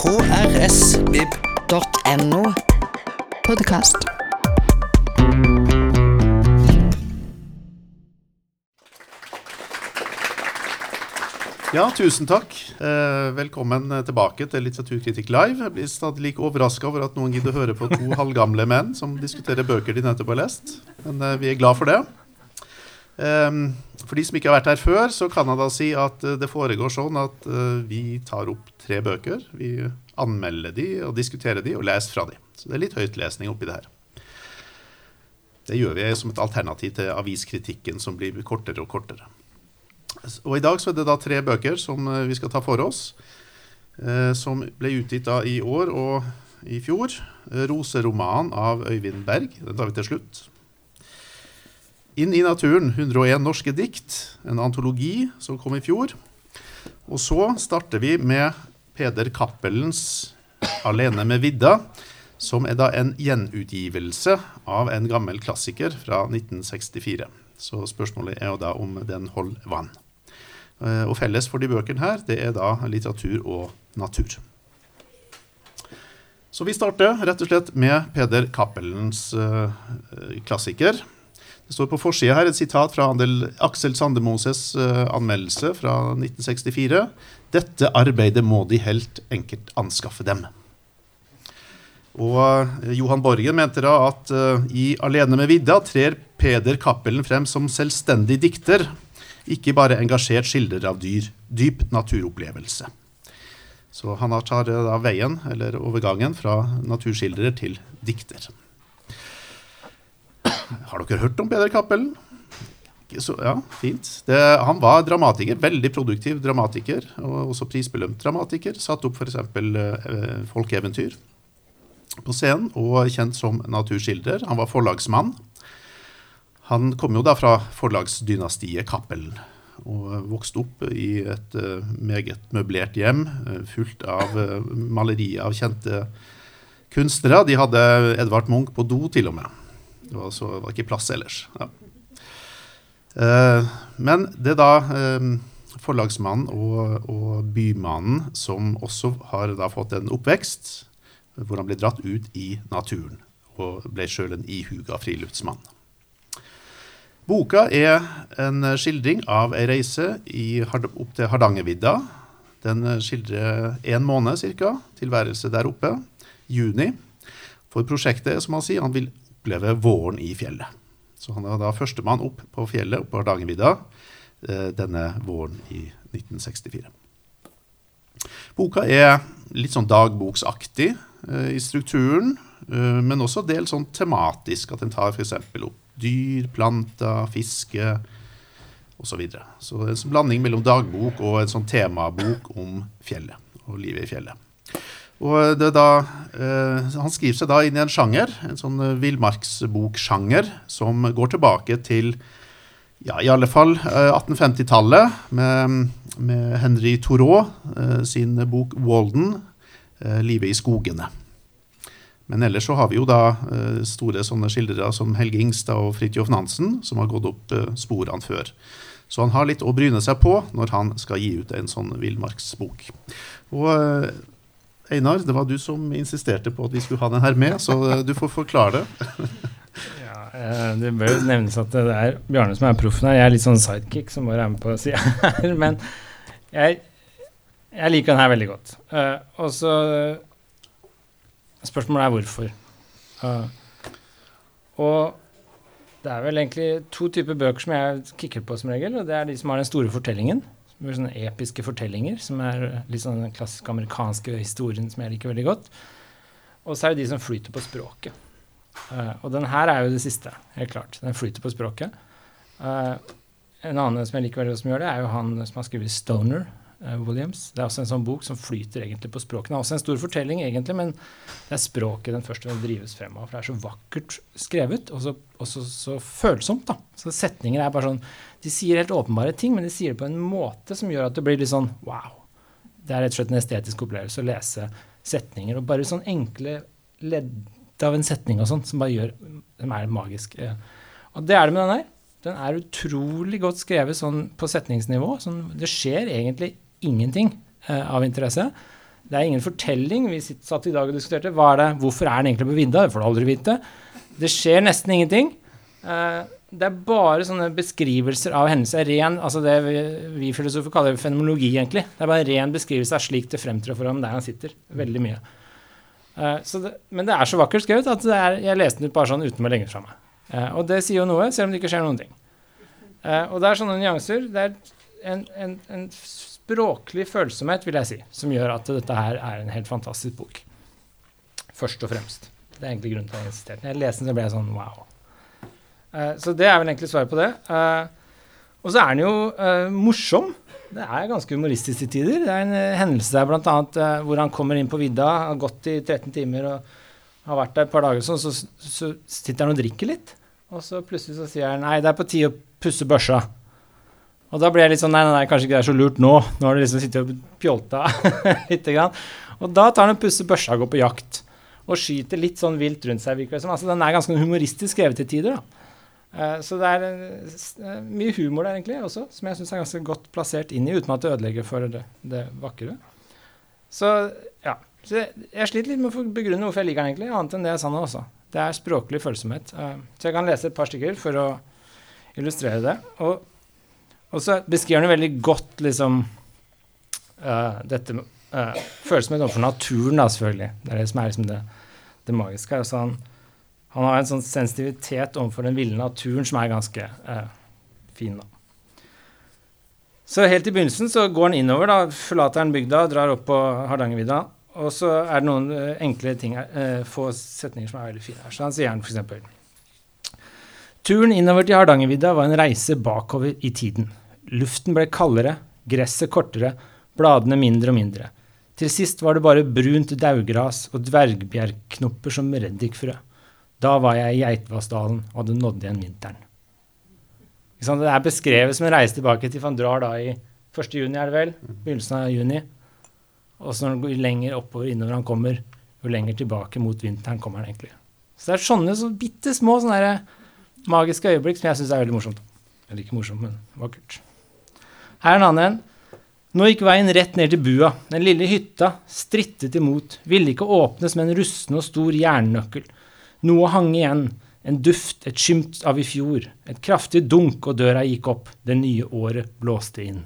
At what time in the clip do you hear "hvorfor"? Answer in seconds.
242.16-242.50, 301.82-302.08, 376.48-376.64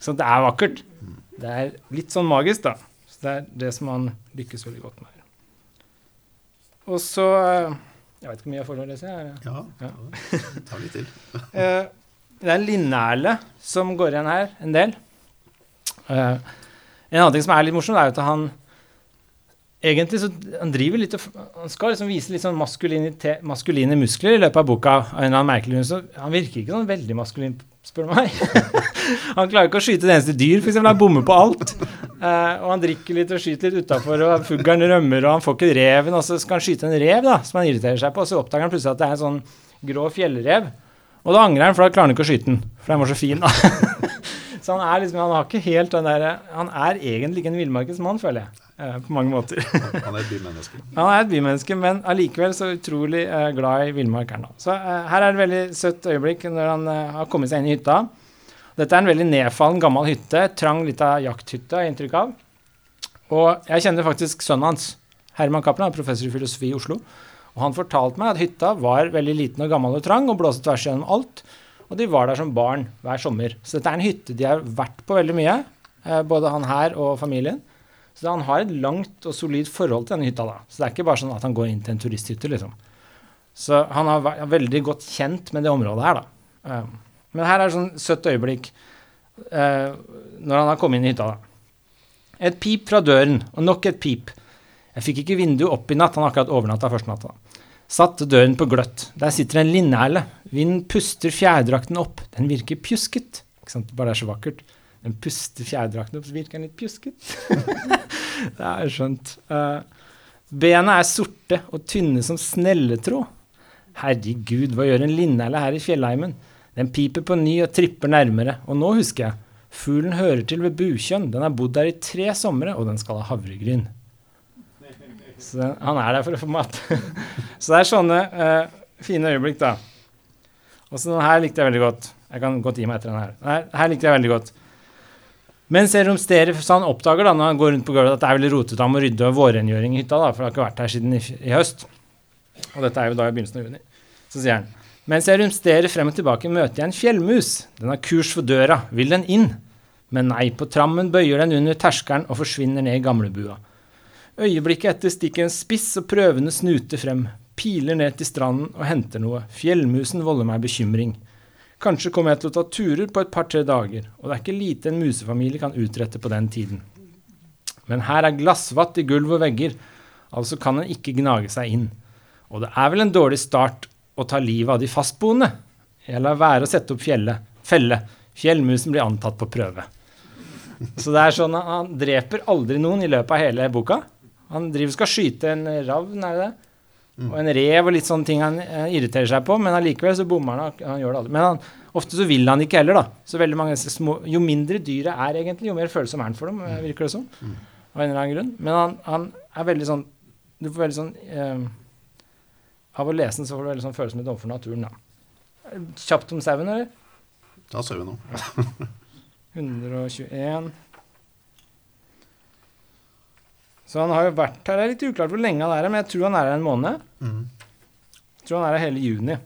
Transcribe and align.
Så 0.00 0.16
det 0.16 0.26
er 0.26 0.42
vakkert. 0.48 0.82
Det 1.40 1.54
er 1.62 1.70
litt 1.94 2.12
sånn 2.12 2.28
magisk, 2.28 2.66
da. 2.66 2.74
Så 3.08 3.22
det 3.22 3.36
er 3.36 3.46
det 3.62 3.72
som 3.76 3.92
han 3.92 4.10
lykkes 4.36 4.66
veldig 4.66 4.82
godt 4.82 5.00
med. 5.04 5.16
Og 6.90 6.98
så 6.98 7.26
eh, 7.38 7.78
Jeg 8.20 8.28
vet 8.28 8.40
ikke 8.40 8.44
hvor 8.44 8.52
mye 8.52 8.60
jeg 8.60 8.68
får 8.68 8.76
lov 8.76 8.84
å 8.84 8.90
lese? 8.90 9.12
Ja, 9.46 9.60
ja. 9.80 9.90
ta 10.68 10.80
litt 10.80 10.92
til. 10.92 11.06
Eh, 11.60 11.84
det 12.40 12.48
er 12.48 12.56
en 12.56 12.64
linerle 12.64 13.32
som 13.60 13.94
går 13.96 14.14
igjen 14.14 14.28
her 14.28 14.52
en 14.64 14.74
del. 14.74 14.92
Uh, 16.08 16.36
en 17.10 17.18
annen 17.20 17.34
ting 17.34 17.44
som 17.44 17.52
er 17.52 17.66
litt 17.66 17.76
morsomt, 17.76 17.98
er 18.00 18.12
at 18.12 18.20
han 18.24 18.46
egentlig 19.80 20.20
så 20.20 20.28
han 20.60 20.72
driver 20.74 21.00
litt 21.00 21.14
Han 21.16 21.72
skal 21.72 21.94
liksom 21.94 22.10
vise 22.10 22.32
litt 22.34 22.44
sånn 22.44 22.58
maskuline 22.58 23.96
muskler 23.98 24.36
i 24.36 24.42
løpet 24.42 24.60
av 24.60 24.66
boka. 24.68 24.96
av 25.00 25.14
en 25.14 25.24
eller 25.24 25.40
annen 25.40 25.50
merkelig 25.50 25.86
så 25.88 26.02
Han 26.18 26.34
virker 26.34 26.62
ikke 26.62 26.76
sånn 26.76 26.88
veldig 26.90 27.16
maskulin, 27.16 27.56
spør 27.86 28.10
du 28.10 28.14
meg. 28.18 28.34
han 29.38 29.48
klarer 29.48 29.70
ikke 29.70 29.80
å 29.80 29.84
skyte 29.84 30.06
et 30.06 30.14
eneste 30.16 30.36
dyr, 30.36 30.60
f.eks. 30.60 30.80
Han 30.82 31.00
bommer 31.00 31.24
på 31.26 31.36
alt. 31.36 31.74
Uh, 32.20 32.60
og 32.60 32.68
han 32.74 32.84
drikker 32.84 33.16
litt 33.16 33.32
og 33.32 33.40
skyter 33.40 33.72
litt 33.72 33.88
utafor, 33.88 34.26
og 34.26 34.44
fuglen 34.44 34.84
rømmer, 34.84 35.24
og 35.24 35.38
han 35.38 35.44
får 35.44 35.56
ikke 35.56 35.72
reven. 35.80 36.18
Og 36.18 36.26
så 36.26 36.36
skal 36.42 36.58
han 36.58 36.66
skyte 36.66 36.90
en 36.90 37.00
rev 37.00 37.24
da, 37.24 37.40
som 37.46 37.62
han 37.62 37.70
irriterer 37.70 38.00
seg 38.02 38.12
på, 38.12 38.26
og 38.26 38.28
så 38.28 38.42
oppdager 38.42 38.68
han 38.68 38.74
plutselig 38.74 38.92
at 38.92 39.00
det 39.00 39.08
er 39.08 39.16
en 39.16 39.24
sånn 39.24 39.42
grå 39.90 40.06
fjellrev. 40.12 40.68
Og 41.24 41.36
da 41.36 41.44
angrer 41.44 41.68
han, 41.68 41.76
for 41.76 41.86
da 41.86 41.92
klarer 41.92 42.10
han 42.10 42.16
ikke 42.16 42.26
å 42.26 42.30
skyte 42.30 42.48
den. 42.52 42.60
For 42.80 42.92
den 42.92 43.02
var 43.02 43.10
så 43.10 43.16
fin, 43.16 43.40
da. 43.40 44.10
så 44.70 44.76
han 44.78 44.86
er 44.86 45.00
liksom, 45.02 45.18
han 45.18 45.32
har 45.34 45.46
ikke 45.48 45.64
helt 45.64 45.90
den 45.90 46.06
derre 46.06 46.28
Han 46.54 46.68
er 46.70 46.98
egentlig 47.00 47.42
ikke 47.42 47.50
en 47.50 47.58
villmarkedsmann, 47.58 48.20
føler 48.22 48.44
jeg. 48.44 48.66
Eh, 48.78 48.98
på 49.02 49.14
mange 49.16 49.32
måter. 49.32 49.58
han 50.06 50.14
er 50.14 50.20
et 50.20 50.28
bymenneske. 50.30 50.78
Han 50.94 51.08
er 51.08 51.24
et 51.24 51.32
bymenneske, 51.32 51.76
men 51.76 51.98
allikevel 52.06 52.54
så 52.54 52.68
utrolig 52.76 53.24
eh, 53.26 53.48
glad 53.56 53.88
i 53.88 53.96
villmark 53.96 54.30
er 54.30 54.44
han. 54.44 54.54
Så 54.62 54.70
eh, 54.76 55.08
her 55.10 55.26
er 55.26 55.26
det 55.26 55.34
et 55.34 55.40
veldig 55.40 55.80
søtt 55.80 56.06
øyeblikk 56.06 56.46
når 56.46 56.70
han 56.70 56.86
har 57.16 57.26
kommet 57.32 57.50
seg 57.50 57.64
inn 57.64 57.72
i 57.72 57.74
hytta. 57.74 57.98
Dette 58.78 58.94
er 58.94 59.02
en 59.02 59.10
veldig 59.10 59.26
nedfallen, 59.32 59.82
gammel 59.82 60.06
hytte. 60.12 60.44
Trang 60.56 60.84
lita 60.86 61.16
jakthytte, 61.26 61.74
har 61.74 61.84
jeg 61.84 61.96
inntrykk 61.96 62.16
av. 62.20 62.30
Og 63.34 63.72
jeg 63.72 63.88
kjenner 63.88 64.06
faktisk 64.06 64.46
sønnen 64.46 64.70
hans. 64.70 64.92
Herman 65.40 65.66
Cappelen, 65.66 65.92
professor 65.96 66.30
i 66.30 66.32
filosofi 66.32 66.70
i 66.70 66.78
Oslo. 66.78 67.00
Og 67.56 67.64
han 67.66 67.74
fortalte 67.74 68.22
meg 68.22 68.36
at 68.36 68.44
hytta 68.44 68.76
var 68.78 69.10
veldig 69.10 69.34
liten 69.34 69.66
og 69.66 69.74
gammel 69.74 69.98
og 69.98 70.06
trang 70.06 70.30
og 70.30 70.38
blåste 70.38 70.62
tvers 70.68 70.86
gjennom 70.86 71.10
alt. 71.10 71.42
Og 71.90 71.98
de 71.98 72.06
var 72.10 72.30
der 72.30 72.38
som 72.38 72.52
barn 72.54 72.86
hver 73.02 73.20
sommer. 73.20 73.56
Så 73.66 73.78
dette 73.78 73.90
er 73.90 73.98
en 73.98 74.04
hytte 74.04 74.36
de 74.38 74.46
har 74.46 74.62
vært 74.62 75.02
på 75.06 75.16
veldig 75.18 75.34
mye, 75.36 75.56
eh, 76.06 76.22
både 76.22 76.52
han 76.54 76.68
her 76.70 76.94
og 76.94 77.18
familien. 77.18 77.58
Så 78.14 78.28
han 78.30 78.44
har 78.46 78.62
et 78.62 78.70
langt 78.70 79.26
og 79.26 79.34
solid 79.34 79.68
forhold 79.70 80.06
til 80.06 80.16
denne 80.16 80.28
hytta. 80.30 80.46
da. 80.46 80.60
Så 80.68 80.78
det 80.78 80.86
er 80.86 80.94
ikke 80.94 81.08
bare 81.08 81.22
sånn 81.22 81.34
at 81.34 81.42
han 81.46 81.54
går 81.56 81.70
inn 81.70 81.82
til 81.82 81.96
en 81.96 82.02
turisthytte, 82.02 82.50
liksom. 82.52 82.72
Så 83.54 83.84
han 83.90 84.06
har 84.06 84.22
vært 84.22 84.48
veldig 84.48 84.82
godt 84.86 85.06
kjent 85.06 85.52
med 85.52 85.64
det 85.66 85.72
området 85.72 86.04
her, 86.04 86.20
da. 86.20 86.24
Eh, 86.64 86.84
men 87.32 87.46
her 87.46 87.60
er 87.60 87.66
et 87.66 87.74
sånn 87.74 87.98
søtt 87.98 88.26
øyeblikk 88.26 88.70
eh, 89.50 89.90
når 90.40 90.56
han 90.56 90.68
har 90.68 90.78
kommet 90.78 91.00
inn 91.00 91.10
i 91.10 91.14
hytta. 91.14 91.34
da. 91.34 91.36
Et 92.40 92.60
pip 92.60 92.88
fra 92.88 93.00
døren, 93.04 93.42
og 93.54 93.66
nok 93.66 93.86
et 93.90 94.00
pip. 94.00 94.30
Jeg 94.94 95.06
fikk 95.06 95.22
ikke 95.24 95.38
vinduet 95.42 95.70
opp 95.70 95.90
i 95.90 95.98
natt, 95.98 96.14
han 96.14 96.26
har 96.26 96.32
akkurat 96.32 96.52
overnatta 96.54 96.90
første 96.90 97.10
natta. 97.10 97.34
Satte 97.90 98.26
døren 98.30 98.52
på 98.54 98.68
gløtt. 98.70 99.08
Der 99.18 99.32
sitter 99.34 99.64
en 99.64 99.72
linerle. 99.74 100.22
Vinden 100.54 100.84
puster 100.90 101.32
fjærdrakten 101.34 101.98
opp. 101.98 102.22
Den 102.36 102.46
virker 102.50 102.78
pjusket. 102.78 103.42
Ikke 103.64 103.74
sant, 103.74 103.90
bare 103.98 104.12
det 104.12 104.14
er 104.14 104.20
så 104.20 104.28
vakkert. 104.28 104.62
Den 105.02 105.16
puster 105.18 105.66
fjærdrakten 105.66 106.20
opp, 106.20 106.28
så 106.28 106.36
virker 106.36 106.58
den 106.58 106.68
litt 106.68 106.76
pjusket. 106.78 107.16
det 108.58 108.68
er 108.68 108.94
skjønt. 108.94 109.34
Uh, 109.50 109.82
bena 110.50 111.00
er 111.00 111.08
sorte 111.08 111.62
og 111.74 111.82
tynne 111.90 112.22
som 112.26 112.38
snelletråd. 112.38 113.26
Herregud, 114.00 114.76
hva 114.78 114.86
gjør 114.86 115.08
en 115.08 115.16
linerle 115.16 115.60
her 115.64 115.74
i 115.74 115.82
fjellheimen? 115.82 116.36
Den 116.78 116.92
piper 116.94 117.26
på 117.26 117.34
ny 117.40 117.58
og 117.64 117.72
tripper 117.74 118.12
nærmere. 118.12 118.60
Og 118.70 118.78
nå 118.78 118.94
husker 119.00 119.32
jeg. 119.32 119.46
Fuglen 119.70 120.14
hører 120.18 120.46
til 120.46 120.62
ved 120.62 120.78
bukjønn. 120.78 121.30
Den 121.34 121.42
har 121.42 121.54
bodd 121.58 121.74
der 121.74 121.90
i 121.90 121.98
tre 121.98 122.30
somre, 122.38 122.76
og 122.78 122.86
den 122.86 123.02
skal 123.02 123.18
ha 123.18 123.32
havregryn. 123.32 123.88
Så 125.40 125.72
han 125.80 126.00
er 126.00 126.16
der 126.16 126.24
for 126.26 126.36
å 126.36 126.40
få 126.40 126.48
mat. 126.50 126.76
så 127.62 127.74
det 127.74 127.80
er 127.80 127.88
sånne 127.88 128.20
uh, 128.30 128.64
fine 129.04 129.34
øyeblikk, 129.34 129.60
da. 129.62 129.74
Og 130.90 130.98
så 130.98 131.12
den 131.12 131.22
her 131.24 131.42
likte 131.42 131.62
jeg 131.62 131.70
veldig 131.70 131.84
godt. 131.84 132.10
Jeg 132.30 132.42
kan 132.42 132.58
godt 132.62 132.80
gi 132.80 132.88
meg 132.88 133.00
etter 133.00 133.12
den 133.12 133.20
her. 133.20 133.36
Her, 133.46 133.68
her 133.80 133.92
likte 133.92 134.08
jeg 134.08 134.18
veldig 134.18 134.32
godt. 134.34 134.50
Mens 135.70 135.94
jeg 135.94 136.06
romsterer, 136.08 136.56
så 136.58 136.80
han 136.80 136.86
oppdager 136.88 137.28
da, 137.28 137.32
når 137.36 137.52
han 137.52 137.60
går 137.60 137.72
rundt 137.76 137.86
på 137.86 137.94
gulvet 137.94 138.16
at 138.16 138.22
det 138.22 138.26
er 138.26 138.38
veldig 138.40 138.50
rotete, 138.56 138.82
han 138.82 138.90
må 138.90 139.02
rydde 139.04 139.28
og 139.28 139.36
vårrengjøring 139.38 139.94
i 139.94 140.02
hytta, 140.02 140.18
da, 140.18 140.32
for 140.34 140.42
det 140.42 140.48
har 140.48 140.54
ikke 140.54 140.64
vært 140.64 140.82
her 140.82 140.92
siden 140.96 141.14
i, 141.14 141.20
i 141.46 141.54
høst. 141.54 141.86
Og 142.74 142.82
dette 142.82 143.02
er 143.02 143.12
jo 143.12 143.18
da 143.20 143.28
i 143.30 143.34
begynnelsen 143.36 143.60
av 143.60 143.68
juni. 143.68 143.82
Så 144.30 144.42
sier 144.42 144.58
han 144.58 144.68
Mens 145.10 145.26
jeg 145.26 145.40
rumsterer 145.40 145.90
frem 145.90 146.10
og 146.10 146.14
tilbake, 146.14 146.50
møter 146.52 146.82
jeg 146.82 146.86
en 146.86 146.94
fjellmus. 146.94 147.48
Den 147.80 147.90
har 147.90 148.02
kurs 148.04 148.30
for 148.36 148.46
døra. 148.46 148.82
Vil 148.94 149.10
den 149.10 149.24
inn? 149.32 149.48
Men 150.14 150.28
nei, 150.30 150.50
på 150.54 150.68
trammen 150.70 151.08
bøyer 151.10 151.40
den 151.42 151.56
under 151.56 151.78
terskelen 151.78 152.26
og 152.28 152.38
forsvinner 152.38 152.84
ned 152.84 152.98
i 152.98 153.02
gamlebua. 153.02 153.56
Øyeblikket 154.40 154.94
etter 154.94 155.12
stikker 155.12 155.44
en 155.44 155.52
spiss 155.52 155.98
og 156.00 156.06
prøvende 156.08 156.52
snute 156.54 156.96
frem, 156.96 157.26
piler 157.60 157.98
ned 157.98 158.14
til 158.16 158.24
stranden 158.24 158.70
og 158.70 158.86
henter 158.88 159.20
noe. 159.20 159.42
Fjellmusen 159.52 160.22
volder 160.24 160.46
meg 160.48 160.62
bekymring. 160.64 161.10
Kanskje 161.80 162.12
kommer 162.14 162.32
jeg 162.32 162.40
til 162.40 162.48
å 162.48 162.54
ta 162.54 162.62
turer 162.72 163.10
på 163.12 163.20
et 163.20 163.32
par-tre 163.34 163.60
dager, 163.68 164.06
og 164.16 164.28
det 164.28 164.32
er 164.32 164.40
ikke 164.40 164.54
lite 164.56 164.88
en 164.88 165.00
musefamilie 165.02 165.60
kan 165.60 165.76
utrette 165.76 166.20
på 166.20 166.32
den 166.32 166.48
tiden. 166.52 166.80
Men 167.88 168.06
her 168.08 168.24
er 168.24 168.38
glassvatt 168.38 168.96
i 169.02 169.04
gulv 169.08 169.34
og 169.36 169.42
vegger, 169.42 169.74
altså 170.32 170.56
kan 170.60 170.80
en 170.80 170.88
ikke 170.88 171.14
gnage 171.18 171.50
seg 171.52 171.74
inn. 171.74 171.86
Og 172.48 172.64
det 172.64 172.70
er 172.80 172.92
vel 172.94 173.04
en 173.04 173.12
dårlig 173.12 173.40
start 173.42 173.90
å 174.16 174.24
ta 174.28 174.40
livet 174.40 174.72
av 174.72 174.80
de 174.80 174.88
fastboende. 174.88 175.50
Jeg 176.08 176.22
lar 176.24 176.38
være 176.40 176.64
å 176.64 176.70
sette 176.70 176.96
opp 176.96 177.04
fjellet. 177.04 177.44
felle. 177.62 178.00
Fjellmusen 178.40 178.92
blir 178.92 179.04
antatt 179.04 179.36
på 179.36 179.50
prøve. 179.52 179.84
Så 180.96 181.12
det 181.12 181.26
er 181.26 181.36
sånn 181.36 181.54
at 181.58 181.68
han 181.68 181.92
dreper 182.00 182.46
aldri 182.48 182.78
noen 182.80 183.04
i 183.04 183.10
løpet 183.10 183.36
av 183.36 183.42
hele 183.44 183.68
boka. 183.68 184.00
Han 184.50 184.70
driver 184.74 184.96
skal 184.96 185.10
skyte 185.10 185.54
en 185.54 185.64
ravn, 185.86 186.24
er 186.26 186.36
det 186.36 186.48
det? 186.48 186.52
Og 187.20 187.34
en 187.36 187.50
rev 187.52 187.88
og 187.90 187.92
litt 187.92 188.06
sånne 188.08 188.24
ting 188.28 188.40
han 188.40 188.56
eh, 188.62 188.94
irriterer 188.96 189.28
seg 189.28 189.42
på, 189.44 189.58
men 189.60 189.74
allikevel 189.76 190.14
så 190.16 190.24
bommer 190.28 190.56
han. 190.56 190.78
Han 190.86 191.02
gjør 191.02 191.12
det 191.12 191.18
aldri. 191.20 191.32
Men 191.36 191.44
han, 191.44 191.58
ofte 192.00 192.16
så 192.16 192.24
vil 192.28 192.48
han 192.48 192.62
ikke 192.64 192.80
heller, 192.80 192.96
da. 192.96 193.02
Så 193.28 193.40
veldig 193.40 193.58
mange 193.60 193.74
små 193.80 194.14
Jo 194.30 194.40
mindre 194.40 194.80
dyret 194.84 195.20
er 195.26 195.40
egentlig, 195.42 195.68
jo 195.68 195.76
mer 195.76 195.92
følsom 195.92 196.22
er 196.22 196.30
han 196.30 196.38
for 196.38 196.48
dem, 196.48 196.62
eh, 196.64 196.78
virker 196.86 197.04
det 197.06 197.12
som. 197.12 197.26
Av 197.42 198.00
en 198.00 198.06
eller 198.06 198.22
annen 198.22 198.34
grunn. 198.36 198.54
Men 198.62 198.78
han, 198.78 198.96
han 199.04 199.28
er 199.58 199.68
veldig 199.68 199.90
sånn 199.90 200.06
Du 200.62 200.70
får 200.70 200.84
veldig 200.86 200.96
sånn 200.96 201.12
eh, 201.26 201.66
Av 203.02 203.10
å 203.10 203.16
lese 203.16 203.42
den 203.42 203.50
så 203.50 203.58
får 203.58 203.66
du 203.66 203.72
veldig 203.74 203.86
sånn 203.88 203.98
følsomhet 203.98 204.30
overfor 204.32 204.54
naturen, 204.54 204.88
da. 204.88 205.82
Kjapt 206.00 206.32
om 206.34 206.40
sauen, 206.44 206.70
eller? 206.72 206.88
Da 207.70 207.84
sauen 207.86 208.16
vi 208.16 208.88
121 209.60 210.70
Så 213.90 213.98
han 213.98 214.12
har 214.14 214.28
jo 214.28 214.36
vært 214.38 214.62
her. 214.70 214.78
Det 214.78 214.84
er 214.84 214.92
litt 214.92 215.06
uklart 215.08 215.32
hvor 215.32 215.42
lenge 215.42 215.64
han 215.64 215.74
er 215.74 215.82
her, 215.82 215.90
men 215.90 216.04
jeg 216.04 216.12
tror 216.12 216.28
han 216.28 216.38
er 216.38 216.46
her 216.46 216.58
en 216.60 216.66
måned. 216.66 217.06
Mm. 217.26 217.40
Jeg 218.38 218.44
tror 218.46 218.60
han 218.60 218.66
er 218.68 218.76
her 218.76 218.84
hele 218.86 219.02
juni. 219.02 219.38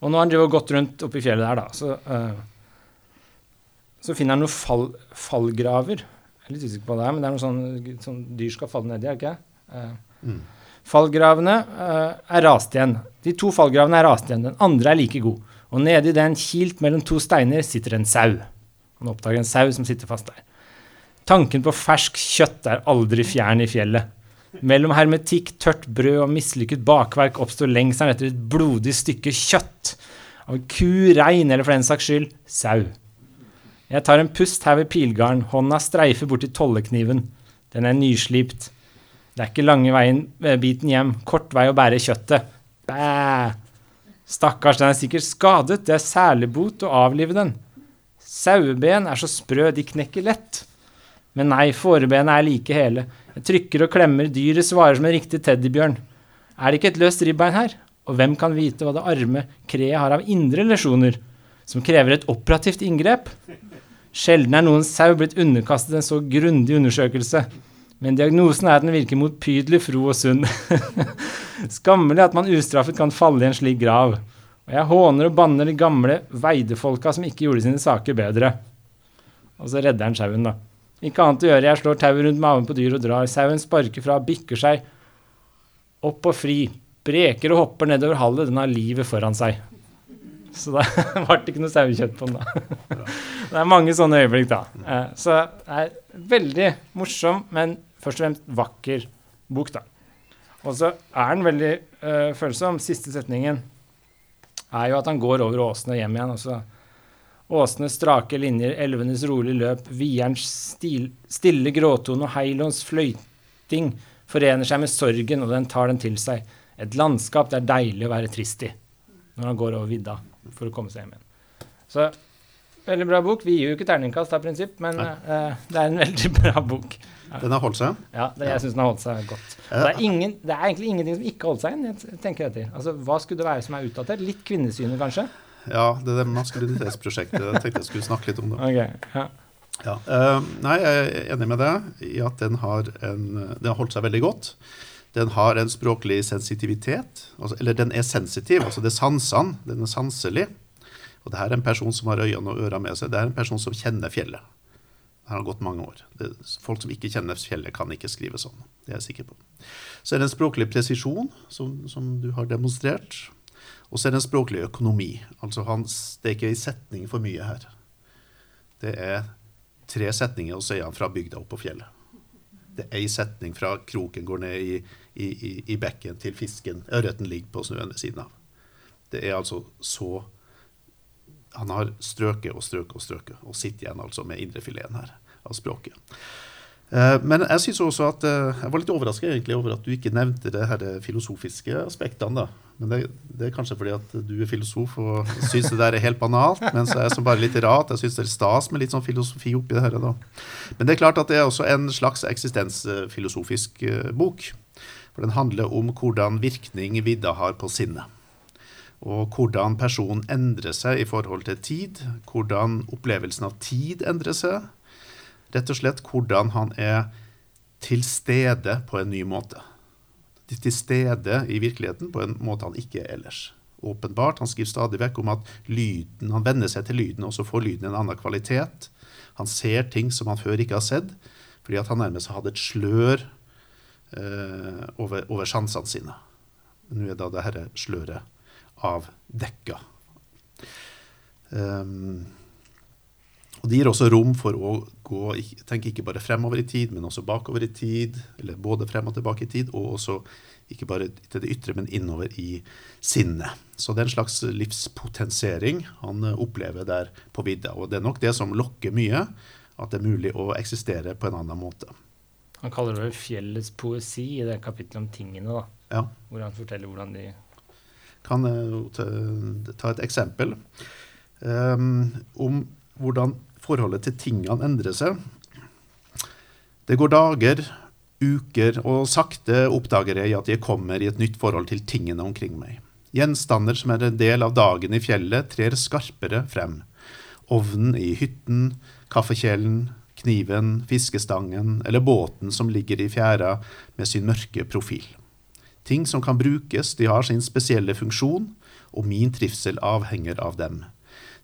Og 0.00 0.12
nå 0.12 0.16
har 0.16 0.28
han 0.30 0.52
gått 0.52 0.72
rundt 0.72 1.04
oppi 1.04 1.22
fjellet 1.24 1.44
der, 1.44 1.60
da, 1.60 1.66
så, 1.76 1.96
uh, 2.08 3.84
så 4.04 4.16
finner 4.16 4.36
han 4.36 4.44
noen 4.44 4.52
fall, 4.52 4.88
fallgraver. 5.26 6.04
Jeg 6.04 6.48
er 6.48 6.54
litt 6.54 6.66
usikker 6.68 6.88
på 6.88 6.96
det 7.00 7.06
men 7.10 7.22
det 7.22 7.28
er 7.28 7.34
noe 7.34 7.42
sånn, 7.42 7.60
sånn 8.04 8.18
dyr 8.38 8.52
skal 8.54 8.70
falle 8.70 8.92
nedi, 8.92 9.08
er 9.08 9.16
det 9.16 9.20
ikke? 9.20 9.38
Eh, 9.72 9.94
Mm. 10.26 10.40
Fallgravene 10.86 11.54
uh, 11.66 12.12
er 12.38 12.44
rast 12.46 12.74
igjen. 12.74 12.94
De 13.22 13.34
to 13.38 13.50
fallgravene 13.54 13.98
er 13.98 14.06
rast 14.06 14.30
igjen. 14.30 14.44
Den 14.46 14.56
andre 14.62 14.92
er 14.92 14.98
like 14.98 15.20
god. 15.22 15.42
Og 15.74 15.82
nedi 15.82 16.12
den, 16.16 16.36
kilt 16.38 16.80
mellom 16.82 17.02
to 17.06 17.18
steiner, 17.22 17.62
sitter 17.66 17.98
en 17.98 18.06
sau. 18.08 18.38
Han 19.00 19.10
oppdager 19.12 19.42
en 19.42 19.48
sau 19.48 19.66
som 19.76 19.86
sitter 19.86 20.08
fast 20.10 20.30
der. 20.30 20.40
Tanken 21.26 21.64
på 21.66 21.72
fersk 21.74 22.18
kjøtt 22.20 22.68
er 22.70 22.84
aldri 22.86 23.24
fjern 23.26 23.64
i 23.64 23.66
fjellet. 23.66 24.12
Mellom 24.62 24.92
hermetikk, 24.94 25.56
tørt 25.60 25.88
brød 25.90 26.20
og 26.22 26.30
mislykket 26.32 26.84
bakverk 26.86 27.40
oppstår 27.42 27.72
lengselen 27.72 28.14
etter 28.14 28.30
et 28.30 28.44
blodig 28.52 28.94
stykke 28.94 29.32
kjøtt. 29.34 29.96
Av 30.46 30.60
ku, 30.70 31.10
rein 31.18 31.50
eller 31.50 31.66
for 31.66 31.74
den 31.74 31.86
saks 31.86 32.06
skyld 32.06 32.30
sau. 32.46 32.84
Jeg 33.90 34.02
tar 34.06 34.22
en 34.22 34.30
pust 34.34 34.62
her 34.66 34.78
ved 34.78 34.90
pilgarden, 34.90 35.44
hånda 35.50 35.80
streifer 35.82 36.30
borti 36.30 36.52
tollekniven. 36.54 37.24
Den 37.74 37.90
er 37.90 37.98
nyslipt. 37.98 38.70
Det 39.34 39.44
er 39.44 39.50
ikke 39.50 39.66
lange 39.66 39.92
veien, 39.92 40.22
eh, 40.46 40.56
biten 40.62 40.88
hjem, 40.90 41.12
kort 41.28 41.52
vei 41.54 41.66
å 41.68 41.74
bære 41.76 41.98
kjøttet. 42.00 42.46
Bæ! 42.86 43.52
Stakkars, 44.26 44.78
den 44.78 44.88
er 44.90 44.96
sikkert 44.98 45.26
skadet, 45.26 45.84
det 45.86 45.98
er 45.98 46.02
særlig 46.02 46.48
bot 46.54 46.86
å 46.86 46.94
avlive 47.04 47.34
den. 47.34 47.52
Saueben 48.18 49.06
er 49.06 49.18
så 49.20 49.28
sprø, 49.30 49.68
de 49.74 49.84
knekker 49.86 50.24
lett. 50.26 50.64
Men 51.36 51.50
nei, 51.52 51.68
fårebena 51.76 52.38
er 52.38 52.46
like 52.46 52.76
hele. 52.76 53.06
Jeg 53.36 53.44
trykker 53.50 53.84
og 53.84 53.92
klemmer, 53.92 54.30
dyret 54.32 54.64
svarer 54.64 54.96
som 54.96 55.06
en 55.08 55.14
riktig 55.16 55.42
teddybjørn. 55.44 55.96
Er 56.56 56.72
det 56.72 56.80
ikke 56.80 56.94
et 56.94 57.00
løst 57.02 57.24
ribbein 57.26 57.52
her? 57.52 57.74
Og 58.08 58.16
hvem 58.16 58.36
kan 58.38 58.54
vite 58.56 58.86
hva 58.86 58.94
det 58.96 59.04
arme 59.04 59.42
kreet 59.68 59.98
har 60.00 60.14
av 60.16 60.24
indre 60.30 60.64
lesjoner, 60.64 61.18
som 61.68 61.84
krever 61.84 62.16
et 62.16 62.28
operativt 62.32 62.84
inngrep? 62.86 63.28
Sjelden 64.16 64.54
er 64.56 64.64
noen 64.64 64.86
sau 64.86 65.10
blitt 65.18 65.36
underkastet 65.36 65.98
en 65.98 66.06
så 66.06 66.22
grundig 66.24 66.78
undersøkelse. 66.78 67.42
Men 68.00 68.16
diagnosen 68.16 68.68
er 68.68 68.78
at 68.78 68.84
den 68.84 68.94
virker 68.94 69.18
motbydelig 69.20 69.82
fro 69.84 70.06
og 70.08 70.16
sunn. 70.16 70.44
Skammelig 71.78 72.24
at 72.24 72.36
man 72.36 72.48
ustraffet 72.52 72.96
kan 72.96 73.12
falle 73.12 73.44
i 73.44 73.50
en 73.50 73.56
slik 73.56 73.80
grav. 73.82 74.16
Og 74.66 74.72
jeg 74.72 74.88
håner 74.88 75.28
og 75.28 75.36
banner 75.36 75.68
de 75.68 75.76
gamle 75.78 76.22
veidefolka 76.32 77.12
som 77.16 77.26
ikke 77.28 77.46
gjorde 77.46 77.66
sine 77.66 77.80
saker 77.82 78.16
bedre. 78.16 78.54
Og 79.60 79.68
så 79.72 79.84
redder 79.84 80.08
han 80.08 80.16
sauen, 80.16 80.48
da. 80.48 80.56
Ikke 81.04 81.22
annet 81.26 81.44
å 81.44 81.48
gjøre, 81.50 81.66
jeg 81.68 81.80
slår 81.82 81.98
tauet 82.00 82.24
rundt 82.24 82.40
maven 82.40 82.66
på 82.68 82.74
dyret 82.76 82.96
og 82.98 83.04
drar. 83.04 83.26
Sauen 83.28 83.60
sparker 83.60 84.04
fra, 84.04 84.16
bikker 84.24 84.56
seg 84.60 84.84
opp 86.06 86.28
og 86.30 86.36
fri. 86.36 86.60
Breker 87.06 87.52
og 87.54 87.60
hopper 87.60 87.90
nedover 87.90 88.18
hallet, 88.18 88.48
den 88.48 88.58
har 88.60 88.70
livet 88.70 89.06
foran 89.06 89.36
seg. 89.36 89.58
Så 90.56 90.72
det 90.80 91.24
ble 91.28 91.36
ikke 91.52 91.60
noe 91.62 91.72
sauekjøtt 91.72 92.14
på 92.18 92.30
den, 92.30 92.38
da. 92.40 93.04
Det 93.50 93.60
er 93.60 93.68
mange 93.68 93.92
sånne 93.94 94.22
øyeblikk, 94.24 94.48
da. 94.50 94.62
Eh, 94.82 95.04
Så 95.20 95.36
det 95.36 95.76
er 95.82 95.92
veldig 96.32 96.70
morsom, 96.98 97.44
men 97.54 97.76
først 98.02 98.18
og 98.18 98.24
fremst 98.24 98.48
vakker 98.58 99.04
bok, 99.52 99.70
da. 99.76 99.84
Og 100.66 100.74
så 100.74 100.90
er 101.14 101.36
den 101.36 101.44
veldig 101.46 101.68
eh, 101.76 102.32
følsom. 102.34 102.80
Siste 102.82 103.12
setningen 103.14 103.60
er 104.74 104.88
jo 104.90 104.96
at 104.98 105.06
han 105.06 105.20
går 105.22 105.44
over 105.44 105.62
åsene 105.68 106.00
hjem 106.00 106.16
igjen. 106.18 106.32
og 106.34 106.40
så 106.42 106.56
Åsenes 107.48 107.94
strake 107.94 108.38
linjer, 108.42 108.74
elvenes 108.82 109.22
rolige 109.28 109.60
løp, 109.60 109.88
vierens 109.94 110.46
stil, 110.74 111.12
stille 111.30 111.70
gråtone 111.70 112.26
og 112.26 112.32
heilons 112.34 112.80
fløyting 112.86 113.92
forener 114.26 114.66
seg 114.66 114.82
med 114.82 114.90
sorgen, 114.90 115.44
og 115.46 115.52
den 115.54 115.68
tar 115.70 115.92
den 115.92 116.00
til 116.02 116.16
seg. 116.18 116.42
Et 116.76 116.98
landskap 116.98 117.52
det 117.52 117.60
er 117.60 117.68
deilig 117.70 118.08
å 118.08 118.12
være 118.12 118.32
trist 118.34 118.66
i, 118.66 118.72
når 119.38 119.52
han 119.52 119.60
går 119.60 119.78
over 119.78 119.90
vidda 119.90 120.16
for 120.56 120.68
å 120.68 120.74
komme 120.74 120.90
seg 120.90 121.04
hjem 121.04 121.14
igjen. 121.14 121.22
Så 121.86 122.08
veldig 122.86 123.06
bra 123.12 123.22
bok. 123.22 123.46
Vi 123.46 123.60
gir 123.60 123.70
jo 123.70 123.78
ikke 123.78 123.86
terningkast 123.88 124.34
av 124.34 124.42
prinsipp, 124.42 124.76
men 124.82 124.98
eh, 124.98 125.54
det 125.70 125.78
er 125.78 125.86
en 125.92 126.02
veldig 126.02 126.32
bra 126.40 126.66
bok. 126.74 126.98
Den 127.30 127.54
har 127.54 127.62
holdt 127.62 127.78
seg. 127.78 128.04
Ja, 128.14 128.28
det, 128.34 128.50
jeg 128.50 128.62
syns 128.62 128.74
den 128.74 128.82
har 128.82 128.90
holdt 128.92 129.02
seg 129.06 129.30
godt. 129.30 129.56
Det, 129.70 129.86
er 129.86 130.02
ingen, 130.02 130.36
det 130.42 130.54
er 130.54 130.68
egentlig 130.68 130.92
ingenting 130.92 131.18
som 131.18 131.26
ikke 131.30 131.46
har 131.46 131.54
holdt 131.54 131.64
seg 131.64 131.74
igjen. 131.78 132.06
jeg 132.10 132.22
tenker 132.26 132.50
etter. 132.50 132.68
Altså, 132.74 132.94
Hva 133.06 133.18
skulle 133.22 133.42
det 133.42 133.48
være 133.48 133.66
som 133.66 133.78
er 133.78 133.88
utdatert? 133.88 134.22
Litt 134.22 134.42
kvinnesynet, 134.46 134.98
kanskje? 135.00 135.26
Ja, 135.70 135.88
det 136.02 136.14
er 136.14 136.22
det 136.22 136.30
maskulinitetsprosjektet. 136.34 137.42
Jeg 137.42 137.62
tenkte 137.62 137.82
jeg 137.82 137.88
skulle 137.90 138.06
snakke 138.06 138.30
litt 138.30 138.42
om 138.42 138.54
det. 138.54 138.60
Ok, 138.62 139.14
ja. 139.16 139.26
Ja. 139.84 139.98
uh, 140.08 140.44
nei, 140.64 140.76
jeg 140.80 141.00
er 141.00 141.32
enig 141.34 141.48
med 141.50 141.60
deg 141.60 142.04
i 142.06 142.14
at 142.24 142.40
den 142.40 142.56
har, 142.62 142.88
en, 143.04 143.24
den 143.58 143.68
har 143.68 143.76
holdt 143.76 143.96
seg 143.96 144.06
veldig 144.06 144.22
godt. 144.24 144.54
Den 145.16 145.32
har 145.32 145.56
en 145.60 145.72
språklig 145.72 146.22
sensitivitet. 146.28 147.26
Altså, 147.40 147.56
eller 147.60 147.76
den 147.76 147.92
er 147.92 148.04
sensitiv. 148.04 148.64
altså 148.64 148.82
Det 148.84 148.92
er 148.92 148.98
sansene. 148.98 149.56
Den 149.68 149.84
er 149.84 149.90
sanselig. 149.90 150.46
Og 151.24 151.32
det 151.32 151.40
her 151.40 151.50
er 151.50 151.58
en 151.58 151.64
person 151.64 151.92
som 151.92 152.12
har 152.12 152.20
øynene 152.22 152.52
og 152.52 152.60
ørene 152.60 152.84
med 152.84 152.98
seg. 152.98 153.10
Det 153.12 153.20
er 153.20 153.30
en 153.30 153.36
person 153.36 153.60
som 153.60 153.74
kjenner 153.76 154.12
fjellet. 154.12 154.44
Det 155.26 155.34
har 155.34 155.42
gått 155.42 155.64
mange 155.64 155.82
år. 155.82 156.04
Det, 156.20 156.28
folk 156.62 156.84
som 156.84 156.92
ikke 156.94 157.10
kjenner 157.10 157.38
fjellet, 157.40 157.74
kan 157.74 157.90
ikke 157.90 158.10
skrive 158.12 158.38
sånn. 158.38 158.60
Det 158.84 158.92
er 158.92 159.00
jeg 159.00 159.08
sikker 159.08 159.30
på. 159.32 159.38
Så 160.06 160.14
er 160.14 160.22
det 160.22 160.28
en 160.28 160.36
språklig 160.36 160.68
presisjon, 160.70 161.32
som, 161.50 161.80
som 161.90 162.12
du 162.22 162.28
har 162.36 162.46
demonstrert. 162.46 163.16
Og 163.90 163.98
så 163.98 164.08
er 164.08 164.14
det 164.14 164.20
en 164.20 164.28
språklig 164.28 164.64
økonomi. 164.66 165.10
Altså 165.42 165.62
hans, 165.62 166.18
Det 166.22 166.30
er 166.30 166.34
ikke 166.36 166.48
ei 166.48 166.58
setning 166.58 167.08
for 167.08 167.22
mye 167.22 167.42
her. 167.42 167.68
Det 168.80 168.94
er 168.98 169.22
tre 169.88 170.12
setninger, 170.12 170.56
og 170.56 170.62
så 170.62 170.76
er 170.76 170.84
han 170.84 170.96
fra 170.96 171.08
bygda 171.08 171.38
opp 171.38 171.48
på 171.54 171.60
fjellet. 171.62 171.86
Det 172.76 172.88
er 172.90 172.98
ei 172.98 173.06
setning 173.08 173.54
fra 173.56 173.76
kroken 173.88 174.26
går 174.28 174.42
ned 174.42 174.56
i, 174.60 174.80
i, 175.14 175.26
i, 175.26 175.52
i 175.72 175.76
bekken 175.80 176.18
til 176.20 176.34
fisken, 176.36 176.82
ørreten 176.92 177.28
ligger 177.30 177.48
på 177.54 177.62
snøen 177.64 177.88
ved 177.88 178.02
siden 178.02 178.26
av. 178.26 178.34
Det 179.10 179.22
er 179.24 179.36
altså 179.36 179.62
så 179.80 180.24
Han 181.56 181.70
har 181.70 181.94
strøket 182.00 182.52
og 182.52 182.60
strøket 182.62 182.98
og 182.98 183.00
strøket, 183.00 183.36
og 183.40 183.56
sitter 183.56 183.86
igjen 183.86 184.00
altså 184.02 184.24
med 184.28 184.42
indrefileten 184.42 184.98
her 184.98 185.14
av 185.46 185.54
språket. 185.56 185.94
Eh, 186.90 187.22
Men 187.22 187.46
jeg 187.48 187.60
synes 187.60 187.80
også 187.80 188.08
at 188.08 188.24
eh, 188.28 188.60
jeg 188.60 188.72
var 188.72 188.82
litt 188.82 188.92
overrasket 188.92 189.48
over 189.54 189.72
at 189.72 189.86
du 189.86 189.90
ikke 189.94 190.12
nevnte 190.12 190.52
det 190.52 190.66
her 190.68 191.00
filosofiske 191.00 191.78
aspektene. 191.86 192.44
da. 192.44 192.65
Men 192.76 192.90
det, 192.92 192.98
det 193.32 193.46
er 193.46 193.54
kanskje 193.54 193.76
fordi 193.78 193.94
at 193.96 194.14
du 194.28 194.34
er 194.36 194.48
filosof 194.50 194.98
og 195.00 195.30
syns 195.48 195.70
det 195.72 195.78
der 195.80 195.96
er 195.96 196.04
helt 196.04 196.18
banalt. 196.20 196.60
Mens 196.76 196.92
jeg 196.92 197.14
som 197.14 197.24
bare 197.24 197.40
litt 197.40 197.56
rat, 197.64 197.90
Jeg 197.94 198.02
syns 198.04 198.18
det 198.18 198.26
er 198.26 198.32
stas 198.32 198.68
med 198.70 198.82
litt 198.82 198.92
sånn 198.92 199.04
filosofi 199.04 199.54
oppi 199.56 199.78
det 199.78 199.84
her. 199.86 199.96
da. 199.96 200.12
Men 200.76 200.86
det 200.86 200.96
er 200.96 201.00
klart 201.00 201.18
at 201.18 201.32
det 201.32 201.38
er 201.40 201.48
også 201.48 201.64
en 201.64 201.88
slags 201.88 202.24
eksistensfilosofisk 202.28 203.82
eh, 203.82 204.12
bok. 204.12 204.52
For 205.14 205.24
den 205.24 205.32
handler 205.32 205.72
om 205.72 205.94
hvordan 205.96 206.42
virkning 206.42 207.00
vidda 207.04 207.32
har 207.40 207.56
på 207.56 207.70
sinnet. 207.72 208.04
Og 209.00 209.32
hvordan 209.32 209.76
personen 209.80 210.24
endrer 210.28 210.76
seg 210.76 211.00
i 211.00 211.08
forhold 211.08 211.46
til 211.48 211.56
tid. 211.56 212.02
Hvordan 212.28 212.82
opplevelsen 212.92 213.48
av 213.48 213.56
tid 213.60 214.04
endrer 214.04 214.36
seg. 214.36 214.68
Rett 215.56 215.72
og 215.72 215.80
slett 215.80 216.04
hvordan 216.04 216.52
han 216.52 216.74
er 216.76 217.08
til 217.80 218.04
stede 218.04 218.82
på 218.88 219.00
en 219.00 219.12
ny 219.12 219.22
måte. 219.24 219.62
Til 220.46 220.72
stede 220.72 221.40
i 221.50 221.58
virkeligheten 221.62 222.12
på 222.14 222.22
en 222.22 222.36
måte 222.44 222.68
han 222.68 222.76
ikke 222.78 223.02
er 223.02 223.16
ellers. 223.16 223.50
Åpenbart. 223.82 224.38
Han 224.38 224.50
skriver 224.50 224.70
stadig 224.70 225.00
vekk 225.02 225.18
om 225.20 225.32
at 225.34 225.48
lyden, 225.66 226.30
han 226.32 226.46
venner 226.46 226.70
seg 226.70 226.86
til 226.86 227.00
lyden, 227.00 227.26
og 227.26 227.34
så 227.34 227.44
får 227.46 227.64
lyden 227.64 227.90
en 227.90 227.98
annen 227.98 228.18
kvalitet. 228.18 228.88
Han 229.40 229.50
ser 229.50 229.90
ting 229.92 230.12
som 230.14 230.30
han 230.30 230.40
før 230.40 230.62
ikke 230.62 230.78
har 230.78 230.86
sett, 230.86 231.10
fordi 231.66 231.80
at 231.80 231.90
han 231.90 232.00
nærmest 232.00 232.30
hadde 232.30 232.54
et 232.54 232.62
slør 232.62 233.26
eh, 234.16 234.86
over, 235.02 235.26
over 235.28 235.50
sansene 235.50 235.90
sine. 235.90 236.16
Nå 236.94 237.10
er 237.10 237.18
da 237.18 237.28
det 237.32 237.44
dette 237.48 237.66
sløret 237.74 238.22
avdekka. 238.86 239.80
Um, 241.50 242.26
og 243.66 243.70
Det 243.72 243.80
gir 243.80 243.88
også 243.90 244.06
rom 244.12 244.30
for 244.38 244.54
å 244.54 244.72
gå, 245.02 245.20
tenke 245.66 245.90
ikke 245.90 246.04
bare 246.06 246.20
fremover 246.22 246.60
i 246.60 246.66
tid, 246.70 246.92
men 246.94 247.08
også 247.08 247.24
bakover 247.26 247.64
i 247.66 247.72
tid. 247.74 248.14
Eller 248.38 248.54
både 248.54 248.86
frem 248.86 249.08
og 249.10 249.16
tilbake 249.16 249.42
i 249.42 249.48
tid, 249.50 249.72
og 249.74 249.96
også 249.96 250.20
ikke 250.70 250.86
bare 250.86 251.08
til 251.32 251.42
det 251.42 251.50
ytre, 251.50 251.74
men 251.74 251.88
innover 251.90 252.30
i 252.38 252.60
sinnet. 253.02 253.58
Så 253.74 253.90
det 253.90 254.04
er 254.04 254.10
en 254.10 254.14
slags 254.14 254.38
livspotensiering 254.46 255.82
han 256.04 256.28
eh, 256.30 256.38
opplever 256.46 256.86
der 256.86 257.10
på 257.34 257.42
vidda. 257.48 257.74
Og 257.74 257.90
det 257.90 257.98
er 257.98 258.06
nok 258.06 258.20
det 258.22 258.36
som 258.38 258.54
lokker 258.54 258.94
mye, 258.94 259.24
at 259.76 259.90
det 259.90 259.98
er 259.98 260.06
mulig 260.06 260.32
å 260.38 260.52
eksistere 260.54 261.16
på 261.18 261.26
en 261.26 261.40
annen 261.40 261.58
måte. 261.58 261.90
Han 262.62 262.74
kaller 262.74 263.02
det 263.02 263.18
fjellets 263.18 263.72
poesi 263.74 264.28
i 264.38 264.46
det 264.46 264.60
kapittelet 264.62 265.02
om 265.02 265.10
tingene, 265.10 265.58
da. 265.58 265.66
Ja. 265.90 266.06
Hvor 266.30 266.46
han 266.46 266.54
forteller 266.54 266.90
hvordan 266.90 267.18
de 267.18 267.26
Kan 268.26 268.42
uh, 268.42 268.88
ta 269.78 269.92
et 269.92 270.00
eksempel 270.02 270.56
um, 271.42 272.08
om 272.42 272.64
hvordan 272.98 273.36
forholdet 273.66 274.06
til 274.06 274.16
tingene 274.20 274.62
endrer 274.64 274.94
seg. 274.96 275.18
Det 276.86 276.96
går 276.98 277.12
dager, 277.12 277.62
uker, 278.22 278.80
og 278.86 279.08
sakte 279.10 279.66
oppdager 279.68 280.22
jeg 280.22 280.36
at 280.38 280.48
jeg 280.50 280.62
kommer 280.64 281.02
i 281.02 281.08
et 281.10 281.18
nytt 281.20 281.38
forhold 281.40 281.68
til 281.70 281.82
tingene 281.84 282.24
omkring 282.24 282.56
meg. 282.60 282.80
Gjenstander 283.16 283.76
som 283.78 283.92
er 283.94 284.06
en 284.06 284.18
del 284.20 284.44
av 284.44 284.54
dagen 284.56 284.94
i 284.94 285.02
fjellet, 285.02 285.50
trer 285.52 285.76
skarpere 285.78 286.44
frem. 286.52 286.80
Ovnen 287.52 287.94
i 287.98 288.12
hytten, 288.18 288.76
kaffekjelen, 289.12 289.88
kniven, 290.20 290.80
fiskestangen 290.88 291.82
eller 291.86 292.00
båten 292.00 292.52
som 292.52 292.70
ligger 292.72 293.00
i 293.00 293.08
fjæra 293.12 293.58
med 293.96 294.08
sin 294.08 294.26
mørke 294.28 294.64
profil. 294.64 295.04
Ting 295.86 296.06
som 296.06 296.22
kan 296.22 296.38
brukes, 296.38 296.94
de 296.98 297.06
har 297.06 297.22
sin 297.22 297.42
spesielle 297.44 297.94
funksjon, 297.94 298.48
og 298.96 299.06
min 299.06 299.30
trivsel 299.32 299.78
avhenger 299.84 300.40
av 300.42 300.56
dem. 300.58 300.82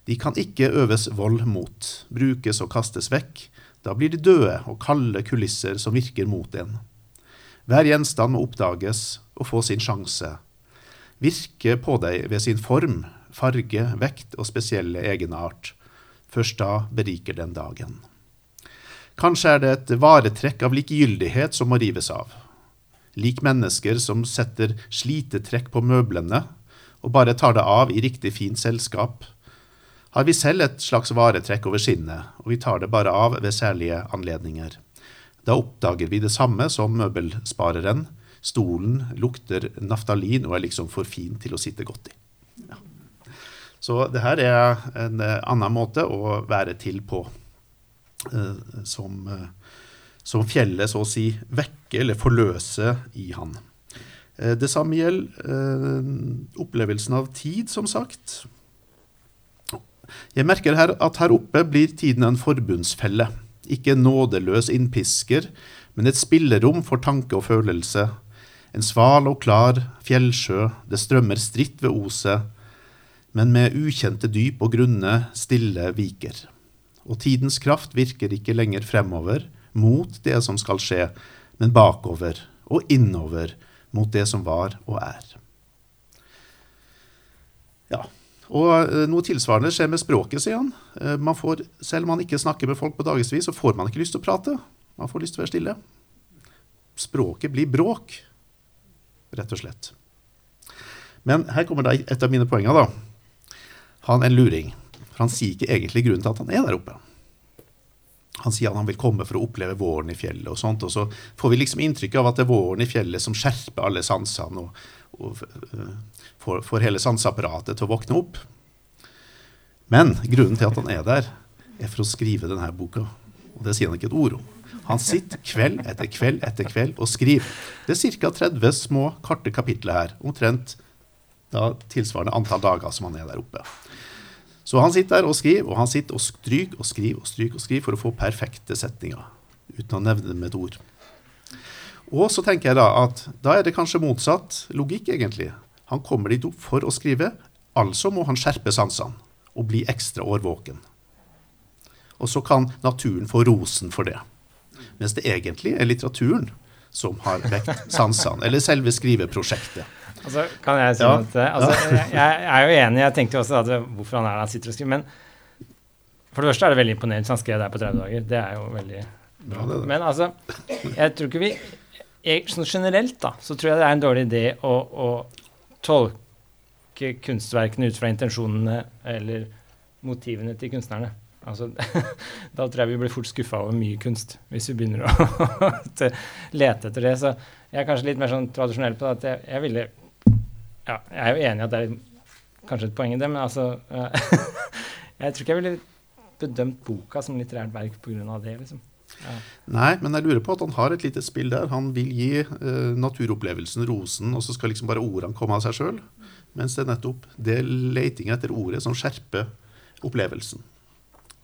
De 0.07 0.17
kan 0.19 0.35
ikke 0.39 0.71
øves 0.83 1.07
vold 1.15 1.45
mot, 1.47 1.89
brukes 2.11 2.59
og 2.63 2.71
kastes 2.73 3.09
vekk, 3.13 3.47
da 3.83 3.95
blir 3.95 4.11
de 4.11 4.19
døde 4.19 4.59
og 4.67 4.79
kalde 4.83 5.23
kulisser 5.27 5.79
som 5.79 5.95
virker 5.95 6.27
mot 6.27 6.55
en. 6.55 6.77
Hver 7.67 7.87
gjenstand 7.87 8.35
må 8.35 8.43
oppdages 8.43 9.21
og 9.39 9.47
få 9.47 9.61
sin 9.63 9.83
sjanse. 9.83 10.35
Virke 11.23 11.77
på 11.79 11.97
deg 12.03 12.27
ved 12.31 12.43
sin 12.43 12.59
form, 12.59 13.03
farge, 13.31 13.85
vekt 13.99 14.35
og 14.35 14.47
spesielle 14.49 15.03
egenart. 15.07 15.71
Først 16.27 16.59
da 16.59 16.85
beriker 16.91 17.37
den 17.37 17.53
dagen. 17.55 18.01
Kanskje 19.19 19.55
er 19.55 19.61
det 19.61 19.71
et 19.73 19.93
varetrekk 20.01 20.65
av 20.65 20.73
likegyldighet 20.73 21.55
som 21.55 21.69
må 21.71 21.79
rives 21.79 22.09
av. 22.11 22.33
Lik 23.15 23.43
mennesker 23.45 23.99
som 24.01 24.23
setter 24.25 24.73
slitetrekk 24.89 25.69
på 25.71 25.83
møblene 25.85 26.43
og 27.03 27.13
bare 27.13 27.35
tar 27.37 27.53
det 27.55 27.63
av 27.67 27.91
i 27.93 28.01
riktig 28.01 28.31
fint 28.33 28.59
selskap, 28.59 29.23
har 30.13 30.25
vi 30.27 30.33
selv 30.37 30.61
et 30.61 30.81
slags 30.81 31.09
varetrekk 31.15 31.65
over 31.69 31.81
skinnet, 31.81 32.33
og 32.43 32.51
vi 32.53 32.59
tar 32.61 32.83
det 32.83 32.91
bare 32.93 33.09
av 33.09 33.39
ved 33.41 33.53
særlige 33.55 34.03
anledninger. 34.13 34.75
Da 35.43 35.55
oppdager 35.57 36.11
vi 36.11 36.21
det 36.21 36.31
samme 36.31 36.69
som 36.71 36.93
møbelspareren. 36.99 38.05
Stolen 38.43 39.01
lukter 39.17 39.71
naftalin 39.81 40.45
og 40.45 40.57
er 40.57 40.65
liksom 40.67 40.89
for 40.91 41.07
fin 41.07 41.39
til 41.41 41.55
å 41.55 41.61
sitte 41.61 41.85
godt 41.87 42.11
i. 42.11 42.15
Ja. 42.69 42.77
Så 43.83 44.03
det 44.13 44.21
her 44.23 44.39
er 44.43 44.85
en 44.99 45.23
eh, 45.23 45.39
annen 45.49 45.73
måte 45.73 46.05
å 46.05 46.43
være 46.47 46.77
til 46.79 47.01
på, 47.07 47.25
eh, 48.29 48.83
som, 48.87 49.19
eh, 49.27 49.77
som 50.23 50.45
fjellet 50.47 50.91
så 50.93 51.01
å 51.03 51.09
si 51.09 51.31
vekker 51.49 52.05
eller 52.05 52.19
forløser 52.19 53.01
i 53.19 53.31
han. 53.35 53.57
Det 54.33 54.65
samme 54.65 54.97
gjelder 54.97 56.57
opplevelsen 56.57 57.13
av 57.13 57.27
tid, 57.37 57.69
som 57.69 57.85
sagt. 57.85 58.39
Jeg 60.35 60.47
merker 60.49 60.77
her 60.77 60.95
at 60.97 61.19
her 61.21 61.33
oppe 61.35 61.63
blir 61.67 61.93
tiden 61.97 62.25
en 62.27 62.39
forbundsfelle. 62.39 63.29
Ikke 63.69 63.93
en 63.93 64.03
nådeløs 64.03 64.69
innpisker, 64.73 65.47
men 65.95 66.09
et 66.09 66.19
spillerom 66.19 66.81
for 66.85 67.01
tanke 67.03 67.37
og 67.37 67.45
følelse. 67.47 68.09
En 68.73 68.85
sval 68.85 69.29
og 69.29 69.41
klar 69.45 69.79
fjellsjø, 70.03 70.69
det 70.89 70.99
strømmer 70.99 71.39
stritt 71.39 71.83
ved 71.83 71.93
oset, 71.93 72.49
men 73.33 73.53
med 73.53 73.77
ukjente 73.77 74.29
dyp 74.29 74.61
og 74.61 74.73
grunne, 74.75 75.27
stille 75.37 75.91
viker. 75.97 76.45
Og 77.05 77.19
tidens 77.23 77.59
kraft 77.61 77.95
virker 77.97 78.33
ikke 78.33 78.55
lenger 78.55 78.85
fremover, 78.85 79.47
mot 79.73 80.19
det 80.25 80.37
som 80.45 80.57
skal 80.61 80.81
skje, 80.81 81.07
men 81.57 81.73
bakover 81.73 82.43
og 82.69 82.85
innover 82.93 83.55
mot 83.93 84.09
det 84.13 84.25
som 84.29 84.45
var 84.45 84.77
og 84.85 84.99
er. 85.01 85.25
Ja, 87.93 88.05
og 88.53 88.69
eh, 88.83 89.05
noe 89.09 89.25
tilsvarende 89.25 89.71
skjer 89.73 89.89
med 89.89 90.01
språket, 90.01 90.43
sier 90.43 90.59
han. 90.59 90.69
Eh, 91.01 91.17
man 91.17 91.37
får, 91.37 91.65
selv 91.81 92.05
om 92.05 92.13
man 92.13 92.23
ikke 92.23 92.39
snakker 92.41 92.69
med 92.69 92.77
folk 92.77 92.95
på 92.97 93.05
dagevis, 93.07 93.47
så 93.47 93.55
får 93.55 93.77
man 93.79 93.89
ikke 93.89 94.03
lyst 94.03 94.13
til 94.15 94.21
å 94.21 94.25
prate. 94.25 94.53
Man 95.01 95.09
får 95.09 95.25
lyst 95.25 95.35
til 95.37 95.41
å 95.41 95.45
være 95.45 95.53
stille. 95.53 95.75
Språket 96.99 97.53
blir 97.53 97.69
bråk, 97.73 98.19
rett 99.33 99.55
og 99.55 99.63
slett. 99.63 99.93
Men 101.25 101.47
her 101.55 101.65
kommer 101.65 101.87
da 101.87 101.95
et 101.95 102.23
av 102.23 102.31
mine 102.31 102.45
poenger. 102.49 102.83
da. 102.83 103.57
Han 104.09 104.21
er 104.21 104.29
en 104.29 104.37
luring. 104.37 104.73
For 105.13 105.25
han 105.25 105.33
sier 105.33 105.55
ikke 105.55 105.71
egentlig 105.71 106.05
grunnen 106.05 106.25
til 106.25 106.33
at 106.33 106.41
han 106.43 106.53
er 106.53 106.67
der 106.67 106.77
oppe. 106.77 106.99
Han 108.41 108.53
sier 108.53 108.71
at 108.71 108.79
han 108.79 108.87
vil 108.89 108.97
komme 108.99 109.27
for 109.29 109.37
å 109.37 109.43
oppleve 109.45 109.77
våren 109.77 110.09
i 110.09 110.17
fjellet, 110.17 110.49
og 110.49 110.57
sånt, 110.57 110.83
og 110.83 110.91
så 110.91 111.05
får 111.39 111.53
vi 111.53 111.59
liksom 111.61 111.83
inntrykk 111.85 112.17
av 112.17 112.31
at 112.31 112.39
det 112.39 112.47
er 112.47 112.49
våren 112.49 112.81
i 112.81 112.89
fjellet 112.89 113.21
som 113.21 113.35
skjerper 113.37 113.85
alle 113.85 114.01
sansene 114.05 114.63
og, 114.63 114.79
og 115.19 115.43
uh, 115.43 115.91
får, 116.41 116.63
får, 116.65 116.87
hele 116.87 117.01
sanseapparatet 117.01 117.77
til 117.77 117.85
å 117.85 117.91
våkne 117.93 118.17
opp. 118.17 118.39
Men 119.93 120.15
grunnen 120.25 120.57
til 120.57 120.71
at 120.71 120.79
han 120.81 120.89
er 120.89 121.05
der, 121.05 121.29
er 121.77 121.91
for 121.91 122.01
å 122.01 122.09
skrive 122.09 122.49
denne 122.49 122.71
boka. 122.73 123.05
Og 123.53 123.61
det 123.67 123.75
sier 123.77 123.91
han 123.91 123.99
ikke 123.99 124.09
et 124.09 124.17
ord 124.17 124.39
om. 124.39 124.49
Han 124.89 124.99
sitter 124.99 125.39
kveld 125.45 125.83
etter 125.87 126.09
kveld 126.11 126.41
etter 126.43 126.67
kveld 126.67 126.97
og 126.99 127.07
skriver. 127.07 127.47
Det 127.87 127.95
er 127.95 128.17
ca. 128.17 128.31
30 128.49 128.73
små, 128.75 129.05
karte 129.23 129.53
kapitler 129.53 129.95
her. 129.95 130.15
Omtrent 130.25 130.75
da 131.53 131.69
tilsvarende 131.93 132.33
antall 132.35 132.63
dager 132.63 132.91
som 132.91 133.07
han 133.07 133.21
er 133.21 133.29
der 133.29 133.39
oppe. 133.39 133.61
Så 134.63 134.79
han 134.79 134.93
sitter 134.95 135.19
der 135.19 135.27
og 135.27 135.35
skriver, 135.35 135.67
og 135.67 135.77
han 135.77 135.89
sitter 135.91 136.15
og 136.15 136.23
stryker 136.23 136.79
og 136.79 136.87
skriver 136.87 137.19
og 137.19 137.27
stryker 137.27 137.59
og 137.59 137.63
skriver 137.63 137.85
for 137.87 137.97
å 137.97 138.01
få 138.05 138.13
perfekte 138.15 138.77
setninger. 138.79 139.23
Uten 139.75 139.97
å 139.99 140.03
nevne 140.03 140.31
det 140.31 140.37
med 140.39 140.51
et 140.51 140.59
ord. 140.59 140.77
Og 142.13 142.29
så 142.31 142.43
tenker 142.45 142.71
jeg 142.71 142.79
da 142.79 142.87
at 143.03 143.25
da 143.43 143.57
er 143.57 143.65
det 143.65 143.75
kanskje 143.75 144.01
motsatt 144.03 144.67
logikk, 144.75 145.09
egentlig. 145.15 145.49
Han 145.91 146.03
kommer 146.05 146.31
dit 146.31 146.45
opp 146.47 146.59
for 146.61 146.85
å 146.85 146.93
skrive, 146.93 147.31
altså 147.75 148.11
må 148.13 148.25
han 148.27 148.37
skjerpe 148.39 148.71
sansene 148.71 149.17
og 149.53 149.67
bli 149.69 149.83
ekstra 149.89 150.25
årvåken. 150.25 150.79
Og 152.21 152.29
så 152.29 152.41
kan 152.45 152.69
naturen 152.85 153.27
få 153.29 153.43
rosen 153.49 153.91
for 153.93 154.07
det. 154.07 154.19
Mens 155.01 155.15
det 155.17 155.25
egentlig 155.27 155.73
er 155.75 155.89
litteraturen 155.89 156.47
som 156.93 157.17
har 157.25 157.41
vekt 157.49 157.91
sansene, 157.91 158.45
eller 158.45 158.61
selve 158.61 158.93
skriveprosjektet. 158.93 159.85
Altså, 160.23 160.45
kan 160.63 160.79
jeg 160.79 160.95
si 160.97 161.03
ja. 161.03 161.11
til 161.19 161.39
det? 161.41 161.49
Altså, 161.49 161.91
jeg, 161.91 162.07
jeg, 162.13 162.39
er 162.55 162.63
jo 162.63 162.79
enig, 162.79 163.01
jeg 163.03 163.15
tenkte 163.17 163.37
jo 163.37 163.43
også 163.43 163.59
at 163.59 163.71
hvorfor 163.83 164.19
han 164.19 164.27
er 164.29 164.37
der 164.37 164.45
han 164.45 164.51
sitter 164.53 164.71
og 164.71 164.77
skriver, 164.77 164.91
men 164.95 165.05
for 166.33 166.41
det 166.41 166.53
første 166.53 166.65
er 166.65 166.73
det 166.73 166.79
veldig 166.79 166.95
imponerende 166.97 167.33
han 167.33 167.41
skrev 167.41 167.61
der 167.61 167.73
på 167.73 167.81
30 167.81 168.01
dager. 168.01 168.27
Det 168.29 168.39
er 168.39 168.53
jo 168.57 168.67
veldig 168.73 169.01
bra. 169.43 169.65
Ja, 169.69 169.79
men 169.91 170.05
altså, 170.09 170.29
jeg 170.95 171.15
tror 171.15 171.29
ikke 171.29 171.43
vi 171.43 171.53
jeg, 172.23 172.45
Sånn 172.47 172.67
generelt, 172.67 173.17
da, 173.19 173.33
så 173.43 173.57
tror 173.59 173.73
jeg 173.73 173.81
det 173.81 173.87
er 173.87 173.97
en 173.97 174.03
dårlig 174.03 174.21
idé 174.29 174.43
å, 174.63 174.71
å 174.71 175.07
tolke 175.83 177.09
kunstverkene 177.19 177.89
ut 177.91 177.99
fra 177.99 178.11
intensjonene 178.13 178.77
eller 179.11 179.49
motivene 180.07 180.55
til 180.59 180.71
kunstnerne. 180.71 181.09
Altså, 181.43 181.67
da 182.55 182.69
tror 182.69 182.85
jeg 182.85 182.93
vi 182.93 183.01
blir 183.01 183.11
fort 183.11 183.27
skuffa 183.27 183.59
over 183.65 183.75
mye 183.75 183.99
kunst, 183.99 184.37
hvis 184.53 184.69
vi 184.71 184.77
begynner 184.79 185.03
å 185.03 185.27
lete 186.61 186.87
etter 186.87 187.09
det. 187.09 187.17
Så 187.19 187.33
jeg 187.73 187.81
er 187.83 187.89
kanskje 187.89 188.13
litt 188.13 188.23
mer 188.23 188.31
sånn 188.31 188.47
tradisjonell 188.55 188.95
på 188.95 189.09
det 189.09 189.13
at 189.17 189.27
jeg, 189.27 189.43
jeg 189.51 189.65
ville 189.67 189.85
Ja, 190.87 190.99
jeg 191.09 191.23
er 191.23 191.29
jo 191.31 191.49
enig 191.49 191.63
i 191.63 191.65
at 191.65 191.73
det 191.73 191.81
er 191.81 191.93
kanskje 192.69 192.89
et 192.89 192.95
poeng 192.97 193.13
i 193.15 193.19
det, 193.19 193.29
men 193.31 193.41
altså 193.41 193.77
Jeg 195.23 195.35
tror 195.35 195.43
ikke 195.45 195.53
jeg 195.53 195.61
ville 195.61 195.77
bedømt 196.41 196.81
boka 196.83 197.21
som 197.23 197.37
litterært 197.39 197.71
verk 197.73 197.95
pga. 198.03 198.39
det, 198.43 198.57
liksom. 198.59 198.81
Ja. 199.21 199.35
Nei, 199.71 199.91
men 200.01 200.17
jeg 200.17 200.25
lurer 200.25 200.41
på 200.43 200.55
at 200.55 200.63
han 200.65 200.73
har 200.75 200.91
et 200.91 201.05
lite 201.05 201.21
spill 201.23 201.53
der. 201.53 201.69
Han 201.71 201.91
vil 201.95 202.09
gi 202.11 202.43
uh, 202.43 202.91
naturopplevelsen 202.97 203.85
rosen, 203.87 204.33
og 204.35 204.43
så 204.43 204.55
skal 204.55 204.73
liksom 204.73 204.89
bare 204.89 205.03
ordene 205.03 205.37
komme 205.37 205.55
av 205.55 205.63
seg 205.65 205.77
sjøl. 205.77 206.01
Mens 206.57 206.75
det 206.75 206.83
er 206.83 206.91
nettopp 206.91 207.27
det 207.37 207.61
leitinga 207.63 208.35
etter 208.35 208.53
ordet 208.53 208.83
som 208.83 208.97
skjerper 208.97 209.47
opplevelsen. 210.03 210.65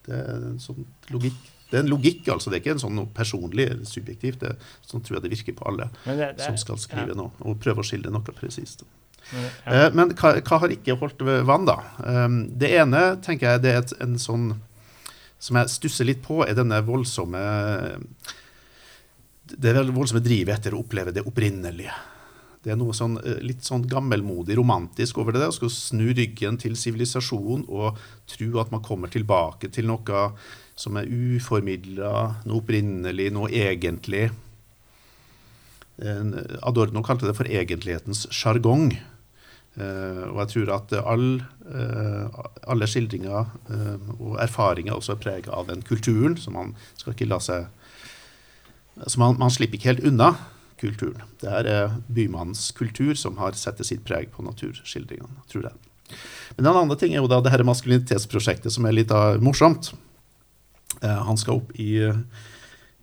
Det 0.06 0.18
er 0.18 0.36
en 0.50 0.60
sånn 0.62 0.86
logikk. 1.14 1.40
Det 1.70 1.78
er 1.78 1.84
en 1.86 1.92
logikk, 1.92 2.24
altså. 2.34 2.50
Det 2.50 2.58
er 2.58 2.64
ikke 2.64 2.76
en 2.78 2.82
sånn 2.82 3.02
personlig 3.14 3.68
subjektivt. 3.88 4.42
Det, 4.42 4.56
sånn 4.90 5.06
tror 5.06 5.20
jeg 5.20 5.28
det 5.28 5.34
virker 5.36 5.58
på 5.60 5.68
alle 5.70 5.90
det, 6.04 6.16
det, 6.18 6.46
som 6.48 6.58
skal 6.58 6.82
skrive 6.82 7.18
noe, 7.18 7.32
og 7.46 7.60
prøve 7.62 7.84
å 7.84 7.88
skildre 7.88 8.14
noe 8.14 8.26
presist. 8.26 8.84
Ja. 9.34 9.50
Eh, 9.66 9.90
Men 9.94 10.14
hva, 10.18 10.34
hva 10.42 10.60
har 10.64 10.74
ikke 10.74 10.98
holdt 11.00 11.22
vann, 11.46 11.68
da? 11.70 11.78
Um, 12.04 12.42
Det 12.60 12.72
ene 12.82 13.04
tenker 13.26 13.54
jeg 13.54 13.64
det 13.66 13.74
er 13.74 13.84
et, 13.84 13.94
en 14.02 14.18
sånn 14.22 14.52
som 15.40 15.56
jeg 15.56 15.72
stusser 15.72 16.08
litt 16.10 16.22
på, 16.26 16.42
er 16.44 16.58
denne 16.58 16.82
voldsomme 16.84 17.40
Det 19.50 19.76
voldsomme 19.88 20.24
drivet 20.24 20.58
etter 20.60 20.76
å 20.76 20.82
oppleve 20.84 21.14
det 21.16 21.24
opprinnelige. 21.26 21.94
Det 22.60 22.74
er 22.74 22.76
noe 22.76 22.92
sånn, 22.94 23.16
eh, 23.24 23.40
litt 23.42 23.64
sånn 23.64 23.86
gammelmodig 23.88 24.58
romantisk 24.60 25.18
over 25.22 25.32
det. 25.32 25.48
Å 25.48 25.56
skulle 25.56 25.72
snu 25.72 26.10
ryggen 26.12 26.60
til 26.60 26.76
sivilisasjon 26.76 27.64
og 27.70 27.98
tro 28.28 28.60
at 28.60 28.74
man 28.74 28.84
kommer 28.84 29.08
tilbake 29.08 29.72
til 29.72 29.88
noe 29.88 30.26
som 30.80 30.98
er 31.00 31.08
uformidla, 31.08 32.44
noe 32.46 32.60
opprinnelig, 32.60 33.32
noe 33.36 33.50
egentlig. 33.50 34.30
Adorno 36.00 37.02
kalte 37.04 37.28
det 37.28 37.36
for 37.36 37.50
egentlighetens 37.50 38.28
sjargong. 38.32 38.94
Eh, 39.80 40.24
og 40.28 40.42
jeg 40.44 40.52
tror 40.54 40.72
at 40.76 40.94
all, 41.00 41.26
eh, 41.72 42.40
alle 42.68 42.88
skildringer 42.90 43.48
eh, 43.72 44.08
og 44.18 44.38
erfaringer 44.44 44.98
også 44.98 45.16
er 45.16 45.22
prega 45.24 45.54
av 45.56 45.70
den 45.70 45.84
kulturen, 45.88 46.36
så 46.38 46.52
man 46.52 46.74
skal 47.00 47.16
ikke 47.16 47.30
la 47.30 47.42
seg 47.44 47.70
så 49.00 49.16
man, 49.22 49.38
man 49.40 49.52
slipper 49.54 49.78
ikke 49.78 49.94
helt 49.94 50.08
unna 50.10 50.34
kulturen. 50.80 51.22
Det 51.40 51.48
er 51.48 51.94
bymannens 52.12 52.66
kultur 52.76 53.14
som 53.16 53.38
har 53.40 53.56
satt 53.56 53.80
sitt 53.88 54.02
preg 54.04 54.28
på 54.34 54.44
naturskildringene, 54.44 55.46
tror 55.48 55.70
jeg. 55.70 56.18
Men 56.58 56.66
den 56.68 56.80
andre 56.82 56.98
ting 57.00 57.14
er 57.14 57.22
jo 57.22 57.30
da 57.32 57.38
det 57.40 57.54
her 57.54 57.64
maskulinitetsprosjektet 57.64 58.76
som 58.76 58.90
er 58.90 58.98
litt 58.98 59.14
morsomt. 59.40 59.94
Han 61.00 61.40
skal 61.40 61.62
opp 61.62 61.72
i, 61.80 61.94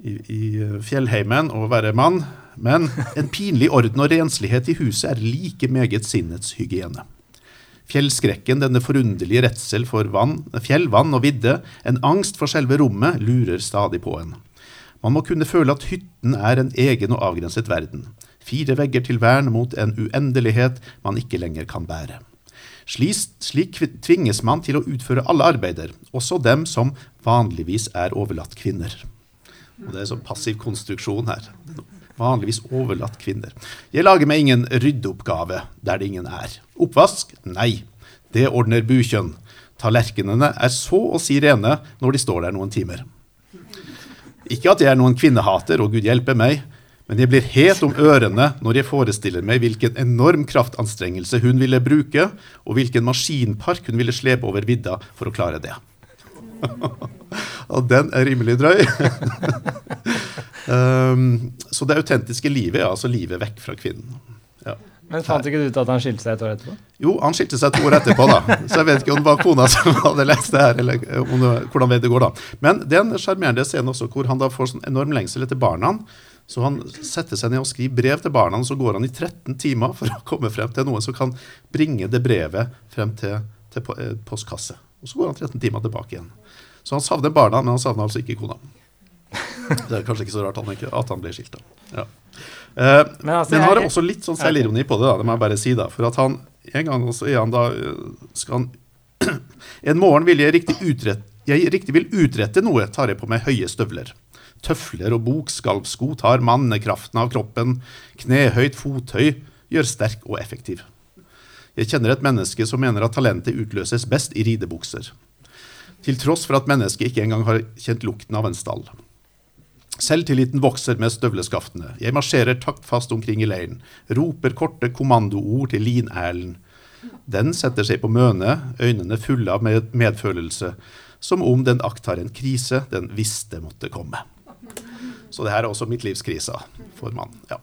i, 0.04 0.12
i 0.36 0.42
fjellheimen 0.84 1.48
og 1.56 1.70
være 1.72 1.96
mann, 1.96 2.26
men 2.56 2.88
en 3.16 3.28
pinlig 3.32 3.68
orden 3.74 4.02
og 4.02 4.10
renslighet 4.12 4.70
i 4.72 4.78
huset 4.80 5.12
er 5.12 5.22
like 5.22 5.68
meget 5.72 6.08
sinnets 6.08 6.56
hygiene. 6.58 7.04
Fjellskrekken, 7.86 8.62
denne 8.64 8.82
forunderlige 8.82 9.44
redsel 9.46 9.86
for 9.86 10.08
vann, 10.10 10.40
fjell, 10.58 10.88
vann 10.90 11.14
og 11.14 11.22
vidde, 11.22 11.60
en 11.86 12.00
angst 12.06 12.38
for 12.40 12.50
selve 12.50 12.80
rommet, 12.80 13.20
lurer 13.22 13.62
stadig 13.62 14.02
på 14.02 14.16
en. 14.18 14.34
Man 15.04 15.14
må 15.14 15.22
kunne 15.22 15.46
føle 15.46 15.70
at 15.70 15.86
hytten 15.86 16.34
er 16.34 16.58
en 16.58 16.72
egen 16.74 17.14
og 17.14 17.22
avgrenset 17.22 17.68
verden. 17.70 18.08
Fire 18.42 18.74
vegger 18.78 19.04
til 19.06 19.20
vern 19.22 19.52
mot 19.54 19.74
en 19.78 19.94
uendelighet 19.94 20.80
man 21.06 21.18
ikke 21.20 21.38
lenger 21.38 21.68
kan 21.70 21.86
bære. 21.86 22.18
Slik, 22.86 23.78
tvinges 24.02 24.44
man 24.46 24.62
til 24.62 24.78
å 24.78 24.84
utføre 24.86 25.24
alle 25.30 25.46
arbeider, 25.54 25.90
også 26.14 26.38
dem 26.42 26.62
som 26.70 26.94
vanligvis 27.26 27.88
er 27.94 28.14
overlatt 28.14 28.54
kvinner. 28.58 28.92
Og 29.82 29.92
Det 29.92 29.98
er 29.98 30.04
en 30.06 30.12
sånn 30.14 30.26
passiv 30.26 30.58
konstruksjon 30.62 31.26
her. 31.30 31.50
Vanligvis 32.16 32.62
overlatt 32.70 33.18
kvinner. 33.20 33.52
Jeg 33.92 34.06
lager 34.06 34.28
meg 34.28 34.44
ingen 34.44 34.64
ryddeoppgave 34.70 35.64
der 35.84 36.00
det 36.00 36.08
ingen 36.08 36.28
er. 36.28 36.60
Oppvask? 36.80 37.34
Nei. 37.44 37.84
Det 38.32 38.48
ordner 38.48 38.84
bukjønn. 38.86 39.34
Tallerkenene 39.80 40.54
er 40.56 40.72
så 40.72 40.98
å 41.16 41.20
si 41.20 41.36
rene 41.44 41.78
når 42.00 42.16
de 42.16 42.22
står 42.22 42.46
der 42.46 42.56
noen 42.56 42.72
timer. 42.72 43.04
Ikke 44.52 44.72
at 44.72 44.82
jeg 44.82 44.92
er 44.92 44.98
noen 44.98 45.16
kvinnehater, 45.18 45.82
og 45.82 45.92
Gud 45.92 46.06
hjelpe 46.06 46.36
meg, 46.38 46.62
men 47.06 47.20
jeg 47.22 47.30
blir 47.30 47.44
het 47.52 47.82
om 47.86 47.94
ørene 47.94 48.48
når 48.64 48.80
jeg 48.80 48.88
forestiller 48.88 49.44
meg 49.46 49.60
hvilken 49.62 49.98
enorm 50.00 50.46
kraftanstrengelse 50.48 51.42
hun 51.44 51.60
ville 51.62 51.82
bruke, 51.82 52.30
og 52.64 52.78
hvilken 52.78 53.06
maskinpark 53.06 53.90
hun 53.90 54.00
ville 54.00 54.14
slepe 54.14 54.46
over 54.48 54.66
vidda 54.66 54.96
for 55.14 55.30
å 55.30 55.34
klare 55.34 55.62
det. 55.62 55.74
og 57.74 57.86
den 57.90 58.10
er 58.14 58.26
rimelig 58.28 58.58
drøy. 58.60 58.82
um, 60.72 61.26
så 61.70 61.88
det 61.88 62.00
autentiske 62.00 62.52
livet 62.52 62.82
er 62.82 62.90
altså 62.90 63.10
livet 63.10 63.40
vekk 63.42 63.62
fra 63.62 63.76
kvinnen. 63.78 64.20
Ja. 64.66 64.76
Men 65.10 65.22
fant 65.22 65.46
ikke 65.46 65.60
du 65.62 65.68
ut 65.70 65.76
at 65.78 65.90
han 65.90 66.00
skilte 66.02 66.24
seg 66.24 66.34
et 66.34 66.42
år 66.42 66.54
etterpå? 66.56 66.76
Jo, 67.02 67.12
han 67.22 67.34
skilte 67.36 67.58
seg 67.60 67.74
et 67.74 67.86
år 67.86 67.98
etterpå, 68.00 68.24
da. 68.26 68.40
Så 68.66 68.80
jeg 68.80 68.88
vet 68.88 69.04
ikke 69.04 69.14
om 69.14 69.20
det 69.20 69.28
var 69.28 69.42
kona 69.42 69.66
som 69.70 69.98
hadde 70.06 70.26
lest 70.26 70.54
det 70.54 70.62
her, 70.64 70.80
eller 70.82 71.04
om 71.22 71.44
det, 71.44 71.52
hvordan 71.72 71.92
det 71.94 72.10
går, 72.10 72.26
da. 72.26 72.46
Men 72.64 72.80
det 72.82 72.98
er 72.98 73.04
en 73.04 73.20
sjarmerende 73.22 73.66
scene 73.68 73.92
også, 73.92 74.10
hvor 74.10 74.26
han 74.30 74.40
da 74.42 74.50
får 74.50 74.72
sånn 74.72 74.88
enorm 74.88 75.14
lengsel 75.14 75.46
etter 75.46 75.60
barna. 75.62 75.94
Så 76.46 76.62
han 76.62 76.78
setter 76.94 77.38
seg 77.38 77.52
ned 77.52 77.62
og 77.62 77.68
skriver 77.70 77.94
brev 77.98 78.22
til 78.22 78.34
barna, 78.34 78.58
og 78.62 78.66
så 78.68 78.76
går 78.78 78.98
han 78.98 79.06
i 79.06 79.10
13 79.10 79.58
timer 79.62 79.94
for 79.98 80.10
å 80.10 80.22
komme 80.26 80.50
frem 80.54 80.74
til 80.74 80.86
noen 80.86 81.02
som 81.02 81.14
kan 81.14 81.34
bringe 81.74 82.06
det 82.10 82.22
brevet 82.22 82.74
frem 82.94 83.14
til, 83.18 83.40
til 83.74 83.94
eh, 83.98 84.14
postkasse. 84.26 84.78
Og 85.02 85.10
så 85.10 85.18
går 85.18 85.32
han 85.32 85.38
13 85.38 85.62
timer 85.62 85.82
tilbake 85.84 86.16
igjen. 86.16 86.30
Så 86.86 86.94
han 86.94 87.02
savner 87.04 87.32
barna, 87.34 87.58
men 87.64 87.74
han 87.74 87.82
savner 87.82 88.06
altså 88.06 88.22
ikke 88.22 88.36
kona. 88.38 88.56
Det 89.88 89.98
er 89.98 90.04
kanskje 90.06 90.22
ikke 90.26 90.36
så 90.36 90.44
rart 90.46 90.58
han 90.60 90.68
ikke, 90.76 90.92
at 90.94 91.08
han 91.10 91.22
ble 91.24 91.32
skilt. 91.34 91.56
Ja. 91.90 92.04
Eh, 92.76 93.04
Men 93.24 93.34
altså, 93.40 93.56
men 93.56 93.64
har 93.66 93.80
jeg- 93.80 93.88
også 93.90 94.04
litt 94.06 94.22
sånn 94.26 94.38
selvironi 94.38 94.84
på 94.86 94.98
det, 95.00 95.08
da, 95.08 95.16
det 95.18 95.26
må 95.26 95.34
jeg 95.34 95.42
bare 95.42 95.56
si. 95.58 95.74
da, 95.74 95.88
For 95.90 96.06
at 96.06 96.16
han 96.20 96.38
en 96.74 96.84
gang 96.86 97.06
også 97.08 97.26
han 97.34 97.50
da 97.50 97.70
øh, 97.72 98.14
skal 98.34 98.54
han 98.60 98.70
En 99.90 99.98
morgen 99.98 100.24
vil 100.28 100.38
jeg 100.38 100.52
riktig 100.60 100.76
utrette 100.82 101.22
jeg 101.46 101.70
riktig 101.70 101.94
vil 101.94 102.08
utrette 102.10 102.58
noe, 102.62 102.88
tar 102.90 103.06
jeg 103.06 103.18
på 103.20 103.28
meg 103.30 103.44
høye 103.46 103.68
støvler. 103.70 104.08
Tøfler 104.66 105.12
og 105.14 105.22
bokskalvsko 105.28 106.16
tar 106.18 106.42
mannekraften 106.42 107.20
av 107.22 107.30
kroppen. 107.30 107.76
Knehøyt 108.18 108.74
fothøy 108.74 109.36
gjør 109.70 109.86
sterk 109.86 110.24
og 110.26 110.40
effektiv. 110.40 110.82
Jeg 111.78 111.86
kjenner 111.92 112.10
et 112.16 112.24
menneske 112.26 112.66
som 112.66 112.80
mener 112.82 113.04
at 113.06 113.14
talentet 113.14 113.54
utløses 113.54 114.08
best 114.10 114.34
i 114.34 114.42
ridebukser. 114.42 115.12
Til 116.04 116.18
tross 116.20 116.44
for 116.46 116.58
at 116.58 116.68
mennesket 116.70 117.10
ikke 117.10 117.24
engang 117.24 117.44
har 117.46 117.62
kjent 117.80 118.04
lukten 118.06 118.36
av 118.38 118.48
en 118.48 118.56
stall. 118.56 118.84
Selvtilliten 119.96 120.60
vokser 120.60 120.98
med 121.00 121.14
støvleskaftene. 121.14 121.94
Jeg 122.02 122.12
marsjerer 122.12 122.58
taktfast 122.60 123.14
omkring 123.16 123.40
i 123.40 123.48
leiren. 123.48 123.80
Roper 124.12 124.52
korte 124.58 124.90
kommandoord 124.92 125.72
til 125.72 125.86
Lin-Erlen. 125.86 126.58
Den 127.26 127.54
setter 127.56 127.86
seg 127.86 128.02
på 128.02 128.10
møne, 128.12 128.58
øynene 128.82 129.18
fulle 129.20 129.52
av 129.52 129.64
medfølelse, 129.64 130.74
som 131.20 131.42
om 131.42 131.64
den 131.64 131.80
aktar 131.86 132.20
en 132.20 132.32
krise 132.34 132.84
den 132.92 133.08
visste 133.16 133.62
måtte 133.62 133.90
komme. 133.92 134.20
Så 135.30 135.46
det 135.46 135.54
her 135.54 135.64
er 135.64 135.70
også 135.70 135.88
midtlivskrisa 135.88 136.60
for 136.98 137.16
mannen. 137.16 137.40
Ja. 137.50 137.58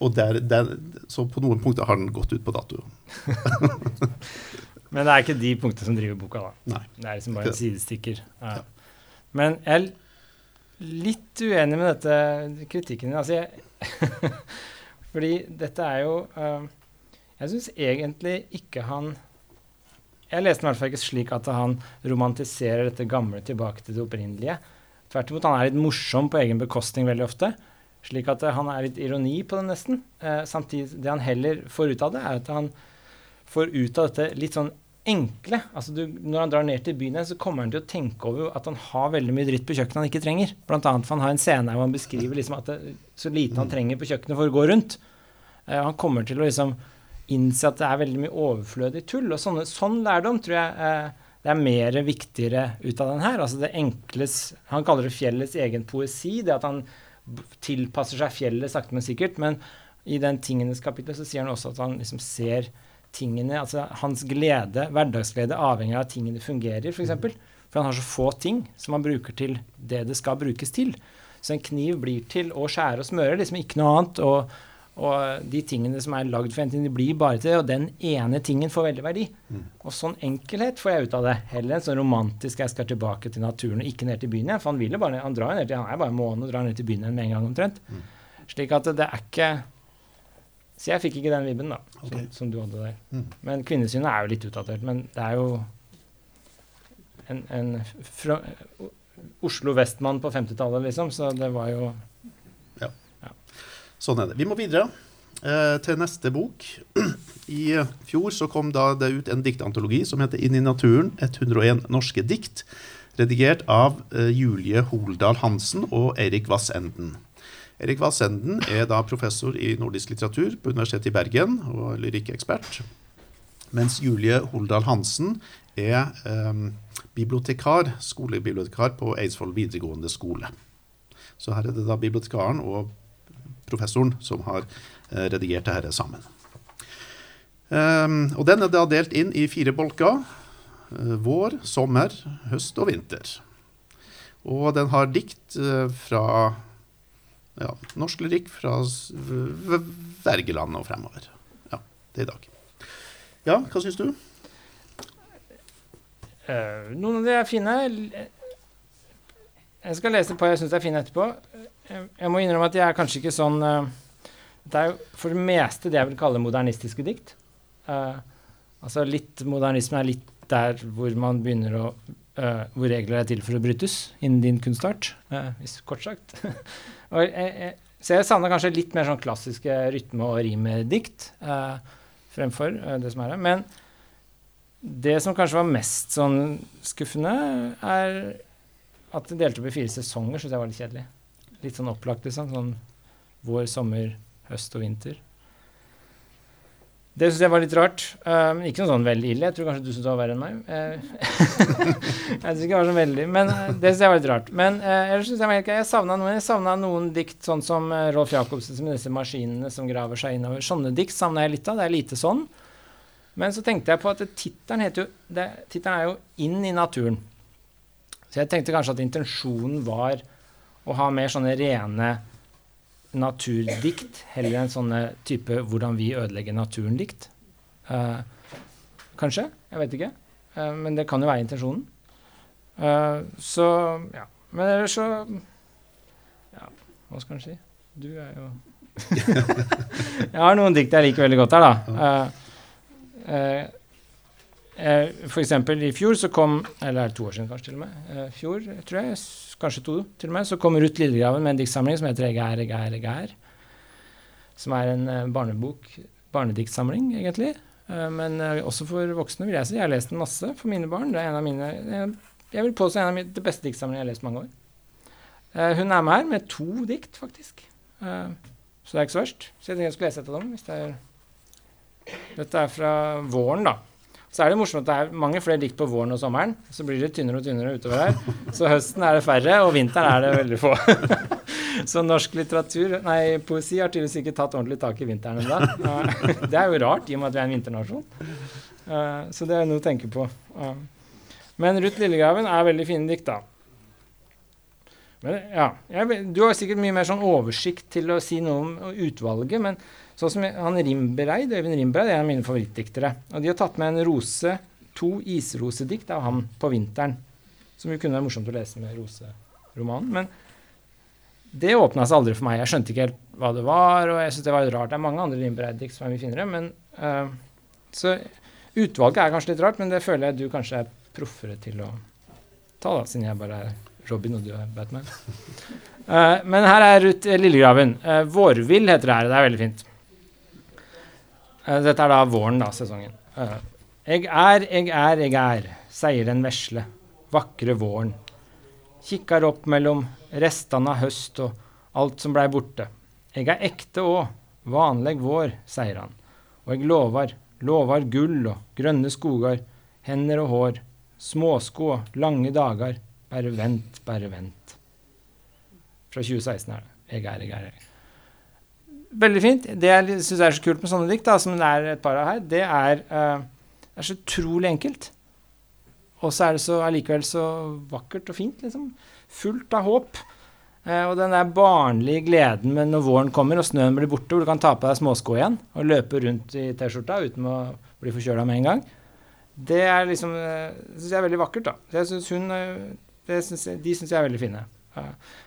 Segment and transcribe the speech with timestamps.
[0.00, 0.76] Og der, der,
[1.12, 2.84] så på noen punkter har den gått ut på dato.
[4.90, 6.74] Men det er ikke de punktene som driver boka, da.
[6.74, 6.84] Nei.
[6.96, 8.22] Det er liksom bare en sidestikker.
[8.42, 8.54] Ja.
[9.38, 9.88] Men jeg er
[10.80, 13.18] litt uenig med dette kritikken din.
[13.20, 14.30] Altså, jeg
[15.12, 16.66] Fordi dette er jo uh,
[17.40, 19.14] Jeg syns egentlig ikke han
[20.30, 23.96] Jeg leste den i hvert fall ikke slik at han romantiserer dette gamle tilbake til
[23.96, 24.58] det opprinnelige.
[25.10, 27.48] Tvert imot, han er litt morsom på egen bekostning veldig ofte.
[28.06, 30.04] Slik at uh, han er litt ironi på det, nesten.
[30.22, 32.70] Uh, samtidig, det han heller får ut av det, er at han
[33.50, 34.70] får ut av dette litt sånn
[35.10, 35.62] enkle.
[35.72, 38.50] Altså du, når han drar ned til byen, så kommer han til å tenke over
[38.56, 40.54] at han har veldig mye dritt på kjøkkenet han ikke trenger.
[40.68, 43.58] Blant annet for han har en scene hvor han beskriver liksom at det, så lite
[43.60, 44.98] han trenger på kjøkkenet for å gå rundt.
[45.66, 46.76] Uh, han kommer til å liksom
[47.30, 49.30] innse at det er veldig mye overflødig tull.
[49.32, 53.40] Og sånne, sånn lærdom tror jeg uh, det er mer viktigere ut av den her.
[53.40, 56.40] Altså det enkles Han kaller det fjellets egen poesi.
[56.44, 56.82] Det at han
[57.64, 59.40] tilpasser seg fjellet sakte, men sikkert.
[59.40, 59.56] Men
[60.04, 62.68] i den tingenes kapittel så sier han også at han liksom ser
[63.12, 66.96] tingene Altså hans glede, hverdagsglede, avhenger av at tingene fungerer, f.eks.
[66.96, 67.36] For, eksempel.
[67.68, 70.94] for han har så få ting som han bruker til det det skal brukes til.
[71.40, 74.20] Så en kniv blir til å skjære og smøre, liksom ikke noe annet.
[74.24, 74.58] Og
[75.00, 77.68] Og de tingene som er lagd for en ting, de blir bare til det, og
[77.68, 79.22] den ene tingen får veldig verdi.
[79.48, 79.62] Mm.
[79.86, 81.36] Og sånn enkelhet får jeg ut av det.
[81.54, 84.60] Heller enn sånn romantisk 'jeg skal tilbake til naturen' og ikke ned til byen igjen.
[84.60, 86.44] For han vil jo bare, han drar jo ned til, han er bare en måned
[86.44, 87.80] og drar ned til byen igjen med en gang omtrent.
[87.88, 88.02] Mm.
[88.48, 89.62] Slik at det er ikke
[90.80, 92.30] Så jeg fikk ikke den vibben, da, som, Ok.
[92.32, 92.94] som du hadde der.
[93.12, 93.26] Mm.
[93.44, 94.86] Men kvinnesynet er jo litt utdatert.
[94.86, 95.48] Men det er jo
[97.28, 97.68] en, en
[98.00, 98.38] fra,
[99.44, 101.12] Oslo Vestmann på 50-tallet, liksom.
[101.12, 101.92] Så det var jo
[102.80, 102.88] Ja,
[104.00, 104.38] Sånn er det.
[104.40, 104.86] Vi må videre
[105.44, 106.64] eh, til neste bok.
[107.50, 111.90] I fjor så kom da det ut en diktantologi som heter 'Inn i naturen 101
[111.92, 112.64] norske dikt',
[113.20, 117.18] redigert av eh, Julie Holdal Hansen og Eirik Vassenden.
[117.80, 122.82] Erik Valsenden er da professor i nordisk litteratur på Universitetet i Bergen og lyrikkekspert.
[123.76, 125.38] Mens Julie Holdal Hansen
[125.80, 126.64] er eh,
[127.16, 130.50] bibliotekar, skolebibliotekar på Eidsvoll videregående skole.
[131.40, 132.90] Så her er det da bibliotekaren og
[133.70, 136.20] professoren som har eh, redigert det her sammen.
[137.70, 140.20] Ehm, og den er da delt inn i fire bolker.
[140.90, 142.12] Eh, vår, sommer,
[142.50, 143.38] høst og vinter.
[144.44, 146.24] Og den har dikt eh, fra
[147.58, 149.84] ja, norsk lyrikk fra s- v- v-
[150.24, 151.26] Wergeland og fremover.
[151.72, 151.80] Ja,
[152.14, 152.48] det er i dag.
[153.48, 154.10] Ja, hva syns du?
[156.50, 157.74] Uh, noen av de er fine.
[159.80, 161.26] Jeg skal lese et par jeg syns er fine etterpå.
[161.90, 163.86] Jeg, jeg må innrømme at jeg er kanskje ikke sånn uh,
[164.70, 167.34] Det er for det meste det jeg vil kalle modernistiske dikt.
[167.88, 168.18] Uh,
[168.84, 171.84] altså litt modernisme er litt der hvor man begynner å
[172.34, 176.34] eh, Hvor regler er til for å brytes innen din kunstart, eh, hvis kort sagt.
[177.10, 181.96] og jeg, så jeg savner kanskje litt mer sånn klassiske rytme- og rimedikt eh,
[182.32, 183.40] fremfor eh, det som er her.
[183.44, 183.64] Men
[184.80, 186.38] det som kanskje var mest sånn
[186.86, 187.34] skuffende,
[187.84, 188.20] er
[189.12, 191.04] at det delte opp i fire sesonger, syns jeg var litt kjedelig.
[191.60, 192.54] Litt sånn opplagt, liksom.
[192.54, 192.70] Sånn
[193.44, 194.14] vår, sommer,
[194.48, 195.18] høst og vinter.
[197.18, 198.04] Det syns jeg var litt rart.
[198.22, 199.48] Um, ikke noe sånn veldig ille.
[199.48, 200.60] Jeg tror kanskje du syns det var verre enn meg.
[200.70, 200.94] Uh,
[202.36, 204.52] jeg syns ikke det var så veldig Men uh, det syns jeg var litt rart.
[204.62, 208.78] Men uh, ellers syns jeg, var jeg savna noen, noen dikt, sånn som Rolf Jacobsen
[208.86, 210.62] med disse maskinene som graver seg innover.
[210.64, 211.82] Sånne dikt savna jeg litt av.
[211.82, 212.46] Det er lite sånn.
[213.40, 217.18] Men så tenkte jeg på at Tittelen er jo 'Inn i naturen'.
[218.30, 220.22] Så jeg tenkte kanskje at intensjonen var
[220.86, 222.10] å ha mer sånne rene
[223.12, 227.28] naturdikt, heller enn sånne type 'hvordan vi ødelegger naturen'-dikt.
[227.90, 228.22] Uh,
[229.18, 229.50] kanskje.
[229.70, 230.10] Jeg vet ikke.
[230.56, 231.86] Uh, men det kan jo være intensjonen.
[232.78, 233.66] Uh, så
[234.14, 234.26] ja.
[234.52, 235.06] Men ellers så
[236.54, 236.66] Ja,
[237.10, 237.56] hva skal en si?
[238.00, 238.48] Du er jo
[240.34, 242.00] Jeg har noen dikt jeg liker veldig godt her, da.
[242.06, 243.62] Eh, eh,
[244.76, 247.78] eh, for eksempel i fjor så kom Eller er det to år siden, kanskje, til
[247.78, 247.94] og med.
[248.10, 249.20] Eh, fjor, tror jeg.
[249.60, 250.48] Kanskje to, til og med.
[250.48, 253.34] Så kom Ruth Lillegraven med en diktsamling som heter 'Jeg er, jeg er, jeg er'.
[254.56, 255.84] Som er en eh, barnebok,
[256.32, 257.54] barnediktsamling, egentlig.
[257.88, 259.74] Eh, men eh, også for voksne, vil jeg si.
[259.74, 261.12] Jeg har lest den masse for mine barn.
[261.12, 262.16] Det er en av mine
[262.52, 264.48] Jeg, vil påstå en av mine, det beste diktsamlingene jeg har lest mange år.
[265.52, 267.66] Hun er med her med to dikt, faktisk.
[268.00, 269.52] Så det er ikke så verst.
[269.60, 270.50] Så jeg tenkte jeg skulle lese et av dem.
[270.50, 270.94] Hvis det er
[272.36, 272.92] Dette er fra
[273.22, 273.76] våren, da.
[274.30, 276.52] Så er det morsomt at det er mange flere dikt på våren og sommeren.
[276.70, 278.36] Så blir det tynnere og tynnere utover her.
[278.54, 280.70] Så høsten er det færre, og vinteren er det veldig få.
[281.90, 285.58] så norsk litteratur, nei, poesi har tydeligvis ikke tatt ordentlig tak i vinteren ennå.
[286.46, 288.06] Det er jo rart, i og med at vi er en vinternasjon.
[288.86, 290.28] Eh, så det er noe å tenke på.
[291.60, 293.40] Men Ruth Lillegraven er veldig fine dikt, da.
[295.20, 299.00] Men ja, jeg, Du har sikkert mye mer sånn oversikt til å si noe om
[299.06, 299.78] utvalget, men
[300.18, 303.12] sånn som han Rimbereid, Øyvind Rimbereid er en av mine favorittdiktere.
[303.34, 304.56] Og de har tatt med en rose,
[304.96, 307.16] to isrosedikt av ham på vinteren.
[307.80, 310.10] Som jo kunne være morsomt å lese med roseromanen.
[310.16, 310.30] Men
[311.50, 312.60] det åpna seg aldri for meg.
[312.60, 314.92] Jeg skjønte ikke helt hva det var, og jeg syntes det var litt rart.
[314.92, 317.32] Det er mange andre Rimbereid-dikt som er mye finere, men uh,
[317.96, 318.16] Så
[318.78, 321.90] utvalget er kanskje litt rart, men det føler jeg du kanskje er proffere til å
[322.80, 323.72] ta, da, siden jeg bare er
[324.10, 325.06] Robin og du er Batman.
[326.10, 327.96] Uh, men her er Ruth Lillegraven.
[328.04, 329.28] Uh, Vårvill heter det her.
[329.30, 329.84] Det er veldig fint.
[331.66, 333.14] Uh, dette er da våren, da, sesongen.
[334.10, 336.82] Eg er, eg er, eg er, sier den vesle,
[337.30, 338.14] vakre våren.
[339.06, 340.02] Kikkar opp mellom
[340.42, 342.88] restene av høst og alt som blei borte.
[343.36, 344.32] Eg er ekte òg,
[344.70, 346.16] vanleg vår, sier han.
[346.66, 349.62] Og eg lovar, lovar gull og grønne skogar,
[350.06, 350.82] hender og hår,
[351.20, 352.98] småsko og lange dager,
[353.30, 354.74] bare vent, bare vent.
[356.10, 356.96] Fra 2016 er det.
[357.10, 358.98] Jeg er, jeg er, jeg.
[359.22, 359.70] Veldig fint.
[359.82, 362.18] Det jeg syns er så kult med sånne dikt, da, som det er et par
[362.18, 365.10] av her, det er, uh, det er så utrolig enkelt.
[366.20, 367.44] Og så er det så allikevel så
[367.90, 368.90] vakkert og fint, liksom.
[369.40, 370.20] Fullt av håp.
[370.88, 374.44] Eh, og den der barnlige gleden med når våren kommer og snøen blir borte, hvor
[374.44, 377.56] du kan ta på deg småsko igjen og løpe rundt i T-skjorta uten å
[378.00, 378.80] bli forkjøla med en gang,
[379.70, 381.68] det er liksom eh, synes jeg er veldig vakkert.
[381.68, 381.74] da.
[381.90, 382.76] Så jeg synes hun, eh,
[383.46, 384.64] synes jeg, De syns jeg er veldig fine.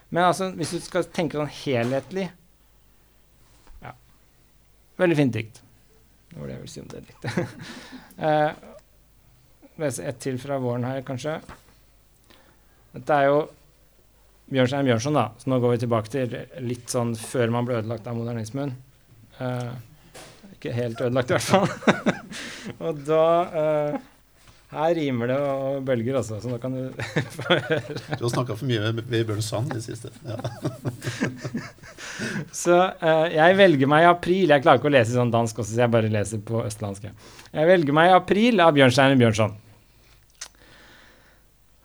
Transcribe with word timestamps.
Men 0.10 0.24
altså, 0.24 0.50
hvis 0.56 0.72
du 0.72 0.80
skal 0.84 1.08
tenke 1.14 1.40
sånn 1.40 1.52
helhetlig 1.52 2.30
Ja. 3.84 3.94
Veldig 5.02 5.18
fint 5.20 5.36
dikt. 5.36 5.60
Det 6.30 6.40
var 6.40 6.48
det 6.50 6.56
jeg 6.56 6.64
ville 6.64 6.74
si 6.74 6.82
om 6.82 6.88
det 6.94 7.02
diktet. 7.10 7.58
eh, 8.30 8.52
lese 9.82 10.06
ett 10.10 10.22
til 10.24 10.40
fra 10.42 10.58
våren 10.62 10.86
her, 10.88 11.04
kanskje. 11.06 11.36
Dette 12.94 13.18
er 13.18 13.30
jo 13.30 13.44
Bjørnstein 14.54 14.86
Bjørnson, 14.86 15.18
da. 15.18 15.28
Så 15.38 15.50
nå 15.50 15.60
går 15.62 15.76
vi 15.76 15.82
tilbake 15.84 16.14
til 16.14 16.34
litt 16.66 16.92
sånn 16.94 17.14
før 17.18 17.54
man 17.54 17.68
ble 17.68 17.80
ødelagt 17.82 18.10
av 18.10 18.18
modernismen. 18.18 18.74
Uh, 19.40 19.74
ikke 20.54 20.74
helt 20.76 21.02
ødelagt, 21.02 21.32
i 21.32 21.38
hvert 21.38 21.48
fall. 21.48 21.70
og 22.86 23.00
da 23.08 23.24
eh, 23.62 23.96
Her 24.74 24.96
rimer 24.98 25.30
det 25.30 25.38
og 25.38 25.84
bølger, 25.86 26.16
altså, 26.18 26.40
så 26.42 26.50
nå 26.50 26.58
kan 26.62 26.74
du 26.74 26.90
få 27.38 27.44
høre. 27.54 27.80
Du 28.18 28.26
har 28.26 28.34
snakka 28.34 28.58
for 28.58 28.66
mye 28.70 28.82
med 28.90 29.04
Vebjørn 29.12 29.46
Sand 29.46 29.74
i 29.74 29.78
det 29.78 29.86
siste. 29.86 30.10
Ja. 30.26 30.38
Så 32.54 32.76
uh, 32.78 33.28
jeg 33.34 33.56
velger 33.58 33.90
meg 33.90 34.04
i 34.04 34.10
april 34.10 34.52
Jeg 34.52 34.62
klarer 34.62 34.78
ikke 34.78 34.90
å 34.90 34.94
lese 34.94 35.16
sånn 35.16 35.32
dansk 35.34 35.64
også, 35.64 35.74
så 35.74 35.82
jeg 35.82 35.94
bare 35.94 36.12
leser 36.14 36.42
på 36.46 36.62
østlandske. 36.62 37.10
Jeg 37.54 37.70
velger 37.70 37.96
meg 37.98 38.12
i 38.12 38.16
april 38.16 38.62
av 38.64 38.74
Bjørnstein 38.76 39.18
Bjørnson. 39.18 39.56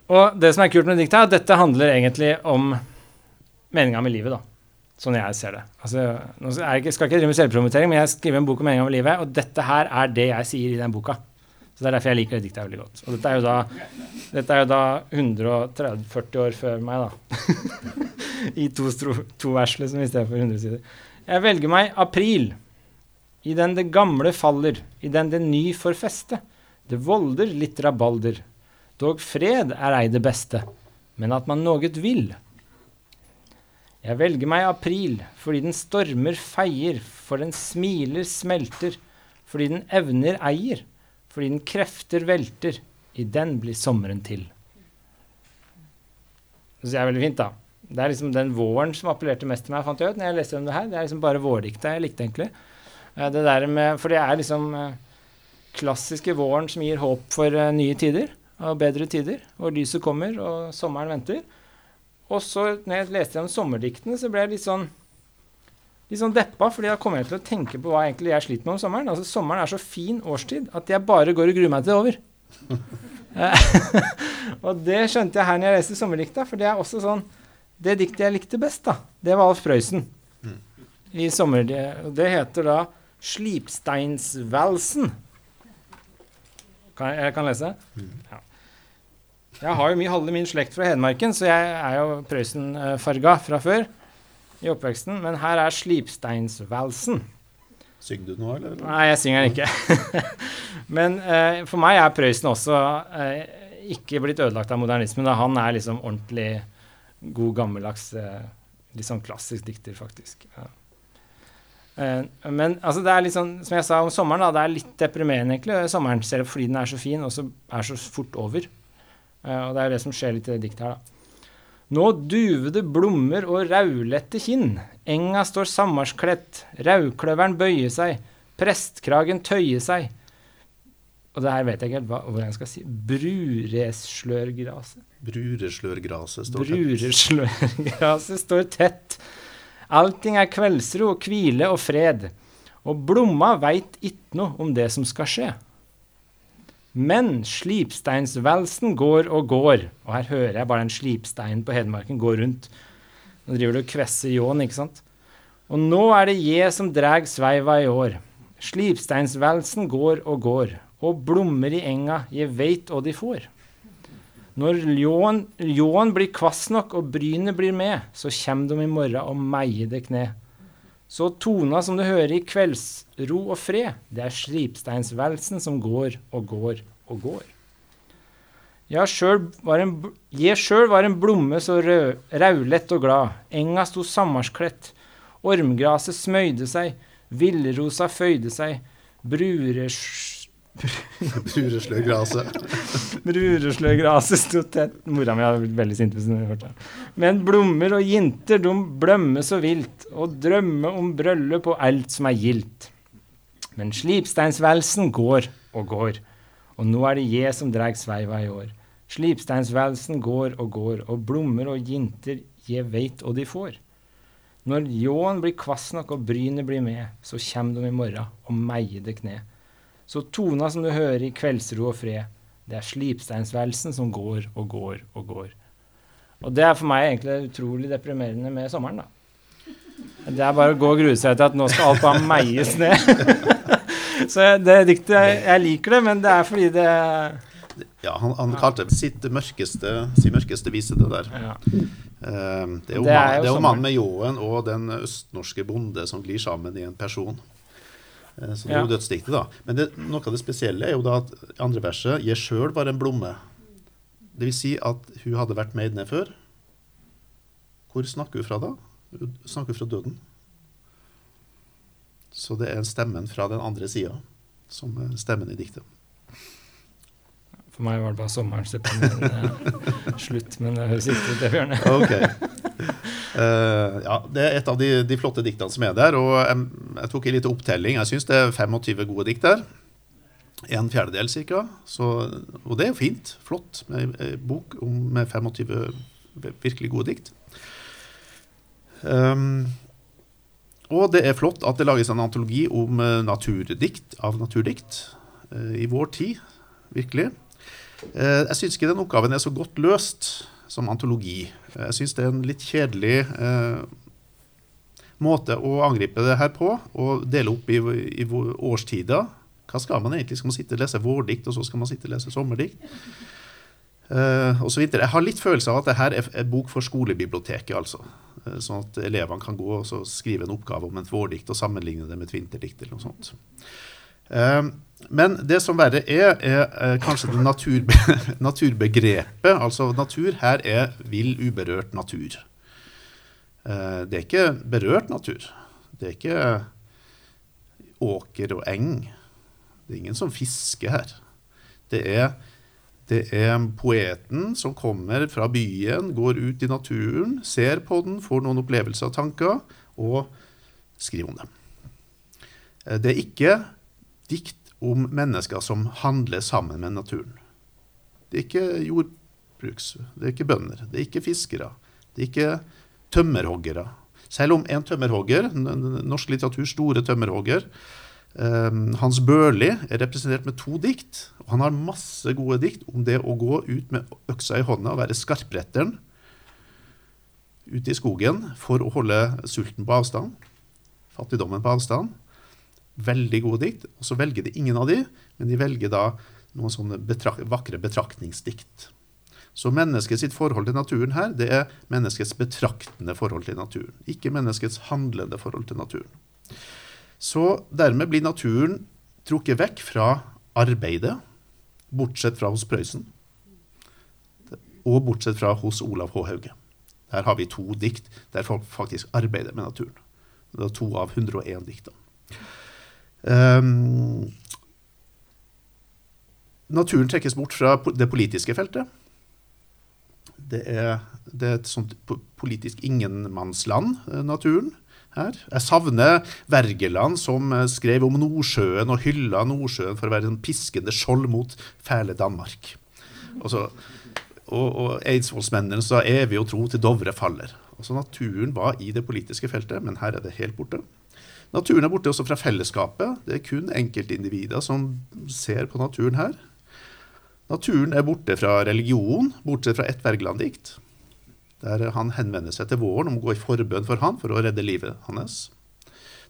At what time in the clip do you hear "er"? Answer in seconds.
0.65-0.71, 1.17-1.27, 10.01-10.13, 11.93-11.95, 13.29-13.37, 14.41-14.57, 29.71-29.95, 47.01-47.09, 48.03-48.11, 50.97-51.07, 54.21-54.37, 69.63-69.69, 71.95-72.01, 76.65-76.81, 91.77-91.95, 95.65-95.75, 101.99-102.13, 105.59-105.75, 113.11-113.25, 114.63-114.75, 116.79-116.89, 117.75-117.87, 119.83-119.95, 140.37-140.49, 156.17-156.31, 174.27-174.35, 202.29-202.37, 207.07-207.19, 222.79-222.85, 226.65-226.75, 230.45-230.53, 236.31-236.47, 242.95-242.99, 243.13-243.21, 243.49-243.53, 248.75-248.85, 250.87-250.95, 262.69-262.83, 265.01-265.17, 274.43-274.57, 275.87-275.95, 278.39-278.55, 282.87-282.91, 291.23-291.37, 299.35-299.43, 302.25-302.31, 316.07-316.29, 326.11-326.35, 326.43-326.65, 330.67-330.91, 334.19-334.25, 336.07-336.15, 339.95-340.01, 342.05-342.35, 343.33-343.55, 353.15-353.23, 358.37-358.45, 360.27-360.33, 360.99-361.07, 362.23-362.29, 369.89-370.01, 391.51-391.71, 410.65-410.73, 420.65-420.99, 421.47-421.57, 440.17-440.23, 441.87-441.89, 443.39-443.45, 447.97-448.05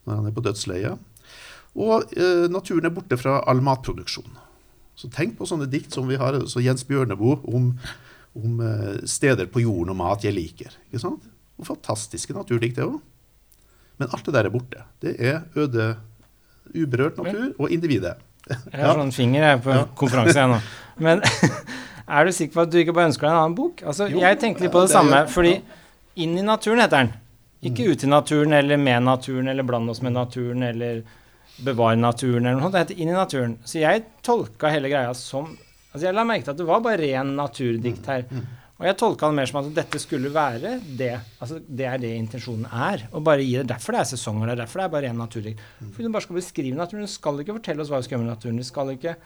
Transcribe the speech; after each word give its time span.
når 0.08 0.16
han 0.16 0.30
er 0.30 0.36
på 0.36 0.44
dødsleiet. 0.46 1.26
Og 1.80 2.14
eh, 2.16 2.46
naturen 2.50 2.88
er 2.88 2.96
borte 2.96 3.20
fra 3.20 3.42
all 3.52 3.60
matproduksjon. 3.62 4.40
Så 5.00 5.12
tenk 5.12 5.36
på 5.38 5.48
sånne 5.48 5.68
dikt 5.70 5.94
som 5.96 6.08
vi 6.10 6.18
har, 6.20 6.40
så 6.50 6.64
Jens 6.64 6.86
Bjørneboe 6.88 7.42
om, 7.52 7.70
om 8.40 8.64
eh, 8.64 9.04
steder 9.08 9.52
på 9.52 9.64
jorden 9.64 9.94
og 9.94 10.00
mat 10.00 10.26
jeg 10.26 10.36
liker. 10.36 10.74
Ikke 10.88 11.04
sant? 11.04 11.28
Og 11.60 11.68
fantastiske 11.68 12.34
naturdikt, 12.36 12.80
det 12.80 12.88
òg. 12.88 12.98
Men 14.00 14.08
alt 14.16 14.26
det 14.26 14.34
der 14.34 14.46
er 14.48 14.54
borte. 14.54 14.84
Det 15.04 15.16
er 15.20 15.42
øde, 15.60 15.90
uberørt 16.76 17.18
natur 17.18 17.54
og 17.60 17.72
individet. 17.74 18.16
Jeg 18.50 18.82
har 18.82 18.96
sånn 18.98 19.12
finger 19.14 19.44
jeg 19.46 19.62
på 19.66 19.76
konferanse 20.00 20.38
jeg 20.40 20.50
nå. 20.50 20.60
Men 21.06 21.22
er 22.10 22.26
du 22.26 22.32
sikker 22.34 22.54
på 22.56 22.64
at 22.66 22.72
du 22.74 22.78
ikke 22.82 22.96
bare 22.98 23.10
ønsker 23.12 23.28
deg 23.28 23.34
en 23.36 23.42
annen 23.44 23.58
bok? 23.58 23.84
Altså, 23.86 24.08
Jo, 24.10 24.22
jeg 24.24 24.40
tenkte 24.42 24.64
litt 24.66 24.74
på 24.74 24.82
det 24.82 24.90
det 24.90 24.96
samme, 24.96 25.20
gjør- 25.24 25.34
fordi 25.36 25.56
Inn 26.20 26.34
i 26.38 26.42
naturen 26.44 26.82
heter 26.82 26.98
den. 27.06 27.12
Ikke 27.64 27.84
Mm. 27.86 27.92
ut 27.92 28.04
i 28.04 28.08
naturen 28.08 28.54
eller 28.54 28.78
med 28.78 29.04
naturen 29.04 29.48
eller 29.48 29.64
bland 29.64 29.90
oss 29.90 30.02
med 30.02 30.12
naturen 30.14 30.64
eller 30.64 31.04
bevare 31.64 31.96
naturen 32.00 32.46
eller 32.46 32.58
noe 32.60 32.66
sånt. 32.70 32.74
Det 32.74 32.82
heter 32.88 33.00
Inn 33.04 33.10
i 33.10 33.16
naturen. 33.16 33.58
Så 33.64 33.80
jeg 33.80 34.04
tolka 34.24 34.70
hele 34.74 34.90
greia 34.92 35.14
som 35.16 35.58
Altså, 35.94 36.06
jeg 36.06 36.14
la 36.14 36.24
merke 36.24 36.44
til 36.46 36.52
at 36.52 36.58
det 36.58 36.66
var 36.68 36.82
bare 36.86 36.98
ren 37.02 37.32
naturdikt 37.36 38.06
her. 38.06 38.22
Mm. 38.30 38.44
Og 38.80 38.86
jeg 38.88 38.96
tolka 38.96 39.28
det 39.28 39.36
mer 39.36 39.50
som 39.50 39.58
at 39.60 39.74
dette 39.76 40.00
skulle 40.00 40.30
være 40.32 40.78
det. 40.96 41.12
Altså, 41.44 41.58
det 41.60 41.88
er 41.90 42.00
det 42.00 42.14
intensjonen 42.16 42.70
er. 42.72 43.10
Og 43.12 43.26
bare 43.28 43.44
gi 43.44 43.58
det. 43.58 43.66
Derfor 43.74 43.98
det 43.98 44.06
er 44.06 44.08
sesonger. 44.14 44.48
Det 44.48 44.54
er 44.54 44.62
derfor 44.62 44.80
det 44.80 44.86
er 44.86 44.94
bare 44.94 45.10
én 45.12 45.20
naturlig. 45.20 45.58
For 45.82 45.90
Fordi 45.98 46.08
du 46.08 46.14
bare 46.16 46.24
skal 46.24 46.40
beskrive 46.40 46.80
naturen. 46.80 47.04
Du 47.04 47.12
skal 47.12 47.44
ikke 47.44 47.58
fortelle 47.58 47.84
oss 47.84 47.92
hva 47.92 48.00
vi 48.00 48.08
skal 48.08 48.16
gjøre 48.16 48.24
med 48.24 48.32
naturen. 48.32 48.64
Du 48.64 48.68
skal 48.70 48.94
ikke 48.96 49.18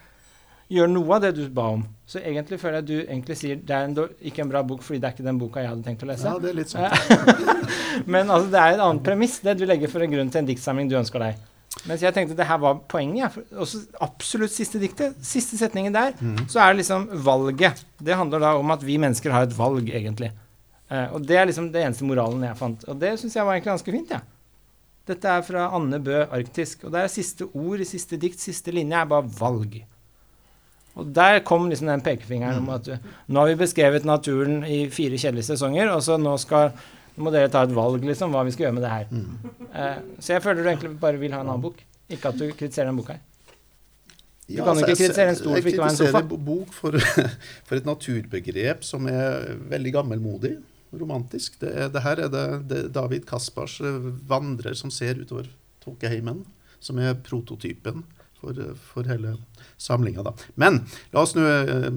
gjøre 0.73 0.89
noe 0.89 1.13
av 1.19 1.21
det 1.27 1.31
du 1.37 1.43
ba 1.53 1.67
om. 1.75 1.85
Så 2.09 2.23
egentlig 2.23 2.57
føler 2.63 2.79
jeg 2.79 2.85
at 2.87 2.89
du 2.89 2.97
egentlig 3.03 3.37
sier 3.37 3.61
det 3.61 3.77
er 3.77 3.91
en, 3.91 4.17
ikke 4.25 4.41
en 4.41 4.53
bra 4.55 4.63
bok 4.65 4.81
fordi 4.81 5.03
det 5.03 5.11
er 5.11 5.15
ikke 5.19 5.29
den 5.29 5.41
boka 5.45 5.61
jeg 5.61 5.69
hadde 5.69 5.85
tenkt 5.85 6.05
å 6.07 6.09
lese. 6.09 6.33
Ja, 6.33 6.41
det 6.41 6.49
er 6.49 6.57
litt 6.57 6.73
sånn. 6.73 6.89
Men 8.15 8.33
altså, 8.33 8.49
det 8.55 8.61
er 8.61 8.77
et 8.79 8.85
annet 8.89 9.05
premiss, 9.05 9.37
det 9.45 9.59
du 9.59 9.67
legger 9.69 9.91
for 9.91 10.01
en 10.01 10.17
grunn 10.17 10.33
til 10.33 10.41
en 10.41 10.49
diktsamling 10.49 10.89
du 10.89 10.97
ønsker 10.97 11.27
deg. 11.27 11.49
Mens 11.89 12.03
jeg 12.05 12.15
tenkte 12.15 12.37
det 12.37 12.47
her 12.47 12.59
var 12.63 12.77
poenget. 12.87 13.33
For 13.33 13.63
Også 13.65 13.81
absolutt 14.05 14.53
siste 14.53 14.79
diktet, 14.79 15.17
siste 15.25 15.57
setningen 15.59 15.95
der, 15.95 16.13
så 16.47 16.61
er 16.61 16.71
det 16.71 16.83
liksom 16.83 17.09
valget. 17.25 17.83
Det 17.99 18.15
handler 18.15 18.39
da 18.39 18.53
om 18.59 18.71
at 18.71 18.85
vi 18.85 18.99
mennesker 19.01 19.33
har 19.33 19.47
et 19.47 19.57
valg, 19.57 19.89
egentlig. 19.89 20.31
Eh, 20.89 21.09
og 21.13 21.25
det 21.27 21.39
er 21.39 21.49
liksom 21.49 21.71
det 21.73 21.83
eneste 21.83 22.07
moralen 22.07 22.45
jeg 22.45 22.59
fant. 22.59 22.85
Og 22.87 22.99
det 23.01 23.17
syns 23.19 23.35
jeg 23.35 23.45
var 23.45 23.57
egentlig 23.57 23.73
ganske 23.73 23.95
fint, 23.97 24.13
jeg. 24.15 24.21
Ja. 24.21 24.29
Dette 25.03 25.27
er 25.27 25.41
fra 25.43 25.65
Anne 25.75 25.99
Bø 25.99 26.21
Arktisk. 26.31 26.85
Og 26.87 26.93
det 26.93 27.01
er 27.03 27.11
siste 27.11 27.49
ord 27.51 27.81
i 27.83 27.87
siste 27.87 28.19
dikt, 28.19 28.39
siste 28.39 28.71
linje 28.71 29.01
er 29.01 29.09
bare 29.09 29.27
valg. 29.39 29.81
Og 30.95 31.09
der 31.09 31.41
kom 31.43 31.65
liksom 31.67 31.89
den 31.89 32.03
pekefingeren 32.05 32.61
om 32.61 32.69
at 32.75 32.85
du, 32.85 32.93
nå 33.27 33.41
har 33.41 33.49
vi 33.49 33.61
beskrevet 33.63 34.05
naturen 34.05 34.61
i 34.63 34.85
fire 34.93 35.17
kjedelige 35.17 35.49
sesonger, 35.49 35.89
og 35.89 36.03
så 36.05 36.19
nå 36.21 36.35
skal 36.39 36.69
nå 37.13 37.25
må 37.27 37.33
dere 37.33 37.51
ta 37.51 37.61
et 37.67 37.73
valg, 37.75 38.05
liksom, 38.07 38.33
hva 38.33 38.41
vi 38.47 38.53
skal 38.55 38.67
gjøre 38.67 38.77
med 38.77 38.85
det 38.85 38.91
her. 38.93 39.11
Mm. 39.13 39.53
Uh, 39.69 40.17
så 40.17 40.35
jeg 40.35 40.43
føler 40.45 40.63
du 40.63 40.69
egentlig 40.71 40.91
bare 41.01 41.21
vil 41.21 41.35
ha 41.35 41.43
en 41.43 41.51
annen 41.51 41.63
bok. 41.63 41.83
Ikke 42.11 42.31
at 42.33 42.39
du 42.39 42.47
kritiserer 42.49 42.89
den 42.89 42.99
boka 42.99 43.17
her. 43.17 43.23
Du 44.43 44.57
Ja, 44.57 44.65
kan 44.65 44.75
jo 44.75 44.83
altså, 44.83 44.87
ikke 44.89 44.99
kritisere 44.99 45.31
en 45.31 45.37
stol 45.39 45.53
for 45.55 45.69
ikke 45.69 45.79
å 45.79 45.83
være 45.83 45.93
en 45.93 45.99
sofa. 45.99 46.19
Jeg 46.19 46.27
kritiserer 46.27 46.39
en 46.39 46.47
bok 46.49 46.73
for, 46.75 46.97
for 47.69 47.79
et 47.79 47.87
naturbegrep 47.87 48.83
som 48.87 49.07
er 49.07 49.53
veldig 49.71 49.93
gammelmodig, 49.95 50.55
romantisk. 50.99 51.55
Det, 51.61 51.69
er, 51.71 51.93
det 51.93 52.03
her 52.03 52.25
er 52.25 52.33
det, 52.33 52.47
det 52.69 52.81
David 52.93 53.23
Kaspars 53.29 53.79
eh, 53.81 54.09
vandrer 54.29 54.75
som 54.77 54.91
ser 54.93 55.21
utover 55.21 55.47
tåkeheimen, 55.85 56.43
som 56.83 56.99
er 56.99 57.15
prototypen 57.23 58.03
for, 58.43 58.61
for 58.91 59.07
hele 59.09 59.37
samlinga. 59.81 60.25
Da. 60.27 60.35
Men 60.59 60.81
la 61.15 61.23
oss 61.23 61.35
nå 61.37 61.43
eh, 61.47 61.89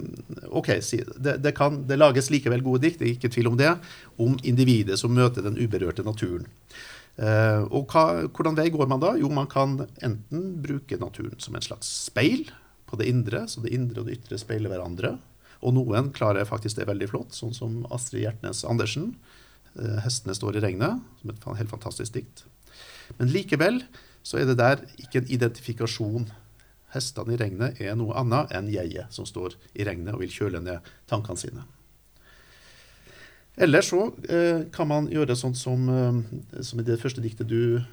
OK, 0.55 0.77
si, 0.85 1.03
det, 1.17 1.39
det, 1.45 1.53
kan, 1.59 1.83
det 1.91 1.99
lages 1.99 2.31
likevel 2.33 2.65
gode 2.65 2.87
dikt, 2.87 3.01
det 3.03 3.09
er 3.09 3.15
ikke 3.17 3.33
tvil 3.35 3.51
om 3.53 3.59
det, 3.59 3.73
om 4.23 4.39
individet 4.47 4.99
som 5.01 5.15
møter 5.15 5.45
den 5.47 5.59
uberørte 5.59 6.07
naturen. 6.07 6.47
Uh, 7.17 7.65
og 7.73 7.89
hva, 7.89 8.27
hvordan 8.29 8.59
vei 8.59 8.67
går 8.69 8.91
man 8.91 9.01
da? 9.01 9.15
Jo, 9.17 9.31
man 9.33 9.49
kan 9.49 9.79
enten 10.05 10.51
bruke 10.61 10.99
naturen 11.01 11.39
som 11.41 11.57
en 11.57 11.65
slags 11.65 11.89
speil 12.11 12.51
på 12.87 12.99
det 13.01 13.09
indre, 13.09 13.47
så 13.49 13.63
det 13.65 13.73
indre 13.73 14.03
og 14.03 14.11
det 14.11 14.19
ytre 14.19 14.39
speiler 14.41 14.73
hverandre. 14.73 15.15
Og 15.65 15.73
noen 15.79 16.11
klarer 16.17 16.45
faktisk 16.49 16.77
det 16.77 16.89
veldig 16.91 17.09
flott, 17.09 17.33
sånn 17.33 17.57
som 17.57 17.79
Astrid 17.95 18.27
Hjertnes 18.27 18.61
Andersen. 18.69 19.15
Eh, 19.81 19.97
'Hestene 20.05 20.37
står 20.37 20.59
i 20.59 20.65
regnet', 20.67 21.01
som 21.23 21.33
et 21.33 21.49
helt 21.63 21.73
fantastisk 21.73 22.19
dikt. 22.19 22.45
Men 23.19 23.33
likevel 23.33 23.81
så 24.27 24.41
er 24.41 24.49
det 24.49 24.59
der 24.59 24.83
ikke 24.99 25.23
en 25.23 25.31
identifikasjon. 25.31 26.27
Hestene 26.95 27.35
i 27.35 27.39
regnet 27.39 27.81
er 27.83 27.95
noe 27.99 28.17
annet 28.19 28.51
enn 28.57 28.71
jeget 28.73 29.15
som 29.15 29.27
står 29.29 29.55
i 29.79 29.87
regnet 29.87 30.15
og 30.15 30.23
vil 30.25 30.33
kjøle 30.33 30.63
ned 30.65 30.87
tankene 31.11 31.39
sine. 31.39 31.67
Eller 33.57 33.85
så 33.87 34.11
eh, 34.29 34.67
kan 34.75 34.89
man 34.91 35.07
gjøre 35.09 35.37
sånn 35.39 35.55
som, 35.57 35.87
eh, 35.89 36.61
som 36.61 36.81
i 36.81 36.85
det 36.85 36.99
første 37.01 37.23
diktet 37.25 37.49
du 37.49 37.79
eh, 37.79 37.87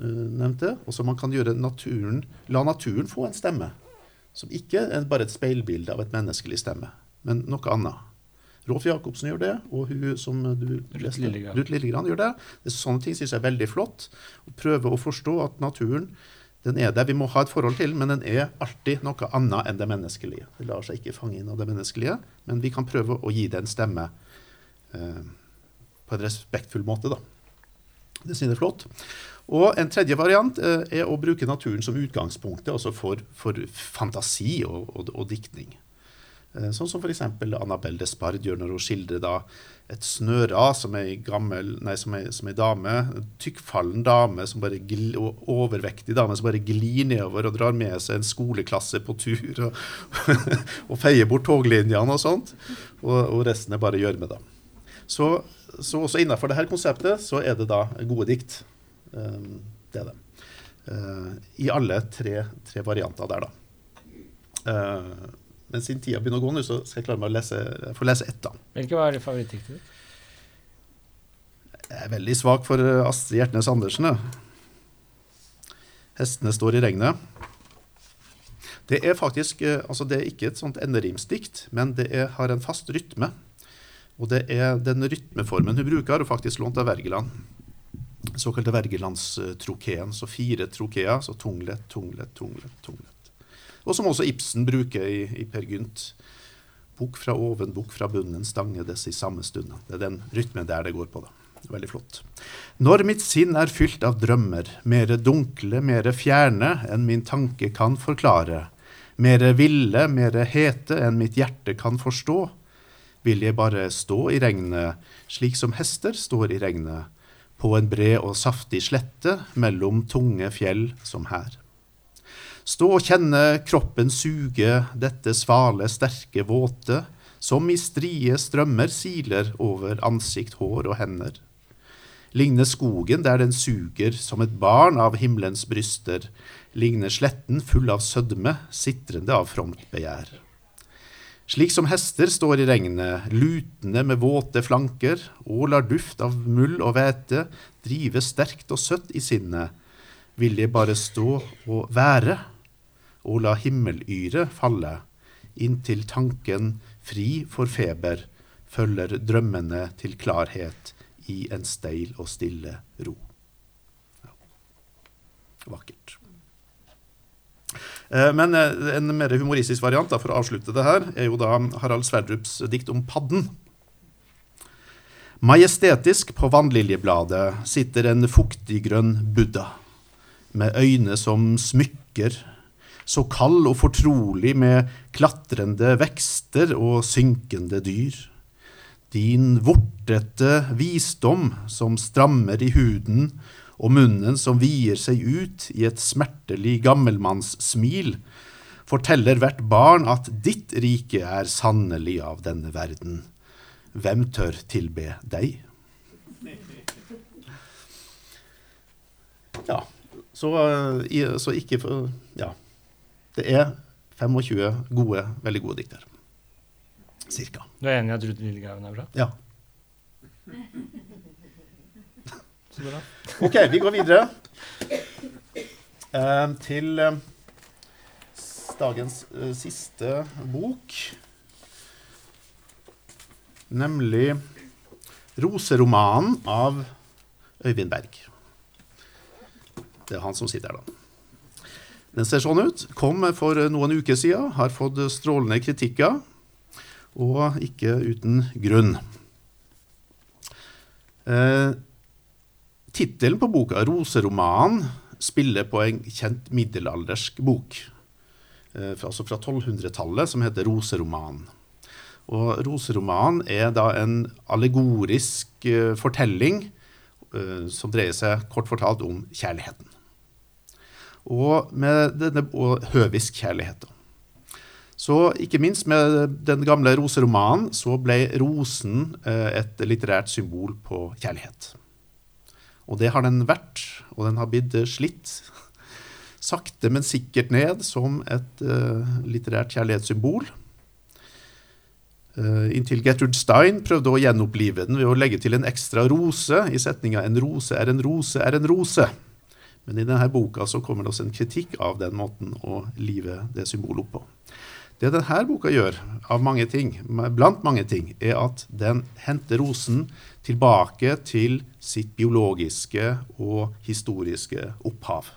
nevnte. 0.00 0.74
Også 0.90 1.06
man 1.06 1.18
kan 1.20 1.34
gjøre 1.34 1.54
naturen, 1.54 2.24
la 2.48 2.64
naturen 2.66 3.10
få 3.10 3.28
en 3.28 3.36
stemme. 3.36 3.70
Som 4.34 4.50
ikke 4.54 4.88
er 4.88 5.06
bare 5.10 5.28
et 5.28 5.34
speilbilde 5.34 5.92
av 5.94 6.02
et 6.02 6.14
menneskelig 6.14 6.62
stemme, 6.62 6.90
men 7.26 7.44
noe 7.50 7.70
annet. 7.74 8.09
Rolf 8.68 8.84
Jacobsen 8.86 9.30
gjør 9.30 9.40
det, 9.40 9.54
og 9.72 9.88
hun 9.88 10.02
som 10.20 10.42
du 10.44 10.66
leste, 11.00 11.30
Ruth 11.56 11.72
Lillegran 11.72 12.08
gjør 12.08 12.20
det. 12.20 12.28
det 12.64 12.70
er 12.72 12.76
sånne 12.76 13.04
ting 13.04 13.16
synes 13.16 13.32
jeg 13.32 13.40
er 13.40 13.46
veldig 13.48 13.68
flott. 13.70 14.10
Å 14.46 14.54
prøve 14.58 14.92
å 14.92 15.00
forstå 15.00 15.38
at 15.46 15.62
naturen 15.64 16.10
den 16.66 16.76
er 16.76 16.92
der 16.92 17.06
vi 17.08 17.16
må 17.16 17.24
ha 17.32 17.40
et 17.40 17.48
forhold 17.48 17.78
til, 17.78 17.94
men 17.96 18.12
den 18.12 18.22
er 18.28 18.50
alltid 18.60 19.04
noe 19.06 19.28
annet 19.36 19.68
enn 19.70 19.78
det 19.80 19.88
menneskelige. 19.88 20.48
Det 20.58 20.66
lar 20.68 20.84
seg 20.84 21.00
ikke 21.00 21.16
fange 21.16 21.38
inn 21.40 21.48
av 21.48 21.56
det 21.56 21.70
menneskelige, 21.70 22.18
men 22.50 22.60
vi 22.60 22.72
kan 22.74 22.84
prøve 22.88 23.16
å 23.16 23.32
gi 23.32 23.46
det 23.48 23.62
en 23.62 23.70
stemme 23.70 24.10
eh, 24.92 25.22
på 26.04 26.16
en 26.16 26.24
respektfull 26.26 26.84
måte. 26.84 27.08
Da. 27.08 27.16
Det 28.20 28.34
synes 28.34 28.50
jeg 28.50 28.58
er 28.58 28.60
flott. 28.60 28.84
Og 29.50 29.78
En 29.80 29.88
tredje 29.90 30.18
variant 30.20 30.60
eh, 30.60 30.84
er 31.00 31.08
å 31.08 31.16
bruke 31.20 31.48
naturen 31.48 31.80
som 31.82 31.96
utgangspunktet 31.96 32.68
altså 32.74 32.92
for, 32.92 33.24
for 33.32 33.56
fantasi 33.72 34.60
og, 34.68 34.92
og, 34.92 35.14
og 35.16 35.30
diktning. 35.32 35.72
Eh, 36.58 36.70
Sånn 36.74 36.88
som 36.90 37.02
f.eks. 37.02 37.22
Annabelle 37.22 38.00
Despard 38.00 38.42
gjør 38.42 38.58
når 38.58 38.72
hun 38.74 38.82
skildrer 38.82 39.22
da 39.22 39.36
et 39.90 40.06
snøras 40.06 40.84
som 40.84 40.96
ei 40.98 41.16
dame, 41.26 42.94
en 42.94 43.28
tykkfallen 43.42 44.04
dame 44.06 44.46
som 44.46 44.62
bare 44.62 44.80
gl, 44.82 45.16
overvektig 45.50 46.14
dame 46.18 46.36
som 46.38 46.46
bare 46.46 46.62
glir 46.62 47.06
nedover 47.10 47.48
og 47.48 47.56
drar 47.56 47.74
med 47.74 47.96
seg 48.02 48.20
en 48.20 48.26
skoleklasse 48.26 49.02
på 49.06 49.16
tur 49.18 49.64
og, 49.68 49.80
og 50.90 50.98
feier 50.98 51.28
bort 51.30 51.46
toglinjene 51.46 52.16
og 52.16 52.22
sånt. 52.22 52.54
Og, 53.02 53.18
og 53.18 53.44
resten 53.50 53.74
er 53.74 53.82
bare 53.82 54.00
gjørme, 54.02 54.30
da. 54.30 54.40
Så, 55.10 55.32
så 55.78 56.02
også 56.04 56.22
innenfor 56.22 56.50
dette 56.50 56.70
konseptet 56.70 57.22
så 57.22 57.42
er 57.42 57.58
det 57.58 57.66
da 57.70 57.84
gode 58.06 58.28
dikt. 58.30 58.60
Um, 59.10 59.58
det 59.90 60.04
er 60.04 60.10
det. 60.10 60.18
Uh, 60.90 61.30
I 61.62 61.70
alle 61.74 61.98
tre, 62.14 62.44
tre 62.66 62.82
varianter 62.86 63.30
der, 63.30 63.46
da. 63.46 63.56
Men 65.70 65.84
siden 65.84 66.02
tida 66.02 66.18
begynner 66.22 66.42
å 66.42 66.44
gå 66.44 66.52
nå, 66.54 66.62
så 66.66 66.80
skal 66.82 67.00
jeg 67.00 67.06
klare 67.06 67.22
meg 67.22 67.30
å 67.30 67.36
lese, 67.36 67.58
få 67.94 68.06
lese 68.08 68.26
ett, 68.26 68.40
da. 68.42 68.50
Hvilket 68.74 68.98
var 68.98 69.18
favorittdiktet 69.22 69.76
ditt? 69.76 69.96
Jeg 71.90 72.06
er 72.06 72.12
veldig 72.12 72.36
svak 72.38 72.66
for 72.66 72.82
uh, 72.82 73.06
Astrid 73.08 73.40
Hjertnes 73.40 73.68
Andersen. 73.70 74.06
jeg. 74.10 74.18
Hestene 76.20 76.52
står 76.54 76.78
i 76.78 76.82
regnet. 76.84 77.22
Det 78.90 79.00
er 79.06 79.18
faktisk 79.18 79.62
uh, 79.66 79.80
altså 79.86 80.06
det 80.06 80.18
er 80.18 80.28
ikke 80.30 80.50
et 80.50 80.60
sånt 80.60 80.78
enderimsdikt, 80.82 81.64
men 81.74 81.94
det 81.98 82.10
er, 82.14 82.30
har 82.38 82.54
en 82.54 82.62
fast 82.62 82.90
rytme. 82.94 83.30
Og 84.20 84.30
det 84.30 84.44
er 84.52 84.78
den 84.84 85.06
rytmeformen 85.06 85.78
hun 85.78 85.86
bruker, 85.86 86.22
og 86.22 86.30
faktisk 86.30 86.60
lånt 86.60 86.78
av 86.78 86.90
Wergeland. 86.90 87.30
Såkalte 88.36 88.74
Wergelandstrokeen. 88.74 90.12
Så 90.12 90.28
fire 90.30 90.66
trokeer. 90.70 91.22
Så 91.24 91.34
tunglet, 91.40 91.86
tunglet, 91.88 92.34
tunglet, 92.36 92.74
tunglet. 92.84 93.09
Og 93.90 93.96
som 93.98 94.06
også 94.06 94.22
Ibsen 94.28 94.62
bruker 94.68 95.02
i, 95.02 95.24
i 95.42 95.44
Per 95.50 95.66
Gynt. 95.66 96.12
Bukk 97.00 97.16
fra 97.18 97.34
oven, 97.34 97.72
bukk 97.74 97.90
fra 97.96 98.06
bunnen, 98.12 98.44
stange 98.46 98.84
dess 98.86 99.08
i 99.10 99.14
samme 99.16 99.42
stund. 99.42 99.72
Det 99.88 99.96
er 99.96 100.04
den 100.04 100.20
rytmen 100.36 100.68
der 100.68 100.86
det 100.86 100.94
går 100.94 101.08
på. 101.10 101.24
da. 101.24 101.32
Veldig 101.68 101.90
flott. 101.90 102.20
Når 102.80 103.02
mitt 103.08 103.24
sinn 103.24 103.58
er 103.58 103.72
fylt 103.72 104.04
av 104.06 104.20
drømmer, 104.22 104.68
mere 104.88 105.18
dunkle, 105.20 105.82
mere 105.84 106.14
fjerne 106.16 106.76
enn 106.88 107.04
min 107.08 107.24
tanke 107.26 107.72
kan 107.76 107.98
forklare, 108.00 108.68
mere 109.20 109.52
ville, 109.58 110.06
mere 110.08 110.46
hete 110.48 110.96
enn 111.02 111.18
mitt 111.20 111.36
hjerte 111.36 111.74
kan 111.76 112.00
forstå, 112.00 112.38
vil 113.26 113.44
jeg 113.44 113.58
bare 113.58 113.90
stå 113.92 114.20
i 114.32 114.38
regnet, 114.40 115.00
slik 115.28 115.58
som 115.58 115.74
hester 115.76 116.16
står 116.16 116.54
i 116.54 116.60
regnet, 116.62 117.10
på 117.60 117.74
en 117.76 117.90
bred 117.92 118.22
og 118.22 118.38
saftig 118.40 118.80
slette 118.86 119.42
mellom 119.60 120.06
tunge 120.08 120.48
fjell 120.54 120.94
som 121.04 121.28
her. 121.28 121.59
Stå 122.70 122.86
og 122.94 123.02
kjenne 123.02 123.58
kroppen 123.66 124.12
suge 124.14 124.74
dette 124.94 125.32
svale, 125.34 125.88
sterke, 125.90 126.44
våte, 126.46 127.02
som 127.42 127.66
i 127.72 127.74
strie 127.80 128.36
strømmer 128.38 128.92
siler 128.94 129.48
over 129.58 129.98
ansikt, 130.06 130.58
hår 130.60 130.92
og 130.92 130.98
hender. 131.00 131.40
Ligne 132.36 132.62
skogen 132.68 133.24
der 133.26 133.40
den 133.42 133.50
suger 133.50 134.14
som 134.14 134.44
et 134.44 134.52
barn 134.62 135.00
av 135.02 135.16
himmelens 135.18 135.64
bryster, 135.66 136.28
ligne 136.78 137.10
sletten 137.10 137.58
full 137.64 137.90
av 137.90 138.04
sødme, 138.06 138.54
sitrende 138.70 139.34
av 139.34 139.50
fromt 139.50 139.82
begjær. 139.90 140.30
Slik 141.50 141.74
som 141.74 141.90
hester 141.90 142.30
står 142.30 142.62
i 142.62 142.68
regnet, 142.70 143.26
lutende 143.34 144.04
med 144.06 144.22
våte 144.22 144.62
flanker, 144.62 145.18
og 145.42 145.72
lar 145.72 145.88
duft 145.90 146.22
av 146.22 146.38
mull 146.38 146.78
og 146.78 146.94
hvete 146.94 147.48
drive 147.82 148.22
sterkt 148.22 148.70
og 148.70 148.78
søtt 148.78 149.10
i 149.10 149.24
sinnet, 149.24 149.74
vil 150.38 150.54
jeg 150.62 150.70
bare 150.72 150.94
stå 150.94 151.40
og 151.66 151.90
være, 151.92 152.38
og 153.24 153.42
la 153.44 153.54
himmelyret 153.58 154.52
falle, 154.54 155.00
inntil 155.60 156.06
tanken, 156.08 156.78
fri 157.04 157.44
for 157.50 157.70
feber, 157.70 158.24
følger 158.70 159.18
drømmene 159.18 159.88
til 160.00 160.16
klarhet 160.20 160.94
i 161.30 161.42
en 161.52 161.66
steil 161.66 162.14
og 162.18 162.30
stille 162.30 162.78
ro. 163.02 163.16
Ja. 164.24 164.34
Vakkert. 165.74 166.16
Eh, 168.10 168.32
Men 168.34 168.54
eh, 168.54 168.96
en 168.96 169.10
mer 169.16 169.34
humoristisk 169.38 169.82
variant 169.84 170.10
da, 170.10 170.18
for 170.18 170.32
å 170.32 170.40
avslutte 170.40 170.74
det 170.74 170.86
her, 170.86 171.10
er 171.16 171.30
jo 171.30 171.38
da 171.40 171.56
Harald 171.82 172.06
Sverdrups 172.08 172.60
dikt 172.70 172.90
om 172.92 173.04
padden. 173.06 173.48
Majestetisk 175.40 176.34
på 176.36 176.50
vannliljebladet 176.52 177.62
sitter 177.68 178.10
en 178.10 178.26
fuktiggrønn 178.28 179.14
buddha, 179.34 179.70
med 180.52 180.74
øyne 180.76 181.16
som 181.16 181.54
smykker, 181.58 182.34
så 183.10 183.24
kald 183.26 183.66
og 183.66 183.78
fortrolig 183.80 184.52
med 184.58 184.90
klatrende 185.16 185.96
vekster 185.98 186.76
og 186.76 187.02
synkende 187.06 187.80
dyr. 187.82 188.14
Din 189.10 189.56
vortete 189.66 190.68
visdom 190.78 191.50
som 191.66 191.96
strammer 191.98 192.62
i 192.62 192.70
huden, 192.76 193.32
og 193.80 193.96
munnen 193.96 194.36
som 194.38 194.60
vier 194.60 194.98
seg 195.00 195.24
ut 195.24 195.66
i 195.74 195.86
et 195.88 195.98
smertelig 195.98 196.76
gammelmannssmil, 196.84 198.14
forteller 198.86 199.40
hvert 199.40 199.64
barn 199.70 200.06
at 200.10 200.28
ditt 200.44 200.74
rike 200.82 201.24
er 201.24 201.50
sannelig 201.50 202.18
av 202.22 202.44
denne 202.46 202.70
verden. 202.74 203.24
Hvem 203.96 204.28
tør 204.34 204.54
tilbe 204.70 205.16
deg? 205.26 205.58
Ja, 209.66 209.82
så, 210.32 210.50
eh, 211.10 211.38
så 211.42 211.54
ikke 211.58 211.80
for 211.82 212.10
Ja. 212.38 212.54
Det 213.36 213.44
er 213.46 213.70
25 214.20 214.84
gode, 214.94 215.22
veldig 215.44 215.62
gode 215.64 215.76
dikter. 215.82 216.04
Cirka. 217.30 217.64
Du 217.80 217.86
er 217.88 218.00
enig 218.00 218.10
i 218.10 218.16
at 218.16 218.24
Ruth 218.26 218.42
Lillegraven 218.42 218.84
er 218.88 218.94
bra? 218.96 219.04
Ja. 219.16 219.28
Så 222.70 222.82
bra. 222.86 223.00
Ok, 223.46 223.56
vi 223.70 223.78
går 223.82 223.94
videre. 223.94 224.28
Eh, 226.10 226.48
til 226.64 226.98
eh, 226.98 227.18
dagens 228.80 229.24
uh, 229.34 229.52
siste 229.54 230.24
bok. 230.52 230.94
Nemlig 233.70 234.34
'Roseromanen' 235.38 236.40
av 236.48 236.84
Øyvind 237.64 237.90
Berg. 237.90 238.18
Det 240.08 240.16
er 240.16 240.24
han 240.24 240.34
som 240.34 240.48
sitter 240.48 240.72
her, 240.72 240.80
da. 240.80 240.99
Den 242.16 242.26
ser 242.26 242.42
sånn 242.42 242.58
ut. 242.58 242.88
Kom 242.98 243.22
for 243.38 243.58
noen 243.70 243.94
uker 244.00 244.18
siden. 244.18 244.50
Har 244.56 244.72
fått 244.74 244.98
strålende 245.12 245.60
kritikker, 245.62 246.18
og 247.14 247.60
ikke 247.62 247.94
uten 248.02 248.42
grunn. 248.58 248.96
Eh, 251.30 251.70
Tittelen 252.90 253.38
på 253.38 253.46
boka, 253.46 253.84
'Roseromanen', 253.84 254.88
spiller 255.20 255.64
på 255.64 255.82
en 255.84 256.00
kjent 256.02 256.50
middelaldersk 256.50 257.38
bok. 257.44 257.76
Eh, 258.74 258.94
altså 258.98 259.24
fra 259.26 259.38
1200-tallet, 259.38 260.28
som 260.28 260.42
heter 260.42 260.64
'Roseromanen'. 260.64 261.46
Og 262.28 262.58
'Roseromanen' 262.66 263.46
er 263.46 263.70
da 263.70 263.90
en 264.02 264.32
allegorisk 264.48 265.48
eh, 265.66 265.94
fortelling 265.94 266.72
eh, 267.34 267.68
som 267.68 267.90
dreier 267.90 268.12
seg 268.12 268.48
kort 268.50 268.68
fortalt 268.68 269.02
om 269.02 269.26
kjærligheten. 269.32 269.99
Og, 271.28 271.72
med 271.72 272.16
denne, 272.20 272.46
høvisk 272.94 273.42
kjærlighet. 273.42 273.84
Så 275.00 275.30
ikke 275.40 275.60
minst 275.60 275.86
med 275.88 276.36
den 276.44 276.64
gamle 276.68 276.92
roseromanen 276.98 277.70
så 277.76 277.96
ble 278.00 278.26
rosen 278.40 279.14
eh, 279.24 279.62
et 279.62 279.80
litterært 279.86 280.28
symbol 280.28 280.74
på 280.84 281.08
kjærlighet. 281.20 281.74
Og 282.90 282.98
det 283.00 283.12
har 283.14 283.24
den 283.24 283.44
vært, 283.48 283.80
og 284.16 284.26
den 284.26 284.40
har 284.40 284.50
blitt 284.50 284.74
slitt 284.90 285.38
sakte, 286.40 286.90
men 286.92 287.04
sikkert 287.06 287.52
ned 287.52 287.84
som 287.86 288.20
et 288.28 288.64
uh, 288.64 289.04
litterært 289.28 289.76
kjærlighetssymbol. 289.76 290.48
Inntil 292.70 293.02
Gertrud 293.04 293.34
Stein 293.36 293.82
prøvde 293.84 294.12
å 294.14 294.20
gjenopplive 294.22 294.86
den 294.88 294.96
ved 294.96 295.08
å 295.10 295.16
legge 295.18 295.36
til 295.42 295.56
en 295.56 295.66
ekstra 295.68 296.06
rose 296.08 296.62
i 296.72 296.78
setninga 296.80 297.24
'En 297.26 297.36
rose 297.42 297.74
er 297.76 297.90
en 297.90 298.00
rose 298.00 298.40
er 298.40 298.54
en 298.56 298.68
rose'. 298.70 299.08
Men 299.84 299.98
i 299.98 300.04
denne 300.04 300.28
boka 300.30 300.66
så 300.66 300.80
kommer 300.84 301.04
det 301.04 301.12
også 301.12 301.26
en 301.28 301.34
kritikk 301.34 301.78
av 301.80 301.98
den 302.00 302.14
måten 302.18 302.52
å 302.62 302.84
live 303.00 303.44
det 303.54 303.66
symbolet 303.68 304.04
opp 304.04 304.12
på. 304.18 304.22
Det 305.00 305.08
denne 305.14 305.38
boka 305.48 305.70
gjør, 305.72 305.96
av 306.28 306.42
mange 306.44 306.66
ting, 306.68 306.92
blant 307.08 307.62
mange 307.64 307.86
ting, 307.88 308.12
er 308.20 308.36
at 308.36 308.66
den 308.68 309.06
henter 309.24 309.62
rosen 309.62 310.10
tilbake 310.44 311.14
til 311.24 311.62
sitt 311.80 312.12
biologiske 312.18 313.14
og 313.40 313.72
historiske 313.86 314.74
opphav. 314.84 315.32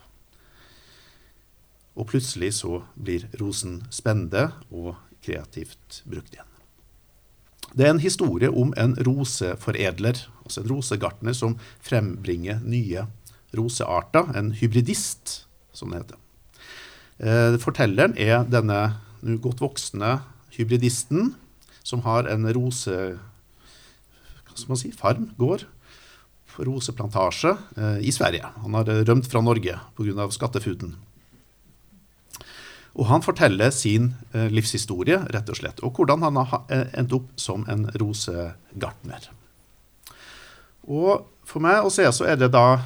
Og 1.96 2.10
plutselig 2.10 2.52
så 2.58 2.82
blir 2.94 3.24
rosen 3.40 3.80
spennende 3.88 4.50
og 4.68 4.98
kreativt 5.24 6.02
brukt 6.04 6.34
igjen. 6.36 6.50
Det 7.74 7.86
er 7.86 7.94
en 7.94 8.04
historie 8.04 8.50
om 8.52 8.74
en 8.78 8.92
roseforedler, 9.06 10.26
altså 10.44 10.60
en 10.60 10.70
rosegartner 10.70 11.34
som 11.34 11.56
frembringer 11.82 12.60
nye 12.62 13.08
rosearter. 13.58 14.30
En 14.36 14.52
hybridist, 14.58 15.44
som 15.72 15.92
det 15.92 16.04
heter. 16.04 16.20
Eh, 17.18 17.58
fortelleren 17.62 18.16
er 18.18 18.46
denne 18.50 18.96
godt 19.42 19.62
voksne 19.62 20.18
hybridisten 20.54 21.32
som 21.84 22.02
har 22.06 22.28
en 22.30 22.48
rose 22.56 22.96
hva 24.54 24.60
skal 24.60 24.70
man 24.70 24.78
si, 24.78 24.90
farm, 24.94 25.30
gård, 25.38 25.64
roseplantasje 26.54 27.56
eh, 27.76 27.98
i 28.06 28.12
Sverige. 28.14 28.46
Han 28.62 28.76
har 28.78 28.90
rømt 29.08 29.26
fra 29.26 29.42
Norge 29.42 29.80
pga. 29.98 30.28
skattefuten. 30.30 30.94
Og 32.94 33.08
han 33.10 33.24
forteller 33.26 33.72
sin 33.74 34.12
eh, 34.32 34.46
livshistorie, 34.54 35.18
rett 35.34 35.50
og 35.50 35.58
slett, 35.58 35.82
og 35.82 35.98
hvordan 35.98 36.22
han 36.22 36.38
har 36.38 36.60
eh, 36.70 36.86
endt 36.94 37.16
opp 37.16 37.32
som 37.40 37.66
en 37.70 37.88
rosegartner. 37.98 39.26
Og 40.86 41.26
for 41.44 41.64
meg 41.64 41.82
å 41.82 41.90
se 41.90 42.06
så 42.14 42.28
er 42.30 42.38
det 42.38 42.52
da 42.54 42.78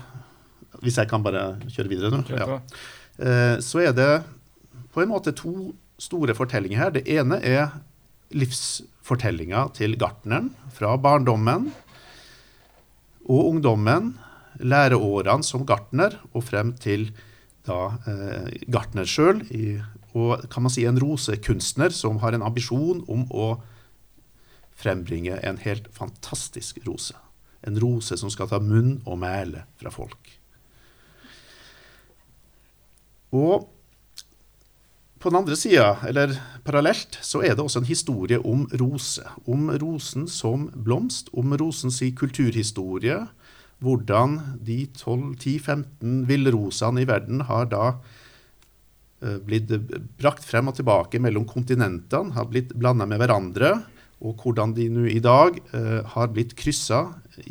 Hvis 0.84 0.98
jeg 1.00 1.10
kan 1.10 1.24
bare 1.24 1.58
kjøre 1.66 1.90
videre 1.90 2.12
nå? 2.12 2.22
Ja. 2.30 2.60
Eh, 3.18 3.56
så 3.64 3.82
er 3.82 3.94
det 3.96 4.10
på 4.94 5.02
en 5.02 5.10
måte 5.10 5.34
to 5.36 5.72
store 5.98 6.36
fortellinger 6.38 6.78
her. 6.84 6.94
Det 6.94 7.04
ene 7.10 7.40
er 7.42 7.72
livsfortellinga 8.34 9.68
til 9.78 9.96
gartneren 9.98 10.52
fra 10.74 10.94
barndommen 11.00 11.70
og 13.28 13.50
ungdommen, 13.52 14.14
læreårene 14.58 15.46
som 15.46 15.66
gartner 15.68 16.16
og 16.32 16.44
frem 16.48 16.72
til 16.80 17.10
da 17.68 17.98
eh, 18.08 18.52
gartner 18.72 19.08
sjøl, 19.08 19.42
og 20.16 20.46
kan 20.50 20.64
man 20.64 20.72
si 20.72 20.86
en 20.88 20.98
rosekunstner 20.98 21.92
som 21.94 22.20
har 22.22 22.34
en 22.34 22.46
ambisjon 22.46 23.02
om 23.10 23.26
å 23.28 23.50
frembringe 24.78 25.36
en 25.44 25.58
helt 25.60 25.90
fantastisk 25.94 26.80
rose. 26.86 27.16
En 27.66 27.78
rose 27.82 28.16
som 28.16 28.30
skal 28.32 28.48
ta 28.50 28.60
munn 28.62 29.00
og 29.04 29.18
mæle 29.20 29.66
fra 29.80 29.92
folk. 29.92 30.37
Og 33.34 33.68
på 35.18 35.32
den 35.32 35.40
andre 35.40 35.56
sida, 35.58 35.96
eller 36.06 36.36
parallelt, 36.66 37.18
så 37.26 37.42
er 37.42 37.56
det 37.56 37.64
også 37.64 37.82
en 37.82 37.88
historie 37.90 38.38
om 38.38 38.66
rose. 38.78 39.24
Om 39.50 39.70
rosen 39.82 40.28
som 40.30 40.68
blomst, 40.70 41.32
om 41.34 41.56
rosens 41.58 41.98
kulturhistorie. 42.18 43.24
Hvordan 43.82 44.38
de 44.66 44.84
12-10-15 44.94 46.22
villrosene 46.28 47.02
i 47.02 47.08
verden 47.08 47.42
har 47.50 47.66
da 47.70 47.82
uh, 47.98 49.38
blitt 49.42 49.70
brakt 50.18 50.46
frem 50.46 50.70
og 50.70 50.78
tilbake 50.78 51.20
mellom 51.22 51.46
kontinentene, 51.50 52.34
har 52.38 52.50
blitt 52.50 52.74
blanda 52.78 53.06
med 53.06 53.22
hverandre. 53.22 53.74
Og 54.18 54.34
hvordan 54.42 54.74
de 54.74 54.88
nå 54.90 55.04
i 55.06 55.20
dag 55.22 55.60
eh, 55.76 56.02
har 56.14 56.30
blitt 56.34 56.56
kryssa 56.58 57.04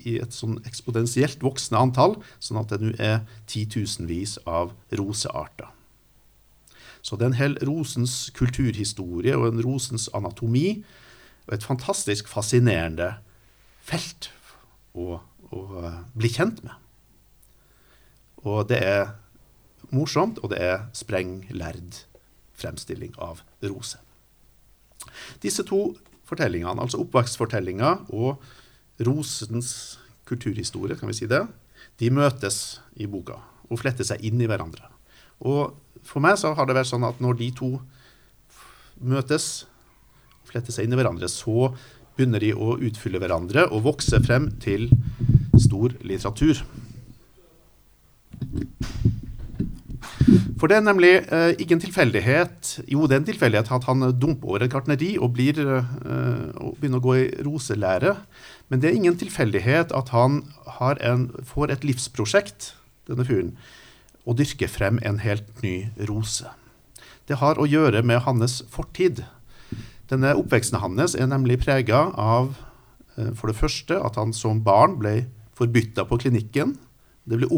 i 0.04 0.18
et 0.20 0.36
sånn 0.36 0.58
eksponentielt 0.68 1.44
voksende 1.44 1.80
antall, 1.80 2.18
sånn 2.44 2.60
at 2.60 2.74
det 2.74 2.82
nå 2.84 2.92
er 3.00 3.22
titusenvis 3.48 4.36
av 4.44 4.74
rosearter. 5.00 5.72
Så 7.02 7.16
det 7.16 7.24
er 7.24 7.32
en 7.32 7.40
hel 7.40 7.56
rosens 7.64 8.28
kulturhistorie 8.36 9.38
og 9.38 9.48
en 9.48 9.64
rosens 9.64 10.10
anatomi. 10.18 10.82
Og 11.48 11.54
et 11.56 11.64
fantastisk 11.64 12.28
fascinerende 12.28 13.14
felt 13.88 14.28
å, 14.92 15.22
å 15.56 15.62
eh, 15.86 16.02
bli 16.20 16.34
kjent 16.36 16.60
med. 16.68 16.76
Og 18.44 18.68
det 18.68 18.82
er 18.84 19.06
morsomt, 19.96 20.42
og 20.44 20.52
det 20.52 20.60
er 20.60 20.84
sprenglærd 20.96 22.04
fremstilling 22.58 23.16
av 23.24 23.40
rose. 23.64 24.02
Disse 25.44 25.64
to 25.64 25.96
fortellingene, 26.28 26.82
altså 26.82 27.02
oppvekstfortellinga 27.04 27.94
og 28.16 28.44
rosens 29.08 29.98
kulturhistorie, 30.28 30.98
kan 31.00 31.10
vi 31.10 31.16
si 31.18 31.30
det, 31.30 31.44
de 32.02 32.12
møtes 32.14 32.80
i 33.00 33.08
boka 33.10 33.40
og 33.68 33.82
fletter 33.82 34.08
seg 34.08 34.24
inn 34.26 34.42
i 34.42 34.48
hverandre. 34.50 34.88
Og 35.48 35.76
for 36.08 36.24
meg 36.24 36.38
så 36.40 36.54
har 36.56 36.68
det 36.68 36.78
vært 36.78 36.90
sånn 36.90 37.06
at 37.08 37.20
når 37.24 37.40
de 37.42 37.52
to 37.56 37.72
møtes, 39.04 39.68
fletter 40.48 40.74
seg 40.74 40.88
inn 40.88 40.96
i 40.96 41.00
hverandre, 41.00 41.28
så 41.30 41.74
begynner 42.18 42.42
de 42.42 42.54
å 42.56 42.78
utfylle 42.82 43.20
hverandre 43.22 43.68
og 43.70 43.84
vokse 43.86 44.20
frem 44.26 44.50
til 44.64 44.88
stor 45.62 45.94
litteratur. 46.02 46.64
For 50.58 50.70
det 50.70 50.80
er 50.80 50.86
nemlig 50.86 51.12
eh, 51.30 51.52
ikke 51.62 51.76
en 51.78 51.82
tilfeldighet 51.84 52.72
Jo, 52.90 53.06
det 53.06 53.16
er 53.16 53.22
en 53.22 53.28
tilfeldighet 53.28 53.70
at 53.74 53.88
han 53.88 54.06
dumper 54.18 54.50
over 54.50 54.66
et 54.66 54.74
gartneri 54.74 55.14
og, 55.22 55.36
blir, 55.38 55.60
eh, 55.62 56.46
og 56.58 56.78
begynner 56.80 57.02
å 57.02 57.06
gå 57.06 57.16
i 57.20 57.26
roselære. 57.46 58.16
Men 58.68 58.82
det 58.82 58.90
er 58.90 58.98
ingen 58.98 59.18
tilfeldighet 59.20 59.94
at 59.96 60.12
han 60.16 60.42
en, 61.06 61.28
får 61.46 61.74
et 61.74 61.86
livsprosjekt, 61.88 62.74
denne 63.08 63.26
fyren, 63.28 63.54
og 64.28 64.40
dyrker 64.42 64.72
frem 64.72 65.00
en 65.06 65.22
helt 65.24 65.62
ny 65.64 65.90
rose. 66.10 66.50
Det 67.28 67.40
har 67.40 67.60
å 67.60 67.68
gjøre 67.68 68.04
med 68.08 68.24
hans 68.26 68.62
fortid. 68.72 69.24
Denne 70.12 70.34
Oppveksten 70.40 70.80
hans 70.80 71.16
er 71.16 71.30
nemlig 71.30 71.60
prega 71.64 72.08
av 72.16 72.56
eh, 73.18 73.32
for 73.36 73.52
det 73.52 73.60
første 73.60 74.00
at 74.00 74.20
han 74.20 74.34
som 74.36 74.64
barn 74.66 74.98
ble 75.00 75.22
forbytta 75.58 76.06
på 76.08 76.20
klinikken. 76.22 76.76
Det 77.28 77.40
ble 77.40 77.50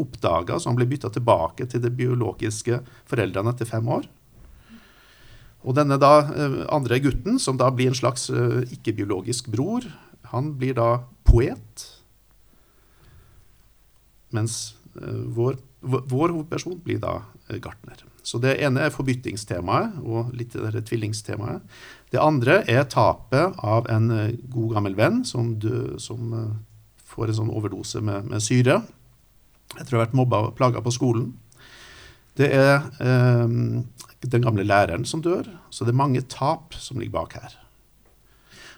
oppdaga, 0.00 0.58
så 0.58 0.70
han 0.70 0.78
ble 0.78 0.88
bytta 0.90 1.10
tilbake 1.14 1.66
til 1.70 1.82
de 1.84 1.90
biologiske 1.92 2.80
foreldrene 3.08 3.54
etter 3.54 3.68
fem 3.68 3.88
år. 3.88 4.08
Og 5.66 5.74
denne 5.74 5.98
da, 5.98 6.14
eh, 6.30 6.58
andre 6.70 7.00
gutten, 7.02 7.40
som 7.42 7.58
da 7.58 7.70
blir 7.70 7.90
en 7.90 7.98
slags 7.98 8.28
eh, 8.30 8.62
ikke-biologisk 8.76 9.50
bror, 9.50 9.86
han 10.30 10.54
blir 10.58 10.76
da 10.78 10.90
poet. 11.26 11.86
Mens 14.34 14.76
Eh, 15.02 15.14
vår, 15.14 15.56
vår, 15.80 16.28
hovedperson 16.28 16.80
blir 16.84 16.98
da 16.98 17.20
gartner. 17.62 18.04
Så 18.22 18.40
det 18.42 18.56
ene 18.64 18.86
er 18.86 18.94
forbyttingstemaet 18.94 20.00
og 20.02 20.32
litt 20.34 20.56
det 20.56 20.82
tvillingstemaet. 20.88 21.62
Det 22.10 22.22
andre 22.22 22.62
er 22.70 22.86
tapet 22.90 23.54
av 23.62 23.86
en 23.92 24.08
god 24.50 24.72
gammel 24.74 24.96
venn 24.98 25.22
som, 25.28 25.54
dø, 25.62 25.94
som 26.02 26.32
får 27.06 27.30
en 27.30 27.38
sånn 27.40 27.52
overdose 27.54 28.02
med, 28.02 28.26
med 28.30 28.42
syre 28.42 28.80
etter 29.74 29.94
å 29.94 29.98
ha 29.98 30.06
vært 30.06 30.16
mobba 30.16 30.44
og 30.46 30.56
plaga 30.58 30.82
på 30.84 30.94
skolen. 30.94 31.32
Det 32.36 32.48
er 32.52 32.86
eh, 33.02 33.54
den 34.26 34.44
gamle 34.44 34.64
læreren 34.66 35.06
som 35.08 35.22
dør. 35.24 35.48
Så 35.70 35.84
det 35.84 35.94
er 35.94 36.02
mange 36.02 36.22
tap 36.30 36.76
som 36.78 37.00
ligger 37.00 37.18
bak 37.18 37.36
her. 37.38 37.56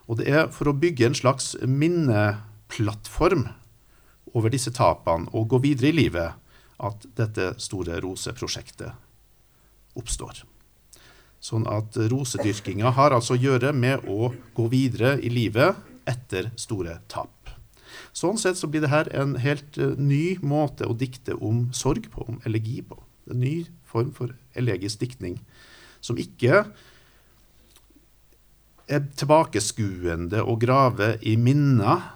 Og 0.09 0.21
det 0.21 0.29
er 0.33 0.49
for 0.55 0.71
å 0.71 0.77
bygge 0.77 1.11
en 1.11 1.19
slags 1.19 1.53
minneplattform 1.63 3.49
over 4.37 4.53
disse 4.53 4.73
tapene 4.77 5.29
og 5.37 5.51
gå 5.53 5.61
videre 5.65 5.93
i 5.93 5.99
livet 5.99 6.31
at 6.79 7.09
dette 7.19 7.53
store 7.61 7.99
roseprosjektet 8.05 9.99
oppstår. 9.99 10.45
Sånn 11.43 11.67
at 11.71 11.97
rosedyrkinga 12.11 12.93
har 12.97 13.15
altså 13.15 13.37
å 13.37 13.41
gjøre 13.41 13.73
med 13.75 14.07
å 14.11 14.33
gå 14.55 14.69
videre 14.73 15.17
i 15.23 15.31
livet 15.31 15.77
etter 16.09 16.51
store 16.59 17.01
tap. 17.11 17.38
Sånn 18.19 18.39
sett 18.41 18.59
så 18.59 18.67
blir 18.71 18.83
det 18.83 18.91
her 18.91 19.11
en 19.15 19.37
helt 19.39 19.79
uh, 19.79 19.95
ny 19.95 20.39
måte 20.43 20.89
å 20.89 20.97
dikte 20.99 21.37
om 21.39 21.69
sorg 21.77 22.09
på, 22.11 22.25
om 22.27 22.41
elegi 22.49 22.81
på. 22.83 22.99
En 23.31 23.43
ny 23.45 23.61
form 23.87 24.11
for 24.17 24.35
elegisk 24.59 25.05
diktning 25.05 25.39
som 26.03 26.19
ikke 26.19 26.65
er 28.89 29.05
tilbakeskuende 29.21 30.41
og 30.43 30.63
grave 30.65 31.17
i 31.27 31.37
minner 31.37 32.09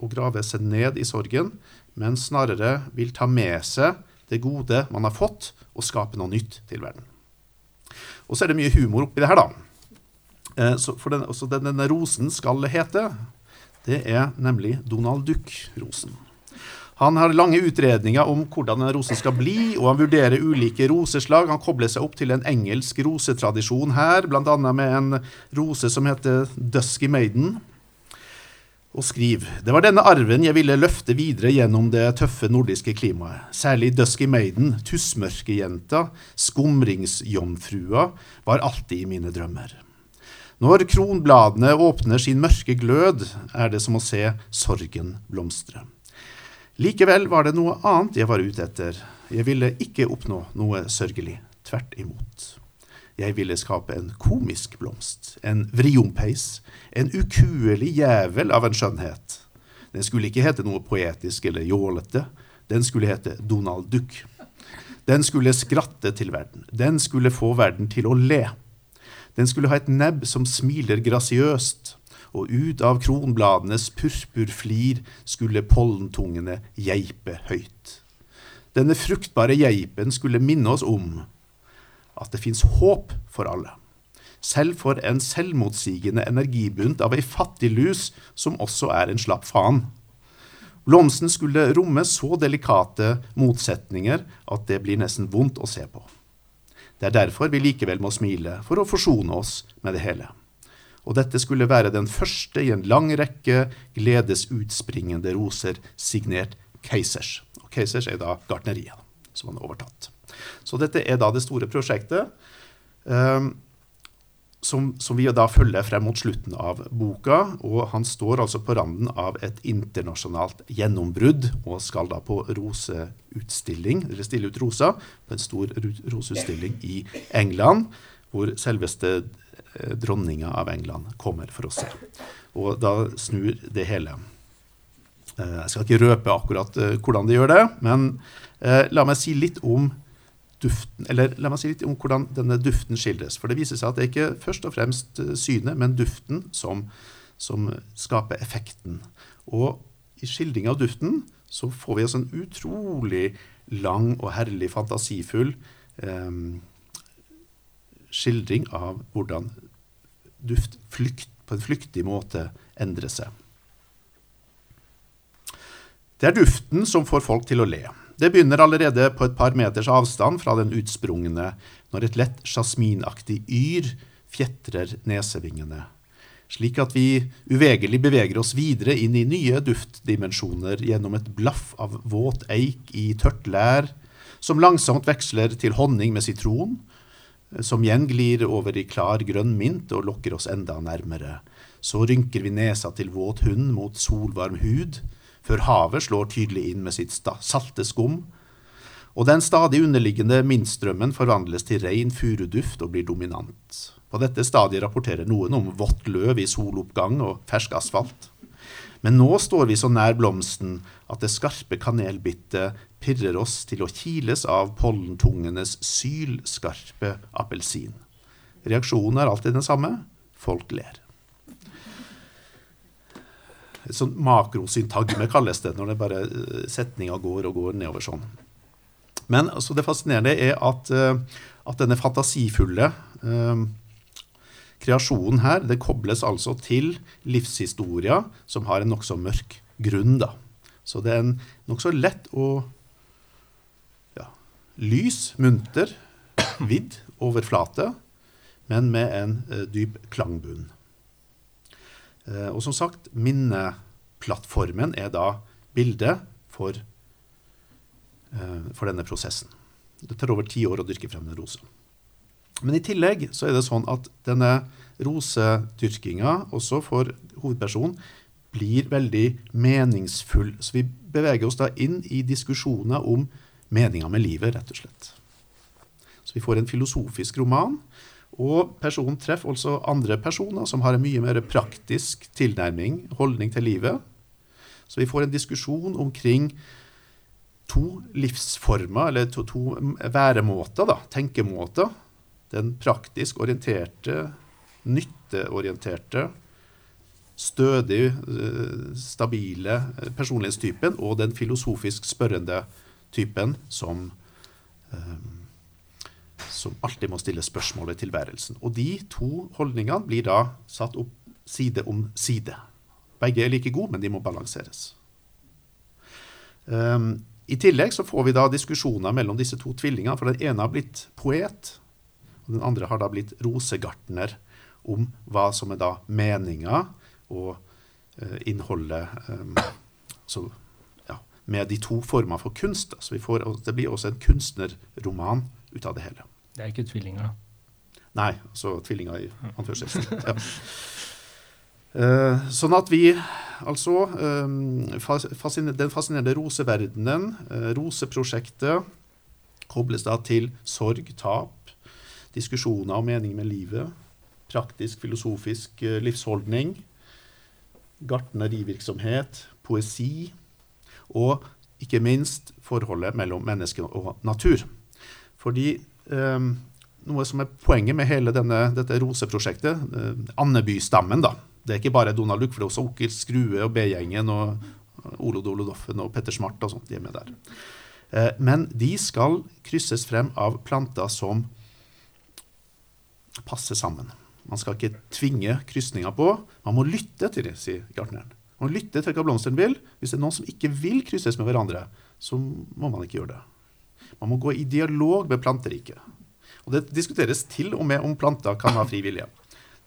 og 0.00 0.14
grave 0.14 0.42
seg 0.46 0.64
ned 0.64 0.96
i 0.96 1.04
sorgen, 1.04 1.52
men 1.98 2.16
snarere 2.16 2.86
vil 2.96 3.12
ta 3.12 3.28
med 3.28 3.60
seg 3.68 3.98
det 4.32 4.40
gode 4.40 4.86
man 4.94 5.04
har 5.04 5.12
fått, 5.12 5.50
og 5.74 5.84
skape 5.84 6.18
noe 6.18 6.30
nytt 6.30 6.60
til 6.70 6.82
verden. 6.82 7.04
Og 8.30 8.38
så 8.38 8.44
er 8.44 8.52
det 8.52 8.60
mye 8.60 8.72
humor 8.72 9.06
oppi 9.06 9.22
det 9.22 9.28
her, 9.30 9.38
da. 9.38 9.48
Eh, 10.56 10.76
så 10.78 10.96
den, 11.50 11.66
denne 11.66 11.88
rosen 11.90 12.30
skal 12.32 12.64
hete, 12.70 13.08
det 13.86 14.02
er 14.08 14.32
nemlig 14.36 14.78
Donald 14.88 15.24
Duck-rosen. 15.28 16.12
Han 17.00 17.16
har 17.16 17.32
lange 17.32 17.56
utredninger 17.64 18.28
om 18.28 18.42
hvordan 18.52 18.82
en 18.84 18.92
rose 18.92 19.16
skal 19.16 19.32
bli, 19.32 19.78
og 19.78 19.86
han 19.88 20.00
vurderer 20.02 20.42
ulike 20.44 20.84
roseslag. 20.90 21.48
Han 21.48 21.62
kobler 21.64 21.88
seg 21.88 22.04
opp 22.04 22.18
til 22.18 22.34
en 22.34 22.44
engelsk 22.44 23.00
rosetradisjon 23.06 23.94
her, 23.96 24.28
bl.a. 24.28 24.56
med 24.60 24.84
en 24.98 25.16
rose 25.56 25.88
som 25.88 26.04
heter 26.10 26.44
Dusky 26.60 27.08
Maiden. 27.08 27.56
Og 28.90 29.06
skriv 29.06 29.46
Det 29.64 29.72
var 29.72 29.86
denne 29.86 30.04
arven 30.04 30.44
jeg 30.44 30.56
ville 30.58 30.76
løfte 30.76 31.14
videre 31.16 31.54
gjennom 31.54 31.88
det 31.94 32.04
tøffe 32.20 32.50
nordiske 32.52 32.92
klimaet. 32.98 33.48
Særlig 33.54 33.94
Dusky 33.96 34.28
Maiden, 34.28 34.74
tussmørkejenta, 34.84 36.10
skumringsjomfrua, 36.36 38.10
var 38.44 38.66
alltid 38.66 39.06
i 39.06 39.08
mine 39.08 39.32
drømmer. 39.32 39.72
Når 40.60 40.82
kronbladene 40.92 41.70
åpner 41.80 42.20
sin 42.20 42.40
mørke 42.42 42.74
glød, 42.76 43.22
er 43.56 43.70
det 43.72 43.78
som 43.80 43.94
å 43.96 44.02
se 44.04 44.26
sorgen 44.52 45.14
blomstre. 45.32 45.86
Likevel 46.76 47.30
var 47.32 47.46
det 47.46 47.54
noe 47.56 47.78
annet 47.80 48.18
jeg 48.20 48.28
var 48.28 48.44
ute 48.44 48.66
etter. 48.66 48.98
Jeg 49.32 49.46
ville 49.48 49.72
ikke 49.80 50.10
oppnå 50.12 50.42
noe 50.60 50.82
sørgelig. 50.92 51.38
Tvert 51.64 51.96
imot. 52.00 52.46
Jeg 53.20 53.36
ville 53.36 53.56
skape 53.56 53.96
en 53.96 54.12
komisk 54.20 54.76
blomst, 54.80 55.38
en 55.40 55.66
vriompeis, 55.76 56.60
en 56.92 57.08
ukuelig 57.08 57.94
jævel 57.96 58.52
av 58.52 58.68
en 58.68 58.76
skjønnhet. 58.76 59.40
Den 59.96 60.04
skulle 60.04 60.28
ikke 60.28 60.44
hete 60.44 60.64
noe 60.66 60.84
poetisk 60.84 61.48
eller 61.48 61.64
jålete. 61.64 62.26
Den 62.68 62.84
skulle 62.84 63.08
hete 63.08 63.38
Donald 63.40 63.88
Duck. 63.88 64.12
Den 65.08 65.24
skulle 65.24 65.56
skratte 65.56 66.12
til 66.16 66.36
verden. 66.36 66.68
Den 66.68 67.00
skulle 67.00 67.32
få 67.32 67.54
verden 67.56 67.88
til 67.88 68.12
å 68.12 68.16
le. 68.16 68.44
Den 69.40 69.48
skulle 69.48 69.70
ha 69.72 69.78
et 69.80 69.88
nebb 69.88 70.26
som 70.28 70.44
smiler 70.44 71.00
grasiøst, 71.00 71.94
og 72.36 72.50
ut 72.52 72.82
av 72.84 72.98
kronbladenes 73.00 73.86
purpurflir 73.96 75.00
skulle 75.24 75.62
pollentungene 75.64 76.58
geipe 76.76 77.38
høyt. 77.48 77.94
Denne 78.76 78.92
fruktbare 78.92 79.56
geipen 79.56 80.12
skulle 80.12 80.42
minne 80.44 80.68
oss 80.76 80.84
om 80.84 81.22
at 82.20 82.28
det 82.34 82.42
fins 82.44 82.60
håp 82.76 83.16
for 83.32 83.48
alle. 83.48 83.72
Selv 84.44 84.76
for 84.84 85.00
en 85.08 85.24
selvmotsigende 85.24 86.28
energibunt 86.28 87.00
av 87.00 87.16
ei 87.16 87.24
fattiglus 87.24 88.10
som 88.36 88.60
også 88.60 88.92
er 88.92 89.08
en 89.08 89.24
slapp 89.24 89.48
faen. 89.48 89.86
Blomsten 90.84 91.32
skulle 91.32 91.70
romme 91.72 92.04
så 92.04 92.36
delikate 92.36 93.16
motsetninger 93.40 94.28
at 94.52 94.68
det 94.68 94.82
blir 94.84 95.00
nesten 95.00 95.32
vondt 95.32 95.64
å 95.64 95.68
se 95.68 95.88
på. 95.88 96.04
Det 97.00 97.08
er 97.08 97.16
derfor 97.16 97.48
vi 97.48 97.62
likevel 97.62 98.02
må 98.02 98.12
smile, 98.12 98.58
for 98.66 98.80
å 98.80 98.88
forsone 98.88 99.32
oss 99.32 99.62
med 99.80 99.96
det 99.96 100.04
hele 100.04 100.28
og 101.08 101.16
dette 101.16 101.40
skulle 101.40 101.68
være 101.70 101.92
den 101.94 102.08
første 102.10 102.62
i 102.62 102.72
en 102.74 102.84
lang 102.88 103.10
rekke 103.18 103.64
gledesutspringende 103.96 105.32
roser 105.36 105.80
signert 105.96 106.56
Keisers. 106.86 107.40
Og 107.62 107.70
Keisers 107.72 108.08
er 108.10 108.20
da 108.20 108.36
gartneriet 108.48 109.00
som 109.36 109.50
han 109.50 109.58
har 109.60 109.68
overtatt. 109.70 110.10
Så 110.64 110.78
dette 110.80 111.02
er 111.02 111.18
da 111.20 111.30
det 111.32 111.42
store 111.44 111.68
prosjektet 111.70 112.30
um, 113.04 113.54
som, 114.60 114.90
som, 115.00 115.16
vi 115.16 115.24
da 115.32 115.46
følger 115.48 115.86
frem 115.86 116.04
mot 116.04 116.18
slutten 116.20 116.54
av 116.54 116.82
boka. 116.90 117.40
Og 117.64 117.90
han 117.94 118.04
står 118.04 118.44
altså 118.44 118.60
på 118.64 118.76
randen 118.76 119.08
av 119.16 119.38
et 119.44 119.58
internasjonalt 119.64 120.62
gjennombrudd 120.68 121.48
og 121.64 121.80
skal 121.84 122.10
da 122.12 122.20
på 122.24 122.42
roseutstilling, 122.48 124.06
eller 124.10 124.26
stille 124.26 124.52
ut 124.52 124.60
rosa 124.60 124.92
på 125.00 125.36
en 125.36 125.42
stor 125.42 125.72
roseutstilling 126.12 126.76
i 126.84 127.04
England, 127.40 127.88
hvor 128.30 128.52
selveste 128.60 129.20
Eh, 129.74 129.90
dronninga 129.90 130.50
av 130.50 130.68
England 130.68 131.06
kommer 131.16 131.46
for 131.46 131.68
å 131.68 131.70
se. 131.70 131.86
Og 132.58 132.80
da 132.82 133.06
snur 133.20 133.54
det 133.70 133.84
hele. 133.86 134.16
Eh, 135.36 135.56
jeg 135.60 135.70
skal 135.70 135.84
ikke 135.84 136.00
røpe 136.02 136.32
akkurat 136.34 136.78
eh, 136.80 136.96
hvordan 136.98 137.28
det 137.28 137.36
gjør 137.36 137.52
det, 137.54 137.64
men 137.86 138.12
la 138.92 139.06
meg 139.08 139.16
si 139.16 139.32
litt 139.32 139.56
om 139.64 139.86
duften, 140.60 141.06
eller 141.08 141.34
la 141.40 141.50
meg 141.52 141.60
si 141.62 141.70
litt 141.72 141.84
om 141.86 141.96
hvordan 141.96 142.28
denne 142.36 142.58
duften 142.60 142.98
skildres. 142.98 143.38
For 143.40 143.50
det 143.50 143.58
viser 143.60 143.80
seg 143.80 143.90
at 143.90 143.98
det 143.98 144.04
er 144.04 144.10
ikke 144.10 144.40
først 144.44 144.66
og 144.68 144.74
fremst 144.76 145.20
synet, 145.40 145.78
men 145.80 145.96
duften 145.98 146.44
som, 146.56 146.86
som 147.40 147.70
skaper 147.98 148.40
effekten. 148.44 149.00
Og 149.48 149.80
i 150.20 150.28
skildring 150.28 150.68
av 150.70 150.80
duften 150.80 151.22
så 151.50 151.70
får 151.72 151.96
vi 151.96 152.06
altså 152.06 152.20
en 152.20 152.42
utrolig 152.44 153.24
lang 153.70 154.12
og 154.18 154.34
herlig 154.36 154.70
fantasifull 154.72 155.54
eh, 156.02 156.30
skildring 158.10 158.66
av 158.74 159.00
hvordan 159.14 159.50
duft 160.40 160.78
flykt, 160.92 161.30
på 161.46 161.56
en 161.56 161.62
flyktig 161.62 162.04
måte 162.06 162.48
endrer 162.80 163.10
seg. 163.10 163.30
Det 166.20 166.28
er 166.28 166.36
duften 166.36 166.84
som 166.86 167.06
får 167.08 167.24
folk 167.24 167.46
til 167.48 167.64
å 167.64 167.68
le. 167.68 167.82
Det 168.20 168.28
begynner 168.28 168.60
allerede 168.60 169.06
på 169.16 169.24
et 169.24 169.36
par 169.36 169.54
meters 169.56 169.88
avstand 169.88 170.42
fra 170.42 170.52
den 170.58 170.74
utsprungne, 170.76 171.54
når 171.88 172.04
et 172.04 172.18
lett 172.20 172.42
jasminaktig 172.44 173.38
yr 173.48 173.94
fjetrer 174.30 174.92
nesevingene, 175.08 175.86
slik 176.52 176.76
at 176.82 176.92
vi 176.92 177.30
uvegelig 177.48 178.02
beveger 178.04 178.36
oss 178.42 178.52
videre 178.58 178.92
inn 178.92 179.16
i 179.16 179.24
nye 179.24 179.62
duftdimensjoner 179.64 180.82
gjennom 180.84 181.16
et 181.16 181.30
blaff 181.38 181.72
av 181.80 181.96
våt 182.04 182.44
eik 182.52 182.92
i 182.92 183.08
tørt 183.16 183.48
lær, 183.48 183.88
som 184.40 184.60
langsomt 184.60 185.08
veksler 185.08 185.56
til 185.56 185.78
honning 185.78 186.12
med 186.12 186.26
sitron, 186.26 186.76
som 187.64 187.80
igjen 187.82 188.04
glir 188.10 188.44
over 188.46 188.76
i 188.76 188.84
klar 188.88 189.24
grønn 189.26 189.56
mint 189.56 189.96
og 189.96 190.04
lokker 190.06 190.36
oss 190.36 190.46
enda 190.50 190.76
nærmere. 190.84 191.40
Så 191.80 192.04
rynker 192.04 192.44
vi 192.44 192.52
nesa 192.52 192.92
til 192.94 193.08
våt 193.16 193.40
hund 193.48 193.72
mot 193.74 193.96
solvarm 193.96 194.60
hud, 194.60 195.00
før 195.46 195.64
havet 195.66 196.06
slår 196.06 196.28
tydelig 196.32 196.70
inn 196.72 196.84
med 196.84 196.96
sitt 196.96 197.14
salte 197.14 197.86
skum. 197.86 198.22
Og 199.18 199.26
den 199.26 199.42
stadig 199.42 199.82
underliggende 199.82 200.42
minstrømmen 200.46 201.12
forvandles 201.16 201.66
til 201.66 201.82
rein 201.82 202.12
furuduft 202.14 202.82
og 202.84 202.92
blir 202.94 203.06
dominant. 203.08 203.80
På 204.10 204.18
dette 204.22 204.44
stadiet 204.46 204.82
rapporterer 204.84 205.26
noen 205.28 205.54
om 205.58 205.72
vått 205.78 206.06
løv 206.10 206.38
i 206.42 206.46
soloppgang 206.50 207.18
og 207.22 207.42
fersk 207.50 207.74
asfalt. 207.78 208.30
Men 209.00 209.16
nå 209.16 209.38
står 209.40 209.70
vi 209.70 209.78
så 209.80 209.88
nær 209.88 210.16
blomsten 210.18 210.80
at 211.10 211.22
det 211.24 211.32
skarpe 211.32 211.78
kanelbittet 211.80 212.76
pirrer 213.00 213.38
oss 213.40 213.62
til 213.68 213.84
å 213.84 213.90
kiles 213.90 214.44
av 214.44 214.74
pollentungenes 214.78 215.78
sylskarpe 215.84 217.16
appelsin. 217.32 217.94
Reaksjonen 218.68 219.22
er 219.22 219.30
alltid 219.30 219.56
den 219.56 219.64
samme 219.64 219.94
folk 220.36 220.74
ler. 220.76 221.00
Et 223.88 223.96
sånt 223.96 224.16
makrosyntagme 224.20 225.28
kalles 225.32 225.62
det, 225.64 225.72
når 225.76 225.92
det 225.92 225.98
bare 226.00 226.22
eh, 226.26 226.64
setninga 226.70 227.16
går 227.22 227.48
og 227.48 227.56
går 227.56 227.78
nedover 227.80 228.04
sånn. 228.04 228.24
Men 229.30 229.48
altså, 229.54 229.76
det 229.76 229.86
fascinerende 229.86 230.34
er 230.34 230.58
at, 230.58 230.90
eh, 230.92 231.20
at 231.70 231.78
denne 231.80 231.96
fantasifulle 231.98 232.90
uh, 233.22 233.62
kreasjonen 234.80 235.42
her 235.44 235.62
det 235.62 235.78
kobles 235.82 236.24
altså 236.26 236.56
til 236.58 236.94
livshistoria 237.28 238.24
som 238.50 238.66
har 238.66 238.82
en 238.82 238.90
nokså 238.90 239.16
mørk 239.20 239.60
grunn. 239.80 240.18
da. 240.18 240.32
Så 240.84 241.04
det 241.04 241.14
er 241.14 241.22
en 241.22 241.34
nokså 241.70 241.92
lett 241.94 242.26
og 242.32 242.64
ja, 244.18 244.26
lys, 244.80 245.36
munter, 245.38 245.94
vidd 246.72 246.98
overflate, 247.20 247.92
men 248.72 248.90
med 248.90 249.14
en 249.14 249.38
dyp 249.70 250.00
klangbunn. 250.10 250.70
Uh, 252.30 252.50
og 252.54 252.62
som 252.62 252.74
sagt, 252.76 253.10
minneplattformen 253.12 254.94
er 254.98 255.10
da 255.12 255.40
bildet 255.74 256.22
for, 256.50 256.78
uh, 258.34 258.62
for 258.76 258.90
denne 258.90 259.06
prosessen. 259.06 259.50
Det 260.00 260.16
tar 260.16 260.32
over 260.32 260.46
ti 260.48 260.62
år 260.68 260.80
å 260.80 260.86
dyrke 260.86 261.10
frem 261.10 261.26
en 261.28 261.36
rose. 261.36 261.60
Men 262.62 262.76
i 262.76 262.84
tillegg 262.84 263.28
så 263.36 263.48
er 263.48 263.56
det 263.56 263.64
sånn 263.66 263.86
at 263.90 264.08
denne 264.28 264.62
rosedyrkinga 265.00 266.52
også 266.56 266.80
for 266.84 267.12
hovedpersonen 267.40 267.96
blir 268.54 268.88
veldig 268.90 269.26
meningsfull. 269.52 270.54
Så 270.60 270.76
vi 270.76 270.84
beveger 270.84 271.48
oss 271.48 271.58
da 271.60 271.70
inn 271.80 272.00
i 272.10 272.22
diskusjoner 272.26 273.04
om 273.06 273.28
meninga 273.70 274.10
med 274.12 274.24
livet, 274.24 274.54
rett 274.56 274.72
og 274.72 274.82
slett. 274.82 275.12
Så 276.24 276.36
vi 276.36 276.42
får 276.44 276.60
en 276.60 276.68
filosofisk 276.68 277.40
roman. 277.40 277.78
Og 278.38 278.76
personen 278.80 279.18
treffer 279.20 279.50
også 279.50 279.80
andre 279.90 280.18
personer 280.22 280.68
som 280.68 280.84
har 280.84 280.96
en 280.96 281.02
mye 281.02 281.22
mer 281.24 281.40
praktisk 281.42 282.28
tilnærming, 282.38 283.08
holdning 283.18 283.50
til 283.52 283.66
livet. 283.66 283.98
Så 284.88 285.02
vi 285.02 285.08
får 285.08 285.26
en 285.26 285.34
diskusjon 285.34 285.98
omkring 285.98 286.50
to 287.70 288.00
livsformer, 288.14 289.10
eller 289.10 289.30
to, 289.30 289.44
to 289.46 289.76
væremåter, 290.10 290.88
da, 290.90 290.98
tenkemåter. 291.10 291.90
Den 292.50 292.74
praktisk 292.82 293.38
orienterte, 293.42 294.24
nytteorienterte, 294.90 296.28
stødig, 297.40 298.10
eh, 298.10 298.96
stabile 298.98 299.78
personlighetstypen 300.16 300.98
og 300.98 301.18
den 301.22 301.32
filosofisk 301.36 302.04
spørrende 302.04 302.64
typen 303.12 303.56
som, 303.68 304.10
um, 304.92 305.39
som 306.50 306.76
alltid 306.86 307.10
må 307.12 307.18
stille 307.20 307.42
spørsmål 307.44 307.92
i 307.92 307.98
tilværelsen. 308.00 308.58
Og 308.60 308.74
de 308.76 309.00
to 309.12 309.48
holdningene 309.58 310.06
blir 310.06 310.24
da 310.26 310.40
satt 310.70 310.96
opp 311.00 311.12
side 311.50 311.84
om 311.90 312.08
side. 312.14 312.54
Begge 313.20 313.44
er 313.44 313.52
like 313.52 313.72
gode, 313.74 313.92
men 313.92 314.02
de 314.02 314.10
må 314.12 314.22
balanseres. 314.24 314.94
Um, 316.70 317.24
I 317.50 317.58
tillegg 317.60 317.92
så 317.92 318.06
får 318.06 318.28
vi 318.28 318.36
da 318.36 318.46
diskusjoner 318.48 319.14
mellom 319.16 319.38
disse 319.38 319.58
to 319.60 319.74
tvillingene, 319.76 320.16
for 320.18 320.30
den 320.30 320.40
ene 320.50 320.62
har 320.62 320.72
blitt 320.72 321.08
poet, 321.18 321.74
og 322.46 322.54
den 322.54 322.64
andre 322.64 322.88
har 322.90 323.00
da 323.02 323.10
blitt 323.12 323.34
rosegartner 323.44 324.36
om 324.88 325.10
hva 325.28 325.50
som 325.52 325.74
er 325.74 325.80
da 325.80 325.96
meninga 326.08 326.86
og 327.30 327.56
uh, 327.56 328.38
innholdet 328.48 329.10
um, 329.28 329.58
så, 330.30 330.46
ja, 331.10 331.18
med 331.44 331.68
de 331.68 331.80
to 331.82 332.00
former 332.06 332.40
for 332.40 332.54
kunst. 332.56 332.94
Da. 332.94 333.02
Så 333.02 333.18
får, 333.20 333.44
det 333.66 333.74
blir 333.76 333.90
også 333.92 334.14
en 334.14 334.22
kunstnerroman 334.22 335.48
ut 335.72 335.86
av 335.86 335.96
det 335.96 336.04
hele. 336.06 336.26
Det 336.56 336.64
er 336.64 336.72
ikke 336.72 336.86
tvillinger, 336.88 337.30
da? 337.30 338.00
Nei, 338.18 338.32
altså 338.50 338.80
tvillinger 338.84 339.26
i 339.26 339.28
anførselstegn. 339.56 340.24
Ja. 340.26 340.34
Uh, 341.90 342.50
sånn 342.54 342.74
at 342.76 342.90
vi 342.90 343.08
altså 343.66 344.04
um, 344.06 344.86
fasciner, 345.02 345.74
Den 345.74 345.90
fascinerende 345.90 346.36
roseverdenen, 346.38 347.32
uh, 347.50 347.70
roseprosjektet, 347.74 348.86
kobles 349.70 350.06
da 350.06 350.14
til 350.22 350.50
sorg, 350.62 351.10
tap, 351.18 351.72
diskusjoner 352.34 352.94
om 352.94 353.10
mening 353.10 353.34
med 353.34 353.50
livet, 353.50 353.90
praktisk, 354.50 355.00
filosofisk 355.02 355.82
uh, 355.82 355.98
livsholdning, 356.02 356.76
gartnerivirksomhet, 358.06 359.48
poesi 359.66 360.32
og 361.10 361.44
ikke 361.82 362.00
minst 362.00 362.54
forholdet 362.62 363.18
mellom 363.18 363.42
menneske 363.42 363.82
og 363.82 364.14
natur. 364.22 364.62
Fordi 365.40 365.72
um, 366.12 366.52
noe 367.08 367.24
som 367.28 367.42
er 367.42 367.48
poenget 367.64 367.96
med 367.96 368.08
hele 368.10 368.34
denne, 368.36 368.66
dette 368.76 368.98
roseprosjektet, 369.00 369.86
Andeby-stammen, 370.40 371.24
da, 371.24 371.34
det 371.64 371.74
er 371.74 371.80
ikke 371.82 371.94
bare 371.94 372.14
Donald 372.16 372.42
Duck, 372.42 372.54
for 372.54 372.62
det 372.62 372.66
er 372.66 372.72
også 372.72 372.84
Onkel 372.84 373.12
Skrue 373.14 373.60
og 373.64 373.74
B-gjengen 373.76 374.32
og 374.32 375.20
Olo 375.20 375.42
Dolo 375.44 375.66
Doffen 375.68 376.00
og 376.02 376.12
Petter 376.14 376.34
Smart 376.34 376.60
og 376.64 376.72
sånt. 376.74 376.88
De 376.88 376.96
er 376.96 377.04
med 377.04 377.16
der. 377.16 377.32
Eh, 378.10 378.32
men 378.42 378.66
de 378.74 378.90
skal 379.00 379.40
krysses 379.66 380.06
frem 380.08 380.32
av 380.40 380.60
planter 380.66 381.10
som 381.12 381.44
passer 383.46 383.78
sammen. 383.78 384.10
Man 384.50 384.60
skal 384.60 384.76
ikke 384.76 384.96
tvinge 385.14 385.60
krysninger 385.68 386.12
på. 386.16 386.32
Man 386.66 386.76
må 386.76 386.84
lytte 386.88 387.30
til 387.32 387.46
dem, 387.46 387.56
sier 387.58 387.84
gartneren. 387.96 388.32
Man 388.58 388.68
må 388.68 388.74
lytte 388.74 389.02
til 389.04 389.16
hva 389.16 389.24
blomstene 389.24 389.60
vil. 389.60 389.76
Hvis 390.00 390.12
det 390.12 390.18
er 390.18 390.24
noen 390.24 390.36
som 390.40 390.48
ikke 390.50 390.72
vil 390.82 391.04
krysses 391.06 391.38
med 391.38 391.48
hverandre, 391.48 391.86
så 392.20 392.36
må 392.36 392.90
man 392.90 393.04
ikke 393.04 393.20
gjøre 393.20 393.36
det. 393.36 393.40
Man 394.20 394.32
må 394.32 394.36
gå 394.40 394.52
i 394.52 394.64
dialog 394.68 395.28
med 395.30 395.42
planteriket. 395.42 395.98
Og 396.66 396.74
det 396.74 396.90
diskuteres 396.94 397.44
til 397.48 397.74
og 397.74 397.86
med 397.88 398.04
om 398.04 398.16
planter 398.20 398.58
kan 398.60 398.76
ha 398.76 398.84
fri 398.88 399.00
vilje 399.04 399.26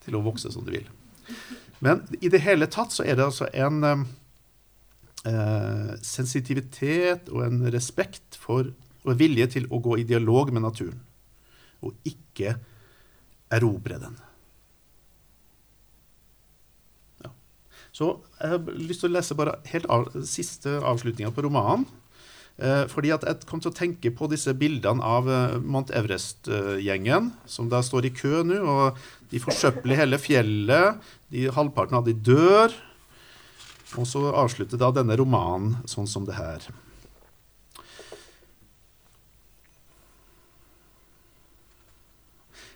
til 0.03 0.17
å 0.17 0.23
vokse 0.25 0.51
som 0.51 0.65
de 0.65 0.79
vil. 0.79 0.87
Men 1.83 2.01
i 2.23 2.29
det 2.31 2.41
hele 2.43 2.67
tatt 2.71 2.95
så 2.95 3.05
er 3.05 3.17
det 3.19 3.27
altså 3.27 3.47
en 3.53 3.83
eh, 5.27 5.93
sensitivitet 6.03 7.29
og 7.31 7.45
en 7.45 7.61
respekt 7.73 8.39
for 8.39 8.71
og 9.03 9.17
vilje 9.19 9.49
til 9.57 9.65
å 9.67 9.81
gå 9.83 9.97
i 9.99 10.05
dialog 10.07 10.51
med 10.55 10.63
naturen, 10.63 10.99
og 11.83 11.95
ikke 12.07 12.55
erobre 13.53 13.97
den. 13.99 14.15
Ja. 17.25 17.33
Så 17.91 18.13
jeg 18.39 18.53
har 18.53 18.71
lyst 18.79 19.03
til 19.03 19.11
å 19.11 19.17
lese 19.17 19.37
bare 19.39 19.57
helt 19.73 19.89
av, 19.91 20.07
siste 20.27 20.77
avslutninga 20.79 21.33
på 21.35 21.43
romanen. 21.43 21.83
Eh, 22.61 22.83
fordi 22.85 23.09
at 23.09 23.23
jeg 23.25 23.47
kom 23.49 23.61
til 23.63 23.71
å 23.71 23.75
tenke 23.75 24.11
på 24.13 24.27
disse 24.29 24.53
bildene 24.53 25.01
av 25.01 25.25
eh, 25.25 25.55
Mount 25.57 25.89
Everest-gjengen, 25.95 27.31
som 27.49 27.69
da 27.71 27.81
står 27.81 28.09
i 28.09 28.13
kø 28.13 28.43
nå. 28.45 28.59
og 28.61 28.99
De 29.31 29.41
forsøpler 29.41 30.03
hele 30.03 30.21
fjellet. 30.21 31.01
De, 31.33 31.47
halvparten 31.49 31.97
av 31.97 32.05
de 32.05 32.13
dør. 32.13 32.75
Og 33.97 34.05
så 34.09 34.21
avslutter 34.37 34.77
da 34.81 34.91
denne 34.93 35.17
romanen 35.17 35.79
sånn 35.89 36.09
som 36.09 36.29
det 36.29 36.37
her. 36.37 36.65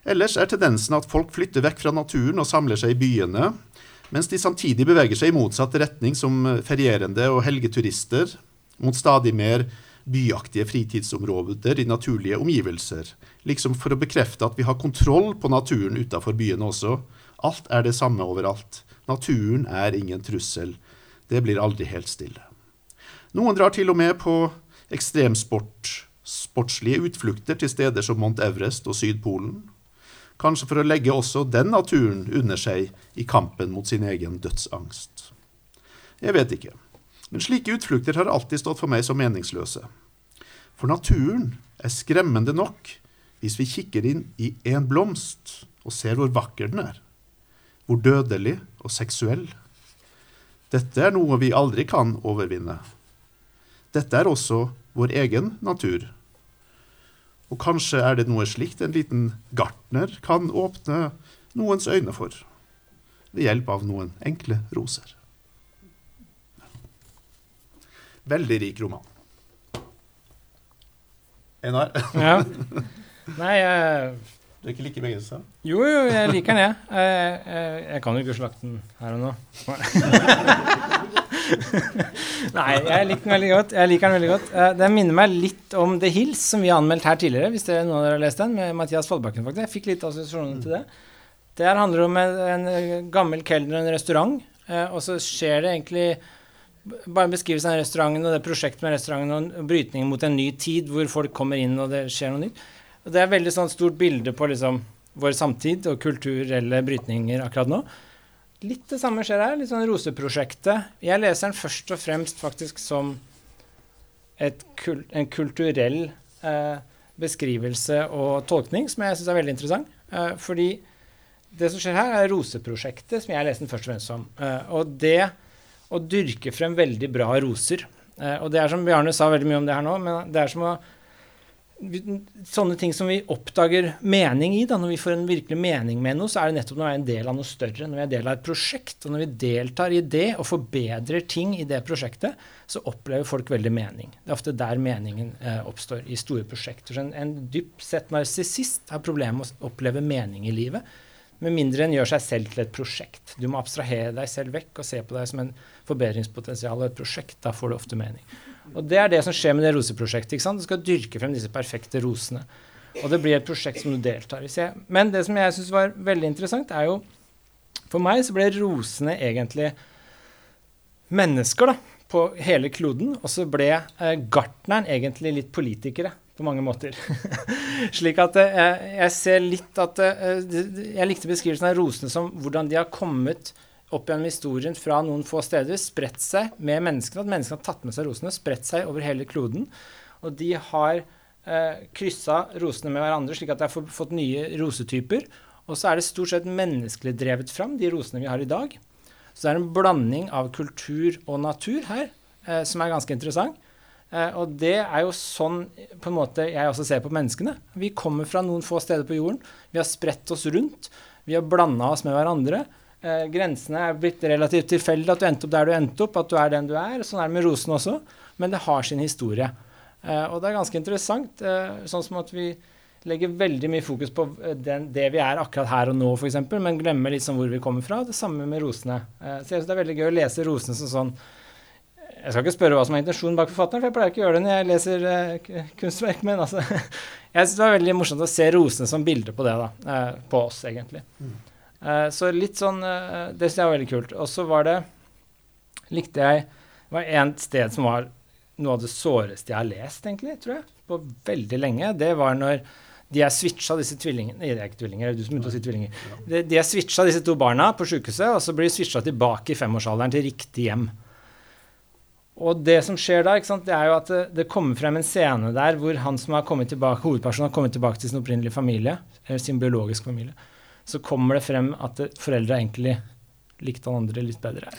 Ellers 0.08 0.38
er 0.40 0.48
tendensen 0.50 0.96
at 0.96 1.10
folk 1.12 1.34
flytter 1.36 1.66
vekk 1.66 1.82
fra 1.84 1.92
naturen 1.94 2.40
og 2.40 2.48
samler 2.48 2.80
seg 2.80 2.94
i 2.94 3.00
byene, 3.02 3.50
mens 4.16 4.30
de 4.32 4.40
samtidig 4.40 4.86
beveger 4.88 5.20
seg 5.20 5.34
i 5.34 5.36
motsatt 5.36 5.74
retning 5.82 6.16
som 6.16 6.46
ferierende 6.64 7.28
og 7.34 7.42
helgeturister 7.44 8.38
mot 8.78 8.96
stadig 8.96 9.34
mer 9.36 9.66
byaktige 10.08 10.66
fritidsområder 10.66 11.80
i 11.80 11.86
naturlige 11.86 12.38
omgivelser, 12.40 13.10
liksom 13.44 13.76
for 13.76 13.94
å 13.94 14.00
bekrefte 14.00 14.48
at 14.48 14.56
vi 14.58 14.64
har 14.64 14.80
kontroll 14.80 15.34
på 15.36 15.52
naturen 15.52 16.00
utafor 16.00 16.38
byene 16.38 16.70
også. 16.70 17.00
Alt 17.44 17.68
er 17.70 17.84
det 17.84 17.96
samme 17.98 18.24
overalt. 18.24 18.84
Naturen 19.08 19.68
er 19.68 19.96
ingen 19.96 20.24
trussel. 20.24 20.78
Det 21.28 21.44
blir 21.44 21.60
aldri 21.60 21.88
helt 21.92 22.08
stille. 22.08 22.44
Noen 23.36 23.58
drar 23.58 23.74
til 23.76 23.92
og 23.92 24.00
med 24.00 24.16
på 24.22 24.48
ekstremsport, 24.96 26.08
sportslige 26.24 27.04
utflukter 27.10 27.60
til 27.60 27.72
steder 27.72 28.04
som 28.04 28.20
Mount 28.20 28.40
Everest 28.44 28.88
og 28.88 28.96
Sydpolen. 28.96 29.66
Kanskje 30.40 30.70
for 30.70 30.80
å 30.80 30.88
legge 30.88 31.12
også 31.12 31.44
den 31.50 31.74
naturen 31.74 32.28
under 32.32 32.60
seg 32.60 32.94
i 33.18 33.26
kampen 33.28 33.74
mot 33.74 33.88
sin 33.90 34.06
egen 34.08 34.40
dødsangst. 34.40 35.32
Jeg 36.22 36.34
vet 36.34 36.54
ikke. 36.56 36.74
Men 37.30 37.44
slike 37.44 37.74
utflukter 37.76 38.16
har 38.16 38.30
alltid 38.32 38.62
stått 38.62 38.80
for 38.80 38.92
meg 38.92 39.04
som 39.06 39.20
meningsløse. 39.20 39.84
For 40.78 40.90
naturen 40.90 41.56
er 41.84 41.94
skremmende 41.94 42.54
nok 42.56 42.94
hvis 43.42 43.58
vi 43.60 43.68
kikker 43.70 44.06
inn 44.08 44.24
i 44.42 44.54
en 44.72 44.88
blomst 44.90 45.64
og 45.86 45.94
ser 45.96 46.18
hvor 46.20 46.32
vakker 46.34 46.72
den 46.72 46.84
er, 46.84 47.00
hvor 47.86 48.00
dødelig 48.04 48.58
og 48.84 48.94
seksuell. 48.94 49.46
Dette 50.74 51.04
er 51.04 51.14
noe 51.16 51.40
vi 51.42 51.54
aldri 51.56 51.86
kan 51.88 52.18
overvinne. 52.28 52.80
Dette 53.96 54.20
er 54.20 54.30
også 54.30 54.68
vår 54.98 55.14
egen 55.24 55.56
natur. 55.64 56.10
Og 57.48 57.60
kanskje 57.64 58.02
er 58.04 58.18
det 58.20 58.28
noe 58.28 58.48
slikt 58.50 58.82
en 58.84 58.96
liten 58.96 59.30
gartner 59.56 60.12
kan 60.26 60.52
åpne 60.52 61.12
noens 61.58 61.88
øyne 61.88 62.14
for, 62.16 62.34
ved 63.32 63.48
hjelp 63.48 63.72
av 63.72 63.88
noen 63.88 64.12
enkle 64.28 64.60
roser. 64.76 65.17
Veldig 68.28 68.58
rik 68.64 68.82
roman. 68.84 69.06
Einar? 71.64 71.94
Ja. 72.14 72.42
Nei, 73.42 73.54
jeg 73.60 74.12
Du 74.62 74.68
er 74.68 74.74
ikke 74.74 74.86
like 74.86 75.02
begeistra? 75.04 75.40
Jo, 75.68 75.82
jo, 75.84 76.02
jeg 76.12 76.32
liker 76.32 76.56
den, 76.56 76.62
jeg. 76.64 76.76
Jeg, 76.92 77.40
jeg. 77.48 77.86
jeg 77.88 78.04
kan 78.04 78.18
jo 78.18 78.24
ikke 78.26 78.36
slakte 78.38 78.62
den 78.68 78.78
her 79.02 79.16
og 79.16 79.22
nå. 79.24 79.32
Nei, 82.58 82.72
jeg 82.76 83.08
liker 83.10 83.24
den 83.24 83.34
veldig 83.36 83.52
godt. 83.54 83.76
Jeg 83.78 83.92
liker 83.92 84.08
Den 84.08 84.18
veldig 84.18 84.32
godt. 84.34 84.48
Eh, 84.54 84.72
den 84.82 84.96
minner 84.96 85.18
meg 85.22 85.36
litt 85.36 85.76
om 85.80 85.98
The 86.02 86.12
Hills, 86.14 86.44
som 86.54 86.64
vi 86.64 86.72
har 86.72 86.82
anmeldt 86.82 87.08
her 87.08 87.20
tidligere. 87.20 87.52
Hvis 87.54 87.68
det 87.68 87.76
er 87.80 87.88
noen 87.88 88.00
av 88.02 88.08
dere 88.08 88.18
har 88.18 88.24
lest 88.26 88.42
den, 88.44 88.56
med 88.58 88.76
Mathias 88.80 89.10
Follbakken. 89.10 89.46
faktisk. 89.48 89.64
Jeg 89.66 89.74
fikk 89.76 89.92
litt 89.92 90.08
assosiasjoner 90.08 90.64
til 90.64 90.78
det. 90.78 90.84
Det 91.58 91.66
her 91.66 91.80
handler 91.80 92.06
om 92.06 92.18
en, 92.22 92.68
en 92.70 93.12
gammel 93.14 93.42
kelner 93.48 93.80
og 93.80 93.86
en 93.86 93.96
restaurant, 93.96 94.36
eh, 94.68 94.88
og 94.92 95.00
så 95.04 95.18
skjer 95.22 95.64
det 95.66 95.72
egentlig 95.74 96.08
bare 97.06 97.28
en 97.28 97.34
beskrivelse 97.34 97.70
av 97.70 97.80
restauranten 97.80 98.26
og 98.26 98.34
det 98.36 98.44
prosjektet 98.46 98.84
med 98.86 98.96
restauranten 98.96 99.52
og 99.62 99.70
brytningen 99.70 100.10
mot 100.10 100.24
en 100.24 100.36
ny 100.38 100.50
tid 100.60 100.92
hvor 100.92 101.10
folk 101.12 101.34
kommer 101.36 101.60
inn 101.62 101.78
og 101.82 101.92
det 101.94 102.06
skjer 102.14 102.34
noe 102.34 102.48
nytt. 102.48 102.60
Og 103.06 103.14
det 103.16 103.24
er 103.24 103.32
veldig 103.32 103.54
sånn 103.56 103.72
stort 103.72 103.98
bilde 104.00 104.34
på 104.36 104.50
liksom 104.52 104.82
vår 105.18 105.34
samtid 105.38 105.88
og 105.90 106.02
kulturelle 106.04 106.82
brytninger 106.86 107.42
akkurat 107.44 107.72
nå. 107.72 107.82
Litt 108.66 108.88
det 108.90 109.00
samme 109.02 109.24
skjer 109.26 109.42
her. 109.44 109.56
Litt 109.58 109.70
sånn 109.70 109.86
Roseprosjektet. 109.88 110.92
Jeg 111.06 111.22
leser 111.22 111.50
den 111.50 111.58
først 111.58 111.94
og 111.94 112.02
fremst 112.02 112.42
faktisk 112.42 112.82
som 112.82 113.16
kul 114.78 115.02
en 115.18 115.30
kulturell 115.34 116.12
eh, 116.46 116.78
beskrivelse 117.18 118.04
og 118.14 118.46
tolkning 118.50 118.86
som 118.90 119.06
jeg 119.06 119.18
syns 119.18 119.32
er 119.32 119.40
veldig 119.40 119.56
interessant. 119.56 119.90
Eh, 120.12 120.34
fordi 120.42 120.70
det 121.58 121.72
som 121.74 121.82
skjer 121.82 121.98
her, 121.98 122.14
er 122.20 122.30
roseprosjektet, 122.30 123.24
som 123.24 123.34
jeg 123.34 123.48
leser 123.48 123.64
den 123.64 123.72
først 123.72 123.88
og 123.88 123.92
fremst 123.94 124.14
om. 124.14 124.26
Eh, 124.42 124.74
og 124.78 124.98
det 125.02 125.30
å 125.90 126.02
dyrke 126.04 126.54
frem 126.56 126.76
veldig 126.78 127.10
bra 127.14 127.32
roser. 127.44 127.86
Eh, 128.18 128.38
og 128.42 128.52
det 128.54 128.62
er 128.62 128.72
som 128.72 128.86
Bjarne 128.86 129.16
sa 129.16 129.30
veldig 129.32 129.50
mye 129.50 129.62
om 129.62 129.68
det 129.68 129.76
her 129.78 129.86
nå, 129.86 129.98
men 130.04 130.32
det 130.34 130.44
er 130.44 130.54
som 130.54 130.70
å 130.74 130.78
Sånne 131.78 132.74
ting 132.74 132.90
som 132.90 133.06
vi 133.06 133.20
oppdager 133.30 133.92
mening 134.02 134.56
i, 134.58 134.64
da, 134.66 134.80
når 134.82 134.96
vi 134.96 134.98
får 134.98 135.14
en 135.14 135.28
virkelig 135.30 135.58
mening 135.62 136.00
med 136.02 136.18
noe, 136.18 136.32
så 136.32 136.42
er 136.42 136.50
det 136.50 136.56
nettopp 136.58 136.80
når 136.80 136.88
vi 136.88 136.90
er 136.90 136.98
en 136.98 137.06
del 137.06 137.30
av 137.30 137.36
noe 137.38 137.46
større, 137.46 137.86
når 137.86 138.00
vi 138.00 138.02
er 138.02 138.10
del 138.16 138.30
av 138.30 138.34
et 138.34 138.48
prosjekt. 138.48 139.06
Og 139.06 139.14
når 139.14 139.22
vi 139.22 139.28
deltar 139.44 139.94
i 139.94 140.00
det 140.02 140.26
og 140.40 140.48
forbedrer 140.50 141.28
ting 141.30 141.54
i 141.54 141.68
det 141.70 141.84
prosjektet, 141.86 142.34
så 142.66 142.82
opplever 142.90 143.30
folk 143.30 143.54
veldig 143.54 143.74
mening. 143.78 144.10
Det 144.24 144.34
er 144.34 144.38
ofte 144.40 144.56
der 144.58 144.82
meningen 144.82 145.36
eh, 145.38 145.62
oppstår, 145.70 146.02
i 146.10 146.18
store 146.18 146.48
prosjekter. 146.50 146.98
Så 146.98 147.04
en, 147.04 147.14
en 147.14 147.36
dypt 147.54 147.86
sett 147.86 148.10
narsissist 148.16 148.90
har 148.90 149.06
problemer 149.06 149.44
med 149.44 149.62
å 149.62 149.70
oppleve 149.70 150.02
mening 150.02 150.50
i 150.50 150.58
livet. 150.58 150.98
Med 151.44 151.54
mindre 151.54 151.86
en 151.86 151.94
gjør 151.94 152.10
seg 152.16 152.22
selv 152.24 152.54
til 152.54 152.64
et 152.64 152.72
prosjekt. 152.74 153.36
Du 153.38 153.46
må 153.52 153.60
abstrahere 153.60 154.14
deg 154.16 154.30
selv 154.32 154.56
vekk 154.56 154.82
og 154.82 154.88
se 154.88 155.02
på 155.06 155.18
deg 155.18 155.28
som 155.30 155.44
en 155.44 155.52
forbedringspotensial 155.90 156.80
og 156.80 156.88
et 156.88 156.96
prosjekt. 156.98 157.38
Da 157.46 157.54
får 157.54 157.70
du 157.70 157.76
ofte 157.78 158.00
mening. 158.00 158.24
Og 158.74 158.88
det 158.90 158.98
er 159.00 159.12
det 159.12 159.20
som 159.26 159.36
skjer 159.36 159.54
med 159.56 159.68
det 159.68 159.76
roseprosjektet. 159.76 160.34
ikke 160.34 160.48
sant? 160.48 160.64
Du 160.64 160.66
skal 160.66 160.82
dyrke 160.82 161.22
frem 161.22 161.36
disse 161.36 161.52
perfekte 161.54 162.02
rosene. 162.04 162.42
Og 163.04 163.12
det 163.14 163.22
blir 163.22 163.38
et 163.38 163.46
prosjekt 163.46 163.84
som 163.84 163.94
du 163.94 164.02
deltar 164.02 164.42
i. 164.42 164.50
Men 164.90 165.14
det 165.14 165.28
som 165.28 165.38
jeg 165.38 165.54
syns 165.60 165.70
var 165.74 165.94
veldig 165.94 166.34
interessant, 166.34 166.74
er 166.74 166.90
jo 166.90 167.04
For 167.88 168.04
meg 168.04 168.20
så 168.26 168.34
ble 168.36 168.50
rosene 168.58 169.14
egentlig 169.24 169.70
mennesker, 171.08 171.70
da, 171.70 171.76
på 172.12 172.24
hele 172.36 172.68
kloden. 172.74 173.14
Og 173.22 173.30
så 173.32 173.46
ble 173.48 173.70
eh, 173.78 174.16
gartneren 174.28 174.90
egentlig 174.92 175.32
litt 175.38 175.54
politikere 175.56 176.12
på 176.38 176.46
mange 176.46 176.64
måter. 176.66 176.96
Slik 177.98 178.20
at 178.22 178.38
eh, 178.42 178.86
jeg 179.02 179.14
ser 179.16 179.44
litt 179.44 179.82
at 179.82 180.00
eh, 180.04 180.44
Jeg 180.98 181.08
likte 181.10 181.30
beskrivelsen 181.30 181.70
av 181.70 181.78
rosene 181.78 182.12
som 182.14 182.30
hvordan 182.42 182.70
de 182.72 182.80
har 182.80 182.92
kommet 182.94 183.54
opp 183.96 184.10
gjennom 184.10 184.28
historien 184.28 184.76
fra 184.76 185.00
noen 185.06 185.24
få 185.28 185.42
steder, 185.46 185.80
spredt 185.80 186.20
seg 186.24 186.56
med 186.60 186.84
menneskene. 186.86 187.24
At 187.24 187.32
menneskene 187.32 187.60
har 187.60 187.68
tatt 187.68 187.86
med 187.88 187.96
seg 187.96 188.10
rosene, 188.10 188.34
spredt 188.36 188.68
seg 188.68 188.90
over 188.90 189.06
hele 189.06 189.28
kloden. 189.30 189.68
Og 190.26 190.36
de 190.40 190.54
har 190.72 191.02
eh, 191.02 191.86
kryssa 191.96 192.44
rosene 192.62 192.92
med 192.94 193.04
hverandre, 193.06 193.38
slik 193.38 193.54
at 193.54 193.62
de 193.62 193.70
har 193.70 193.92
fått 194.00 194.16
nye 194.16 194.50
rosetyper. 194.60 195.28
Og 195.68 195.80
så 195.80 195.92
er 195.92 196.00
det 196.00 196.08
stort 196.08 196.32
sett 196.34 196.48
menneskelig 196.48 197.16
drevet 197.20 197.52
fram, 197.52 197.78
de 197.80 197.92
rosene 197.92 198.24
vi 198.24 198.30
har 198.32 198.44
i 198.44 198.50
dag. 198.50 198.76
Så 199.34 199.46
det 199.46 199.54
er 199.54 199.62
en 199.62 199.72
blanding 199.76 200.30
av 200.34 200.52
kultur 200.56 201.20
og 201.28 201.42
natur 201.44 201.84
her 201.92 202.08
eh, 202.48 202.64
som 202.68 202.84
er 202.84 202.94
ganske 202.96 203.14
interessant. 203.14 203.60
Eh, 204.08 204.32
og 204.40 204.56
det 204.60 204.78
er 204.80 205.04
jo 205.04 205.12
sånn 205.16 205.66
på 206.00 206.12
en 206.12 206.16
måte 206.16 206.46
jeg 206.48 206.70
også 206.70 206.86
ser 206.88 207.04
på 207.04 207.12
menneskene. 207.14 207.58
Vi 207.80 207.92
kommer 207.98 208.28
fra 208.30 208.44
noen 208.46 208.64
få 208.66 208.80
steder 208.84 209.04
på 209.08 209.18
jorden. 209.18 209.42
Vi 209.74 209.82
har 209.82 209.88
spredt 209.88 210.32
oss 210.32 210.46
rundt. 210.54 210.90
Vi 211.28 211.36
har 211.36 211.44
blanda 211.44 211.92
oss 211.92 212.06
med 212.08 212.16
hverandre. 212.16 212.64
Eh, 213.04 213.26
grensene 213.34 213.90
er 213.90 214.00
blitt 214.00 214.24
relativt 214.24 214.72
tilfeldig, 214.72 215.12
at 215.12 215.22
du 215.22 215.28
endte 215.28 215.50
opp 215.50 215.56
der 215.58 215.68
du 215.68 215.76
endte 215.76 216.08
opp, 216.08 216.18
at 216.22 216.32
du 216.32 216.40
er 216.40 216.56
den 216.56 216.72
du 216.72 216.78
er. 216.80 217.04
Sånn 217.04 217.22
er 217.22 217.28
det 217.28 217.36
med 217.36 217.48
rosene 217.50 217.76
også. 217.80 218.00
Men 218.40 218.54
det 218.54 218.64
har 218.64 218.88
sin 218.88 219.04
historie. 219.04 219.52
Eh, 220.06 220.26
og 220.32 220.40
det 220.40 220.50
er 220.50 220.60
ganske 220.62 220.80
interessant. 220.80 221.46
Sånn 221.90 222.06
som 222.06 222.22
at 222.22 222.32
vi 222.32 222.54
legger 223.08 223.36
veldig 223.40 223.70
mye 223.72 223.84
fokus 223.86 224.10
på 224.12 224.24
den, 224.60 224.90
det 224.92 225.06
vi 225.14 225.20
er 225.24 225.40
akkurat 225.40 225.70
her 225.70 225.92
og 225.92 225.96
nå, 225.96 226.10
f.eks., 226.18 226.36
men 226.60 226.80
glemmer 226.80 227.14
sånn 227.24 227.38
hvor 227.40 227.52
vi 227.52 227.60
kommer 227.64 227.84
fra. 227.86 228.02
Det 228.08 228.16
samme 228.16 228.48
med 228.50 228.64
rosene. 228.64 228.98
Så 229.20 229.54
jeg 229.54 229.62
synes 229.62 229.68
det 229.68 229.76
er 229.76 229.82
veldig 229.84 229.98
gøy 230.00 230.08
å 230.10 230.16
lese 230.16 230.48
rosene 230.48 230.76
som 230.76 230.92
sånn 230.92 231.14
jeg 232.24 232.34
skal 232.34 232.44
ikke 232.44 232.56
spørre 232.56 232.78
hva 232.78 232.84
som 232.88 232.98
er 232.98 233.04
intensjonen 233.04 233.38
bak 233.38 233.52
forfatteren, 233.52 233.84
for 233.84 233.88
jeg 233.88 233.96
pleier 233.96 234.12
ikke 234.12 234.22
å 234.22 234.26
gjøre 234.26 234.38
det 234.38 234.44
når 234.46 234.56
jeg 234.56 234.68
leser 234.72 235.06
uh, 235.08 235.72
kunstverk. 235.80 236.24
Men 236.28 236.44
altså, 236.44 236.64
jeg 237.36 237.40
syns 237.40 237.56
det 237.56 237.64
var 237.64 237.76
veldig 237.78 237.96
morsomt 238.00 238.26
å 238.26 238.30
se 238.32 238.50
rosene 238.56 238.90
som 238.90 239.06
bilde 239.08 239.36
på 239.36 239.46
det, 239.48 239.56
da. 239.62 239.70
Uh, 239.88 240.20
på 240.32 240.42
oss, 240.50 240.60
egentlig. 240.70 241.04
Mm. 241.22 241.36
Uh, 241.78 242.08
så 242.14 242.32
litt 242.34 242.58
sånn 242.58 242.80
Det 242.82 243.46
syns 243.46 243.60
jeg 243.60 243.68
var 243.68 243.76
veldig 243.76 243.90
kult. 243.92 244.16
Og 244.18 244.30
så 244.32 244.48
var 244.50 244.66
det 244.66 244.78
Likte 245.94 246.20
jeg 246.26 246.40
Det 246.48 246.96
var 246.96 247.06
et 247.22 247.44
sted 247.44 247.72
som 247.72 247.86
var 247.88 248.10
noe 248.58 248.74
av 248.74 248.82
det 248.82 248.90
såreste 248.92 249.54
jeg 249.54 249.60
har 249.60 249.70
lest, 249.70 250.04
egentlig, 250.10 250.36
tror 250.42 250.58
jeg, 250.58 250.66
på 250.90 250.98
veldig 251.30 251.60
lenge. 251.62 251.94
Det 252.00 252.10
var 252.18 252.36
når 252.36 252.64
de 253.14 253.24
er 253.24 253.32
switcha, 253.32 253.78
disse 253.80 253.96
tvillingene 254.02 254.42
Nei, 254.42 254.52
det 254.52 254.64
er 254.64 254.72
ikke 254.72 254.82
tvillinger, 254.82 255.14
du 255.16 255.22
som 255.24 255.36
begynte 255.36 255.52
å 255.52 255.54
si 255.54 255.62
tvillinger. 255.64 256.00
De, 256.28 256.42
de 256.44 256.60
er 256.60 256.66
switcha, 256.68 257.06
disse 257.08 257.22
to 257.24 257.38
barna, 257.40 257.70
på 257.78 257.88
sjukehuset, 257.88 258.34
og 258.34 258.42
så 258.44 258.56
blir 258.56 258.68
de 258.68 258.74
switcha 258.74 259.04
tilbake 259.06 259.54
i 259.54 259.60
femårsalderen 259.60 260.16
til 260.16 260.26
riktig 260.28 260.68
hjem. 260.68 260.90
Og 262.38 262.60
det 262.62 262.78
som 262.86 262.98
skjer 263.00 263.24
da, 263.26 263.34
sant, 263.46 263.66
det 263.66 263.74
er 263.74 263.90
jo 263.90 263.96
at 263.98 264.10
det, 264.12 264.22
det, 264.38 264.46
kommer 264.52 264.78
frem 264.78 265.00
en 265.00 265.06
scene 265.06 265.50
der 265.56 265.80
hvor 265.82 265.98
han 266.04 266.20
som 266.22 266.36
har 266.38 266.46
kommet 266.46 266.70
tilbake, 266.70 267.02
hovedpersonen 267.02 267.50
har 267.50 267.56
kommet 267.56 267.74
tilbake 267.74 268.02
til 268.02 268.12
sin 268.12 268.22
opprinnelige 268.22 268.54
familie, 268.54 269.00
eller 269.26 269.42
sin 269.42 269.62
biologiske 269.62 270.06
familie. 270.06 270.36
Så 270.88 271.02
kommer 271.04 271.38
det 271.38 271.46
frem 271.48 271.72
at 271.82 271.98
det, 271.98 272.12
foreldra 272.22 272.60
egentlig 272.60 273.00
likte 273.66 273.90
han 273.90 274.04
andre 274.04 274.22
litt 274.22 274.42
bedre. 274.42 274.70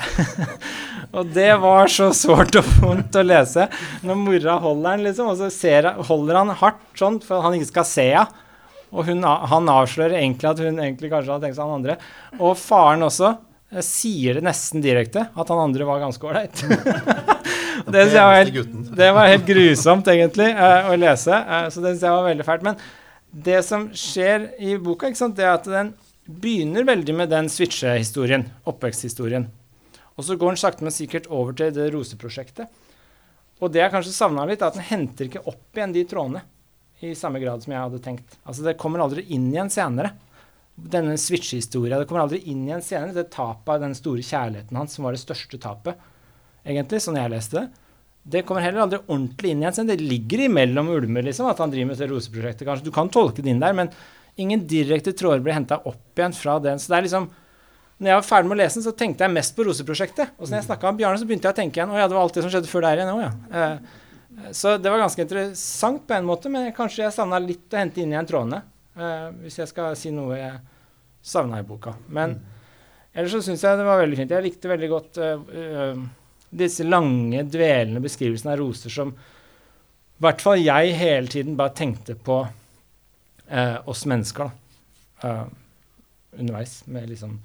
og 1.17 1.33
det 1.35 1.51
var 1.59 1.91
så 1.91 2.13
sårt 2.15 2.61
og 2.61 2.69
vondt 2.79 3.19
å 3.19 3.25
lese. 3.27 3.67
Når 4.07 4.21
mora 4.21 4.59
holder 4.63 4.95
han, 4.95 5.07
liksom, 5.09 5.33
og 5.33 5.41
så 5.41 5.51
ser, 5.51 5.91
holder 6.07 6.39
han 6.39 6.55
hardt 6.61 6.85
sånn 6.99 7.19
for 7.25 7.43
han 7.43 7.59
ikke 7.59 7.73
skal 7.73 7.89
se 7.91 8.13
henne. 8.13 8.45
Og 8.89 9.05
hun, 9.05 9.21
han 9.21 9.69
avslører 9.69 10.17
egentlig 10.17 10.49
at 10.49 10.61
hun 10.65 10.79
egentlig 10.81 11.11
kanskje 11.13 11.35
hadde 11.35 11.45
tenkt 11.45 11.59
seg 11.59 11.67
han 11.67 11.81
andre. 11.83 11.99
Og 12.39 12.55
faren 12.57 13.05
også 13.05 13.35
eh, 13.35 13.43
sier 13.85 14.39
det 14.39 14.45
nesten 14.47 14.83
direkte, 14.85 15.27
at 15.29 15.51
han 15.53 15.61
andre 15.61 15.87
var 15.89 16.01
ganske 16.01 16.25
ålreit. 16.25 16.62
det, 17.93 18.07
det 18.09 19.11
var 19.12 19.29
helt 19.29 19.47
grusomt, 19.47 20.09
egentlig, 20.09 20.49
uh, 20.57 20.89
å 20.89 20.97
lese. 20.97 21.37
Uh, 21.37 21.66
så 21.69 21.85
det 21.85 21.93
syns 21.93 22.07
jeg 22.07 22.16
var 22.16 22.29
veldig 22.31 22.47
fælt. 22.49 22.64
Men 22.64 22.81
det 23.49 23.61
som 23.66 23.89
skjer 23.93 24.51
i 24.64 24.77
boka, 24.81 25.12
sant, 25.19 25.37
det 25.37 25.45
er 25.45 25.55
at 25.59 25.69
den 25.69 25.93
begynner 26.29 26.85
veldig 26.89 27.14
med 27.16 27.33
den 27.33 27.49
switche-historien, 27.53 28.47
oppveksthistorien. 28.69 29.49
Og 30.19 30.27
så 30.27 30.37
går 30.37 30.55
den 30.55 30.61
sakte, 30.61 30.85
men 30.85 30.95
sikkert 30.95 31.29
over 31.31 31.57
til 31.57 31.73
det 31.77 31.91
roseprosjektet. 31.95 32.69
Og 33.59 33.73
det 33.75 33.83
jeg 33.83 33.93
kanskje 33.93 34.14
savna 34.14 34.47
litt, 34.49 34.62
er 34.62 34.73
at 34.73 34.79
den 34.79 34.89
henter 34.89 35.29
ikke 35.29 35.45
opp 35.51 35.77
igjen 35.77 35.95
de 35.95 36.05
trådene 36.09 36.43
i 37.05 37.14
samme 37.14 37.41
grad 37.43 37.62
som 37.62 37.73
jeg 37.75 37.85
hadde 37.85 38.01
tenkt. 38.03 38.39
Altså 38.43 38.64
Det 38.66 38.79
kommer 38.81 39.03
aldri 39.05 39.25
inn 39.35 39.49
igjen 39.53 39.71
senere. 39.71 40.12
Denne 40.79 41.16
switch-historia. 41.18 41.99
Det 41.99 42.07
kommer 42.07 42.26
aldri 42.26 42.39
inn 42.51 42.62
igjen 42.68 42.85
senere. 42.85 43.16
Det 43.16 43.31
tapet 43.35 43.74
av 43.74 43.83
den 43.83 43.97
store 43.99 44.22
kjærligheten 44.22 44.79
hans 44.79 44.95
som 44.95 45.09
var 45.09 45.16
det 45.16 45.22
største 45.24 45.59
tapet 45.62 45.99
egentlig, 46.68 47.01
sånn 47.03 47.18
jeg 47.18 47.33
leste 47.33 47.59
det. 47.59 47.66
Det 48.29 48.45
kommer 48.45 48.62
heller 48.62 48.85
aldri 48.85 49.01
ordentlig 49.07 49.55
inn 49.55 49.64
igjen. 49.64 49.89
Det 49.89 49.99
ligger 50.03 50.45
imellom 50.47 50.91
ulmer, 50.93 51.24
liksom, 51.24 51.49
at 51.49 51.61
han 51.62 51.72
driver 51.72 51.91
med 51.91 52.01
det 52.01 52.09
roseprosjektet. 52.11 52.66
kanskje. 52.68 52.89
Du 52.91 52.95
kan 52.95 53.09
tolke 53.09 53.43
det 53.43 53.51
inn 53.55 53.62
der, 53.62 53.76
men 53.76 53.91
ingen 54.37 54.66
direkte 54.68 55.14
tråder 55.16 55.41
blir 55.45 55.57
henta 55.57 55.81
opp 55.89 56.18
igjen 56.18 56.37
fra 56.37 56.59
den. 56.62 56.79
Så 56.79 56.93
det 56.93 56.99
er 56.99 57.07
liksom 57.09 57.31
når 57.99 58.12
jeg 58.12 58.18
var 58.20 58.26
ferdig 58.29 58.49
med 58.49 58.55
å 58.55 58.59
lese 58.61 58.79
den, 58.79 58.85
så 58.87 58.95
tenkte 58.95 59.24
jeg 59.26 59.35
mest 59.35 59.57
på 59.57 59.64
roseprosjektet. 59.66 60.37
Og 60.39 60.47
så 60.47 60.53
når 60.53 60.61
jeg 60.61 60.66
snakka 60.68 60.91
med 60.93 61.01
Bjarne, 61.01 61.18
så 61.18 61.26
begynte 61.26 61.49
jeg 61.49 61.57
å 61.57 61.59
tenke 61.59 61.81
igjen. 61.81 61.91
Å 61.91 61.99
ja, 61.99 62.07
det 62.07 62.14
var 62.14 62.26
alt 62.29 62.37
det 62.37 62.45
som 62.45 62.53
skjedde 62.53 62.70
før 62.70 62.85
der 62.87 63.01
igjen 63.01 63.11
òg, 63.11 63.22
ja. 63.24 63.33
Eh, 63.59 64.53
så 64.55 64.76
det 64.79 64.93
var 64.93 65.01
ganske 65.03 65.24
interessant 65.24 66.05
på 66.07 66.14
en 66.14 66.29
måte, 66.29 66.53
men 66.53 66.68
kanskje 66.76 67.03
jeg 67.03 67.14
savna 67.16 67.41
litt 67.43 67.74
å 67.74 67.81
hente 67.81 67.99
inn 67.99 68.12
igjen 68.14 68.29
trådene. 68.29 68.61
Eh, 68.99 69.27
hvis 69.45 69.59
jeg 69.61 69.71
skal 69.71 69.97
si 69.99 70.13
noe 70.15 70.39
jeg 70.39 70.61
savna 71.23 71.61
i 71.61 71.67
boka. 71.67 71.95
Men 72.15 72.37
mm. 72.37 72.63
ellers 73.15 73.37
så 73.37 73.43
syns 73.47 73.65
jeg 73.65 73.81
det 73.81 73.87
var 73.89 74.01
veldig 74.03 74.19
fint. 74.21 74.35
Jeg 74.35 74.47
likte 74.47 74.71
veldig 74.71 74.89
godt 74.93 75.21
uh, 75.21 76.01
disse 76.49 76.87
lange, 76.87 77.43
dvelende 77.51 78.03
beskrivelsene 78.05 78.55
av 78.55 78.61
roser 78.63 78.95
som 78.95 79.13
i 79.13 80.25
hvert 80.25 80.43
fall 80.43 80.59
jeg 80.59 80.97
hele 80.99 81.31
tiden 81.31 81.59
bare 81.59 81.77
tenkte 81.79 82.17
på 82.19 82.41
uh, 82.43 83.79
oss 83.91 84.03
mennesker 84.11 84.49
da, 84.49 85.31
uh, 85.45 86.39
underveis. 86.39 86.81
Med 86.91 87.11
liksom 87.13 87.37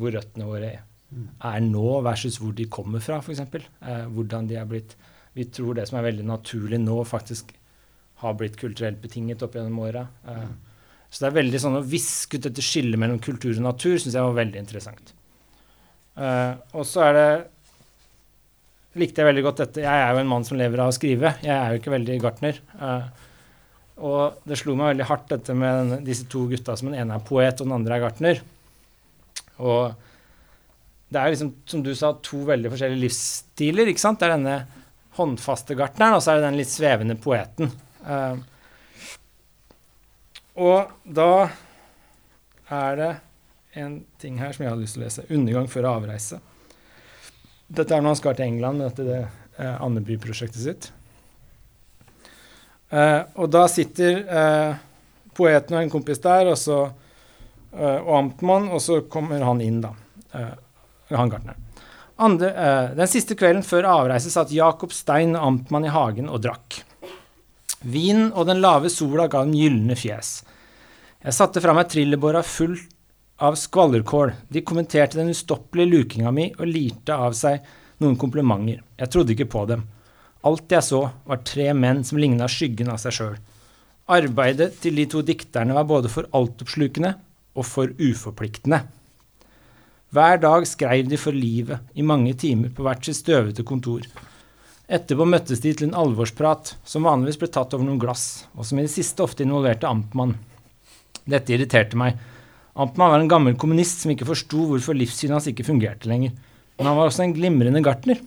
hvor 0.00 0.12
røttene 0.14 0.48
våre 0.48 0.72
er 1.10 1.62
nå, 1.64 1.86
versus 2.06 2.38
hvor 2.40 2.52
de 2.56 2.68
kommer 2.70 3.02
fra, 3.02 3.18
f.eks. 3.20 3.40
Eh, 3.42 4.04
hvordan 4.14 4.50
de 4.50 4.58
er 4.60 4.68
blitt 4.68 4.96
Vi 5.34 5.44
tror 5.46 5.76
det 5.78 5.84
som 5.86 6.00
er 6.00 6.08
veldig 6.08 6.24
naturlig 6.26 6.80
nå, 6.82 6.96
faktisk 7.06 7.52
har 8.22 8.34
blitt 8.34 8.56
kulturelt 8.58 8.98
betinget 9.02 9.42
opp 9.46 9.54
gjennom 9.54 9.78
åra. 9.78 10.02
Eh, 10.26 10.48
så 11.10 11.24
det 11.24 11.30
er 11.30 11.38
veldig 11.40 11.60
sånn 11.62 11.78
å 11.80 11.86
viske 11.86 12.38
ut 12.38 12.44
dette 12.46 12.62
skillet 12.62 13.00
mellom 13.00 13.18
kultur 13.22 13.50
og 13.52 13.64
natur 13.64 13.96
syns 13.98 14.14
jeg 14.14 14.26
var 14.26 14.36
veldig 14.36 14.60
interessant. 14.62 15.10
Uh, 16.14 16.54
og 16.76 16.84
så 16.86 17.08
er 17.08 17.16
det 17.16 17.30
likte 19.00 19.22
jeg 19.22 19.30
veldig 19.30 19.42
godt 19.46 19.64
dette. 19.64 19.82
Jeg 19.84 20.04
er 20.04 20.14
jo 20.14 20.20
en 20.22 20.30
mann 20.30 20.46
som 20.46 20.58
lever 20.58 20.82
av 20.82 20.92
å 20.92 20.94
skrive. 20.94 21.34
Jeg 21.42 21.54
er 21.54 21.72
jo 21.72 21.80
ikke 21.80 21.94
veldig 21.94 22.18
gartner. 22.22 22.60
Uh, 22.78 23.26
og 24.00 24.38
det 24.48 24.58
slo 24.58 24.74
meg 24.78 24.94
veldig 24.94 25.08
hardt, 25.10 25.26
dette 25.30 25.54
med 25.56 25.80
denne, 25.82 25.98
disse 26.06 26.26
to 26.30 26.46
gutta 26.50 26.76
som 26.78 26.90
den 26.90 27.02
ene 27.02 27.18
er 27.18 27.26
poet, 27.26 27.58
og 27.58 27.68
den 27.68 27.76
andre 27.76 27.96
er 27.96 28.04
gartner. 28.06 28.40
Og 29.60 29.92
det 31.10 31.20
er 31.20 31.34
liksom, 31.34 31.52
som 31.68 31.82
du 31.84 31.90
sa, 31.98 32.14
to 32.24 32.44
veldig 32.48 32.70
forskjellige 32.72 33.04
livsstiler. 33.04 33.90
ikke 33.90 34.02
sant? 34.02 34.22
Det 34.22 34.28
er 34.28 34.36
denne 34.38 34.56
håndfaste 35.18 35.76
gartneren, 35.78 36.16
og 36.16 36.24
så 36.24 36.32
er 36.32 36.40
det 36.40 36.48
den 36.48 36.60
litt 36.62 36.72
svevende 36.72 37.18
poeten. 37.20 37.74
Uh, 38.06 38.38
og 40.60 40.92
da 41.04 41.48
er 42.70 42.96
det 43.00 43.10
en 43.80 44.00
ting 44.20 44.38
her 44.40 44.52
som 44.52 44.64
jeg 44.64 44.72
hadde 44.72 44.84
lyst 44.84 44.96
til 44.96 45.02
å 45.02 45.06
lese. 45.06 45.26
'Undergang 45.30 45.68
før 45.70 45.88
avreise'. 45.94 46.40
Dette 47.70 47.94
er 47.94 48.02
når 48.02 48.14
han 48.14 48.18
skal 48.18 48.34
til 48.34 48.46
England 48.46 48.78
med 48.78 48.90
dette 48.90 49.06
det, 49.06 49.28
eh, 49.58 49.82
Andeby-prosjektet 49.82 50.62
sitt. 50.62 50.92
Eh, 52.90 53.22
og 53.36 53.50
da 53.50 53.66
sitter 53.70 54.24
eh, 54.26 54.74
poeten 55.34 55.76
og 55.76 55.82
en 55.82 55.92
kompis 55.92 56.18
der, 56.18 56.50
og, 56.50 56.58
så, 56.58 56.90
eh, 57.72 58.00
og 58.02 58.16
amtmann, 58.18 58.68
og 58.68 58.82
så 58.82 59.00
kommer 59.08 59.42
han 59.46 59.60
inn, 59.60 59.80
da. 59.80 59.94
Eh, 60.34 60.54
han 61.14 61.30
gartneren. 61.30 61.66
Eh, 62.20 62.90
den 62.98 63.08
siste 63.08 63.34
kvelden 63.38 63.62
før 63.64 63.86
avreise 63.88 64.30
satt 64.30 64.52
Jakob 64.52 64.92
Stein, 64.92 65.36
amtmann, 65.36 65.86
i 65.86 65.94
hagen 65.94 66.28
og 66.28 66.42
drakk. 66.42 66.82
Vinen 67.80 68.28
og 68.36 68.44
den 68.50 68.60
lave 68.60 68.90
sola 68.92 69.24
ga 69.30 69.40
dem 69.44 69.54
gylne 69.56 69.96
fjes. 69.96 70.40
Jeg 71.24 71.36
satte 71.36 71.62
fra 71.64 71.72
meg 71.76 71.88
trillebåra 71.88 72.42
full 72.44 72.76
av 73.40 73.56
skvallerkål. 73.56 74.34
De 74.52 74.60
kommenterte 74.64 75.16
den 75.16 75.32
ustoppelige 75.32 75.88
lukinga 75.88 76.32
mi 76.32 76.50
og 76.58 76.68
lirte 76.68 77.16
av 77.16 77.32
seg 77.36 77.64
noen 78.04 78.18
komplimenter. 78.20 78.82
Jeg 79.00 79.12
trodde 79.12 79.32
ikke 79.34 79.48
på 79.52 79.64
dem. 79.70 79.86
Alt 80.44 80.72
jeg 80.72 80.84
så, 80.84 81.02
var 81.28 81.42
tre 81.44 81.70
menn 81.76 82.04
som 82.04 82.20
ligna 82.20 82.48
skyggen 82.48 82.92
av 82.92 83.00
seg 83.00 83.16
sjøl. 83.16 83.34
Arbeidet 84.10 84.72
til 84.82 84.96
de 84.96 85.04
to 85.08 85.20
dikterne 85.24 85.76
var 85.76 85.88
både 85.88 86.12
for 86.12 86.28
altoppslukende 86.36 87.14
og 87.56 87.66
for 87.68 87.92
uforpliktende. 88.00 88.80
Hver 90.10 90.40
dag 90.42 90.66
skrev 90.66 91.08
de 91.08 91.18
for 91.20 91.36
livet, 91.36 91.84
i 91.94 92.02
mange 92.02 92.32
timer 92.34 92.72
på 92.74 92.82
hvert 92.82 93.04
sitt 93.06 93.20
støvete 93.20 93.62
kontor. 93.62 94.08
Etterpå 94.90 95.22
møttes 95.28 95.60
de 95.62 95.70
til 95.70 95.86
en 95.86 95.94
alvorsprat, 95.94 96.72
som 96.82 97.06
vanligvis 97.06 97.38
ble 97.38 97.48
tatt 97.54 97.76
over 97.76 97.86
noen 97.86 98.00
glass, 98.02 98.48
og 98.58 98.66
som 98.66 98.80
i 98.80 98.86
det 98.86 98.90
siste 98.90 99.22
ofte 99.22 99.44
involverte 99.46 99.86
amtmann. 99.86 100.34
Dette 101.30 101.54
irriterte 101.54 101.98
meg. 102.00 102.18
Amtmann 102.74 103.12
var 103.12 103.22
en 103.22 103.30
gammel 103.30 103.54
kommunist 103.60 104.02
som 104.02 104.10
ikke 104.10 104.26
forsto 104.26 104.66
hvorfor 104.66 104.98
livssynet 104.98 105.36
hans 105.36 105.48
ikke 105.52 105.68
fungerte 105.68 106.10
lenger. 106.10 106.34
Men 106.78 106.90
han 106.90 106.98
var 106.98 107.10
også 107.10 107.22
en 107.22 107.36
glimrende 107.36 107.84
gartner. 107.86 108.18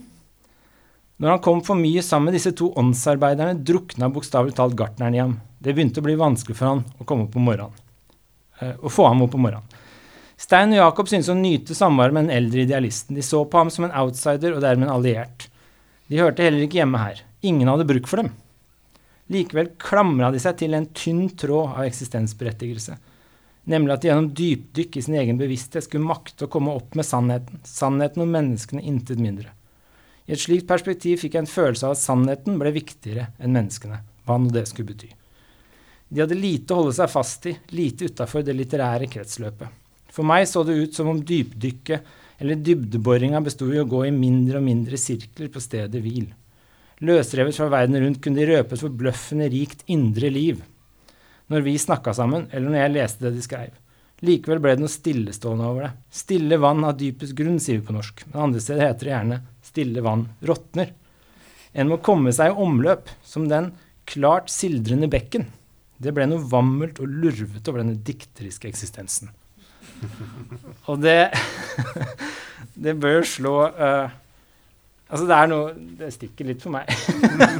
Når 1.20 1.36
han 1.36 1.44
kom 1.44 1.60
for 1.68 1.80
mye 1.80 2.02
sammen 2.06 2.32
med 2.32 2.38
disse 2.40 2.54
to 2.56 2.72
åndsarbeiderne, 2.80 3.60
drukna 3.66 4.08
bokstavelig 4.14 4.56
talt 4.56 4.80
gartneren 4.80 5.16
i 5.18 5.22
ham. 5.22 5.38
Det 5.60 5.76
begynte 5.76 6.00
å 6.00 6.08
bli 6.08 6.16
vanskelig 6.20 6.58
for 6.60 6.70
han 6.70 6.84
å 6.96 7.08
komme 7.08 7.28
opp 7.28 7.36
om 7.40 7.48
morgenen. 7.48 7.80
Eh, 8.60 8.76
å 8.80 8.92
få 8.92 9.10
ham 9.10 9.24
opp 9.26 9.36
om 9.36 9.44
morgenen. 9.50 9.82
Stein 10.40 10.74
og 10.74 10.80
Jakob 10.80 11.12
syntes 11.12 11.32
å 11.32 11.38
nyte 11.38 11.76
samværet 11.76 12.16
med 12.16 12.28
den 12.28 12.38
eldre 12.40 12.64
idealisten. 12.64 13.20
De 13.20 13.24
så 13.24 13.44
på 13.44 13.60
ham 13.60 13.72
som 13.72 13.88
en 13.88 13.96
outsider 14.00 14.56
og 14.56 14.64
dermed 14.64 14.88
en 14.88 14.96
alliert. 14.96 15.48
De 16.10 16.20
hørte 16.20 16.44
heller 16.46 16.66
ikke 16.66 16.82
hjemme 16.82 17.00
her. 17.02 17.24
Ingen 17.44 17.70
hadde 17.72 17.88
bruk 17.88 18.10
for 18.10 18.24
dem. 18.24 18.34
Likevel 19.32 19.72
klamra 19.80 20.30
de 20.34 20.42
seg 20.44 20.60
til 20.60 20.76
en 20.78 20.90
tynn 20.96 21.26
tråd 21.40 21.78
av 21.78 21.88
eksistensberettigelse. 21.88 22.98
Nemlig 23.72 23.94
at 23.94 24.04
de 24.04 24.10
gjennom 24.10 24.32
dypdykk 24.36 24.98
i 25.00 25.04
sin 25.06 25.16
egen 25.20 25.40
bevissthet 25.40 25.86
skulle 25.86 26.04
makte 26.04 26.46
å 26.46 26.52
komme 26.52 26.74
opp 26.76 26.98
med 27.00 27.08
sannheten. 27.08 27.62
Sannheten 27.64 28.26
om 28.26 28.34
menneskene, 28.36 28.84
intet 28.84 29.22
mindre. 29.24 29.54
I 30.28 30.36
et 30.36 30.44
slikt 30.44 30.68
perspektiv 30.68 31.22
fikk 31.22 31.36
jeg 31.36 31.46
en 31.46 31.52
følelse 31.52 31.88
av 31.88 31.96
at 31.96 32.02
sannheten 32.04 32.60
ble 32.60 32.72
viktigere 32.76 33.30
enn 33.40 33.56
menneskene, 33.56 34.02
hva 34.28 34.40
nå 34.40 34.52
det 34.56 34.66
skulle 34.70 34.92
bety. 34.92 35.10
De 36.14 36.22
hadde 36.22 36.38
lite 36.38 36.76
å 36.76 36.82
holde 36.82 36.96
seg 36.96 37.12
fast 37.12 37.48
i, 37.50 37.56
lite 37.76 38.12
utafor 38.12 38.44
det 38.46 38.56
litterære 38.56 39.08
kretsløpet. 39.12 39.80
For 40.14 40.28
meg 40.28 40.46
så 40.48 40.62
det 40.68 40.76
ut 40.78 40.96
som 40.96 41.10
om 41.10 41.24
dypdykket 41.26 42.12
eller 42.40 42.60
dybdeboringa 42.60 43.42
besto 43.46 43.68
i 43.72 43.82
å 43.82 43.88
gå 43.90 44.06
i 44.08 44.16
mindre 44.16 44.60
og 44.60 44.66
mindre 44.66 45.00
sirkler 45.00 45.52
på 45.54 45.62
stedet 45.64 46.02
hvil. 46.04 46.28
Løsrevet 47.04 47.58
fra 47.58 47.70
verden 47.74 48.00
rundt 48.00 48.22
kunne 48.24 48.40
de 48.40 48.50
røpe 48.50 48.78
et 48.78 48.84
forbløffende 48.84 49.50
rikt 49.52 49.84
indre 49.92 50.30
liv. 50.32 50.62
Når 51.52 51.66
vi 51.66 51.78
snakka 51.82 52.14
sammen, 52.16 52.48
eller 52.52 52.70
når 52.70 52.80
jeg 52.80 52.94
leste 52.96 53.26
det 53.26 53.34
de 53.38 53.46
skrev. 53.46 53.74
Likevel 54.24 54.62
ble 54.64 54.78
det 54.78 54.86
noe 54.86 54.92
stillestående 54.92 55.68
over 55.68 55.88
det. 55.88 55.92
Stille 56.16 56.60
vann 56.64 56.86
av 56.88 56.96
dypest 57.00 57.36
grunn, 57.36 57.60
sier 57.60 57.82
vi 57.82 57.88
på 57.90 57.96
norsk, 57.96 58.24
men 58.30 58.46
andre 58.46 58.62
steder 58.64 58.88
heter 58.88 59.10
det 59.10 59.16
gjerne 59.18 59.42
stille 59.74 60.04
vann 60.06 60.28
råtner. 60.46 60.94
En 61.74 61.90
må 61.90 61.98
komme 62.06 62.32
seg 62.36 62.52
i 62.52 62.64
omløp, 62.66 63.10
som 63.26 63.50
den 63.50 63.72
klart 64.10 64.52
sildrende 64.54 65.10
bekken. 65.12 65.48
Det 65.98 66.14
ble 66.14 66.28
noe 66.30 66.46
vammelt 66.52 67.00
og 67.02 67.10
lurvete 67.10 67.72
over 67.72 67.82
denne 67.82 68.00
dikteriske 68.06 68.70
eksistensen. 68.70 69.32
Og 70.92 71.00
det 71.04 71.32
Det 72.84 72.96
bør 73.00 73.22
slå 73.28 73.56
uh, 73.70 74.10
Altså, 75.14 75.28
det 75.30 75.38
er 75.38 75.52
noe 75.52 75.74
Det 76.00 76.10
stikker 76.16 76.48
litt 76.50 76.64
for 76.64 76.74
meg. 76.74 76.90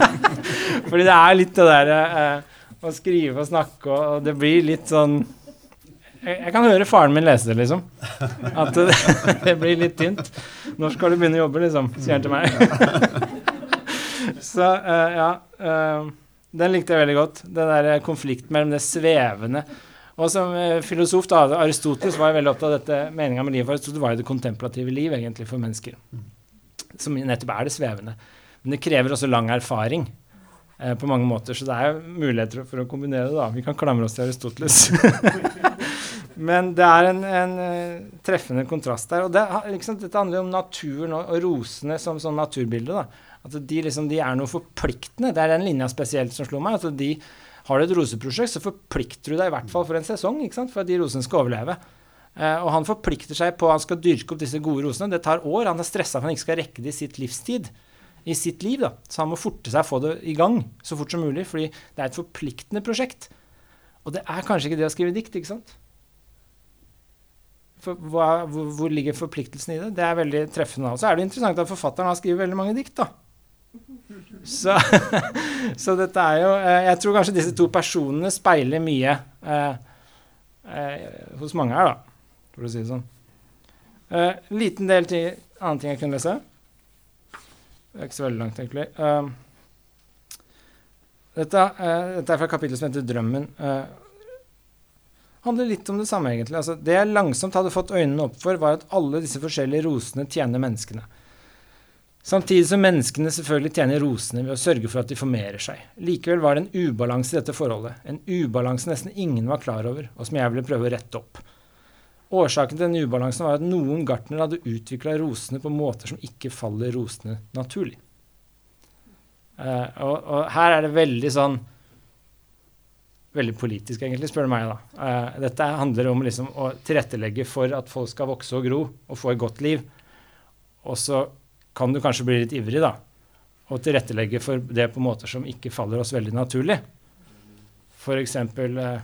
Fordi 0.90 1.06
det 1.06 1.14
er 1.14 1.38
litt 1.38 1.54
det 1.54 1.68
derre 1.70 2.00
uh, 2.18 2.60
å 2.84 2.92
skrive 2.92 3.44
og 3.44 3.48
snakke, 3.48 3.88
og, 3.88 4.00
og 4.18 4.26
det 4.26 4.34
blir 4.36 4.66
litt 4.68 4.90
sånn 4.92 5.22
jeg, 6.24 6.38
jeg, 6.40 6.52
kan 6.56 6.66
høre 6.66 6.88
faren 6.88 7.14
min 7.16 7.26
lese 7.28 7.50
det, 7.50 7.58
liksom. 7.60 7.82
At 8.56 8.76
det, 8.76 8.96
det 9.44 9.54
blir 9.60 9.76
litt 9.80 9.98
tynt. 10.00 10.30
Når 10.80 10.94
skal 10.96 11.12
du 11.12 11.18
begynne 11.20 11.36
å 11.36 11.42
jobbe, 11.42 11.62
liksom? 11.66 11.90
sier 11.98 12.16
han 12.16 12.24
til 12.24 12.32
meg. 12.32 12.48
Så 14.40 14.64
uh, 14.64 15.18
ja. 15.18 15.30
den 16.64 16.72
likte 16.72 16.96
jeg 16.96 17.04
veldig 17.04 17.18
godt. 17.18 17.44
Den 17.44 17.74
der 17.76 18.00
konflikten 18.08 18.56
mellom 18.56 18.72
det 18.72 18.80
svevende 18.84 19.66
og 20.14 20.30
som 20.30 20.54
eh, 20.58 20.80
filosof, 20.86 21.28
da, 21.30 21.46
Aristoteles 21.64 22.20
var 22.22 22.36
veldig 22.36 22.52
opptatt 22.52 22.70
av 22.70 22.76
dette 22.76 22.98
meninga 23.18 23.46
med 23.46 23.56
livet. 23.58 23.72
Aristoteles 23.74 24.04
var 24.04 24.14
jo 24.14 24.22
det 24.22 24.28
kontemplative 24.28 24.94
liv 24.94 25.16
egentlig 25.18 25.48
for 25.50 25.62
mennesker. 25.62 25.98
Som 27.02 27.18
nettopp 27.18 27.54
er 27.56 27.70
det 27.70 27.74
svevende. 27.74 28.14
Men 28.62 28.76
det 28.76 28.84
krever 28.84 29.16
også 29.16 29.30
lang 29.32 29.50
erfaring 29.52 30.06
eh, 30.78 30.94
på 31.00 31.10
mange 31.10 31.26
måter. 31.26 31.58
Så 31.58 31.66
det 31.66 31.80
er 31.80 31.98
muligheter 31.98 32.62
for 32.70 32.84
å 32.84 32.88
kombinere 32.90 33.32
det. 33.32 33.40
da. 33.40 33.50
Vi 33.56 33.66
kan 33.66 33.78
klamre 33.80 34.06
oss 34.06 34.18
til 34.18 34.28
Aristoteles. 34.28 34.84
Men 36.50 36.72
det 36.78 36.86
er 36.86 37.08
en, 37.12 37.20
en 37.30 37.52
uh, 37.60 38.06
treffende 38.26 38.64
kontrast 38.70 39.12
der. 39.12 39.28
Og 39.28 39.34
det, 39.34 39.44
liksom, 39.74 40.00
dette 40.02 40.18
handler 40.18 40.42
om 40.42 40.50
naturen 40.54 41.14
og 41.18 41.34
rosene 41.44 42.00
som 42.02 42.22
sånn 42.22 42.38
naturbilde. 42.40 43.02
da. 43.02 43.34
At 43.46 43.58
de, 43.58 43.82
liksom, 43.86 44.08
de 44.10 44.22
er 44.22 44.38
noe 44.38 44.50
forpliktende. 44.50 45.34
Det 45.34 45.44
er 45.44 45.54
den 45.54 45.66
linja 45.68 45.90
spesielt 45.92 46.34
som 46.34 46.48
slo 46.50 46.62
meg. 46.64 46.80
at 46.80 46.98
de 46.98 47.16
har 47.68 47.80
du 47.80 47.86
et 47.86 47.96
roseprosjekt, 47.96 48.56
så 48.56 48.64
forplikter 48.64 49.34
du 49.34 49.40
deg 49.40 49.50
i 49.50 49.54
hvert 49.54 49.70
fall 49.72 49.86
for 49.88 49.96
en 49.96 50.08
sesong 50.08 50.42
ikke 50.44 50.60
sant? 50.60 50.74
for 50.74 50.84
at 50.84 50.90
de 50.90 50.98
rosene 51.00 51.24
skal 51.24 51.46
overleve. 51.46 51.78
Uh, 52.34 52.66
og 52.66 52.70
han 52.74 52.88
forplikter 52.88 53.38
seg 53.38 53.54
på 53.62 53.70
at 53.70 53.78
han 53.78 53.84
skal 53.84 54.02
dyrke 54.02 54.34
opp 54.34 54.42
disse 54.42 54.60
gode 54.64 54.84
rosene. 54.88 55.12
Det 55.14 55.22
tar 55.24 55.46
år. 55.46 55.70
Han 55.70 55.80
er 55.80 55.88
stressa 55.88 56.20
for 56.20 56.28
han 56.28 56.36
ikke 56.36 56.48
skal 56.48 56.60
rekke 56.60 56.84
det 56.84 56.92
i 56.92 56.98
sitt 56.98 57.20
livstid. 57.22 57.70
I 58.24 58.36
sitt 58.40 58.64
liv, 58.66 58.82
da. 58.84 58.94
Så 59.12 59.22
han 59.22 59.32
må 59.32 59.40
forte 59.40 59.72
seg 59.72 59.84
å 59.84 59.88
få 59.88 60.02
det 60.04 60.18
i 60.28 60.36
gang 60.36 60.62
så 60.84 60.98
fort 61.00 61.12
som 61.14 61.24
mulig, 61.24 61.46
fordi 61.48 61.70
det 61.70 62.04
er 62.04 62.10
et 62.10 62.20
forpliktende 62.20 62.84
prosjekt. 62.84 63.30
Og 64.04 64.16
det 64.16 64.24
er 64.28 64.48
kanskje 64.48 64.72
ikke 64.72 64.80
det 64.80 64.88
å 64.88 64.94
skrive 64.94 65.16
dikt, 65.16 65.36
ikke 65.40 65.52
sant? 65.54 65.76
For 67.84 68.00
hva, 68.00 68.46
hvor, 68.48 68.70
hvor, 68.78 68.92
ligger 68.92 69.16
forpliktelsen 69.16 69.76
i 69.76 69.82
det? 69.82 69.90
Det 70.00 70.06
er 70.08 70.20
veldig 70.20 70.44
treffende. 70.56 70.94
Og 70.96 71.02
så 71.02 71.10
er 71.10 71.20
det 71.20 71.28
interessant 71.28 71.60
at 71.60 71.70
forfatteren 71.70 72.12
har 72.12 72.20
skrevet 72.20 72.44
veldig 72.46 72.60
mange 72.60 72.76
dikt, 72.78 72.96
da. 73.00 73.10
Så, 74.44 74.76
så, 75.84 75.96
dette 75.98 76.22
er 76.22 76.42
jo 76.42 76.50
eh, 76.58 76.86
Jeg 76.90 77.00
tror 77.02 77.16
kanskje 77.18 77.36
disse 77.38 77.54
to 77.58 77.70
personene 77.74 78.30
speiler 78.34 78.82
mye 78.84 79.16
eh, 79.42 79.74
eh, 80.68 81.06
hos 81.40 81.56
mange 81.58 81.78
her, 81.78 81.94
da, 81.94 82.52
for 82.54 82.68
å 82.68 82.72
si 82.72 82.84
det 82.84 82.92
sånn. 82.92 83.06
Eh, 84.14 84.34
liten 84.54 84.90
del 84.90 85.08
til 85.10 85.32
annen 85.64 85.82
ting 85.82 85.94
jeg 85.94 86.02
kunne 86.04 86.20
lese. 86.20 86.36
Det 87.94 88.02
er 88.02 88.10
ikke 88.10 88.20
så 88.20 88.28
veldig 88.28 88.42
langt, 88.42 88.60
egentlig. 88.60 88.86
Uh, 88.98 89.28
dette, 91.38 91.66
uh, 91.78 92.16
dette, 92.18 92.34
er 92.34 92.40
fra 92.42 92.48
kapittelet 92.50 92.80
som 92.80 92.88
heter 92.90 93.06
'Drømmen'. 93.06 93.46
Uh, 93.60 93.86
handler 95.46 95.70
litt 95.70 95.90
om 95.94 96.00
det 96.02 96.08
samme, 96.10 96.32
egentlig. 96.34 96.58
Altså, 96.58 96.76
det 96.76 96.96
jeg 96.98 97.12
langsomt 97.12 97.54
hadde 97.58 97.74
fått 97.74 97.94
øynene 97.94 98.26
opp 98.26 98.40
for, 98.42 98.58
var 98.62 98.80
at 98.80 98.88
alle 98.98 99.22
disse 99.22 99.42
forskjellige 99.44 99.86
rosene 99.86 100.26
tjener 100.26 100.62
menneskene. 100.62 101.06
Samtidig 102.24 102.70
som 102.70 102.80
menneskene 102.80 103.32
selvfølgelig 103.36 103.74
tjener 103.76 104.00
rosene 104.00 104.46
ved 104.46 104.54
å 104.54 104.60
sørge 104.60 104.88
for 104.88 105.02
at 105.02 105.10
de 105.12 105.18
formerer 105.20 105.60
seg. 105.60 105.82
Likevel 106.08 106.40
var 106.44 106.56
det 106.56 106.62
en 106.64 106.86
ubalanse 106.88 107.36
i 107.36 107.40
dette 107.42 107.56
forholdet, 107.56 107.98
en 108.08 108.22
ubalanse 108.24 108.88
nesten 108.88 109.12
ingen 109.20 109.50
var 109.52 109.60
klar 109.64 109.90
over, 109.90 110.08
og 110.16 110.30
som 110.30 110.40
jeg 110.40 110.54
ville 110.54 110.64
prøve 110.70 110.88
å 110.88 110.94
rette 110.94 111.20
opp. 111.20 111.42
Årsaken 112.34 112.78
til 112.78 112.86
denne 112.86 113.04
ubalansen 113.04 113.46
var 113.46 113.60
at 113.60 113.66
noen 113.68 114.08
gartnere 114.08 114.48
hadde 114.48 114.62
utvikla 114.64 115.18
rosene 115.20 115.60
på 115.62 115.74
måter 115.74 116.14
som 116.14 116.24
ikke 116.24 116.54
faller 116.54 116.96
rosene 116.96 117.42
naturlig. 117.60 118.00
Uh, 119.60 119.86
og, 120.02 120.16
og, 120.16 120.40
her 120.56 120.80
er 120.80 120.88
det 120.88 120.96
veldig 120.96 121.30
sånn 121.32 121.60
Veldig 123.34 123.54
politisk, 123.58 124.02
egentlig, 124.06 124.28
spør 124.30 124.46
du 124.46 124.50
meg. 124.52 124.68
da. 124.70 124.76
Uh, 124.94 125.38
dette 125.42 125.66
handler 125.66 126.06
om 126.12 126.20
liksom, 126.22 126.52
å 126.54 126.68
tilrettelegge 126.86 127.48
for 127.50 127.72
at 127.74 127.88
folk 127.90 128.12
skal 128.12 128.30
vokse 128.30 128.54
og 128.54 128.68
gro 128.68 128.82
og 128.86 129.18
få 129.18 129.32
et 129.32 129.40
godt 129.42 129.62
liv. 129.66 129.82
Og 130.86 131.00
så 131.02 131.24
kan 131.74 131.94
du 131.94 132.02
kanskje 132.02 132.26
bli 132.28 132.40
litt 132.44 132.54
ivrig, 132.56 132.82
da. 132.84 132.96
Og 133.74 133.82
tilrettelegge 133.82 134.42
for 134.44 134.60
det 134.60 134.90
på 134.94 135.02
måter 135.02 135.30
som 135.30 135.46
ikke 135.48 135.72
faller 135.74 136.04
oss 136.04 136.14
veldig 136.14 136.34
naturlig. 136.36 136.78
F.eks. 138.04 138.36
Eh, 138.36 139.00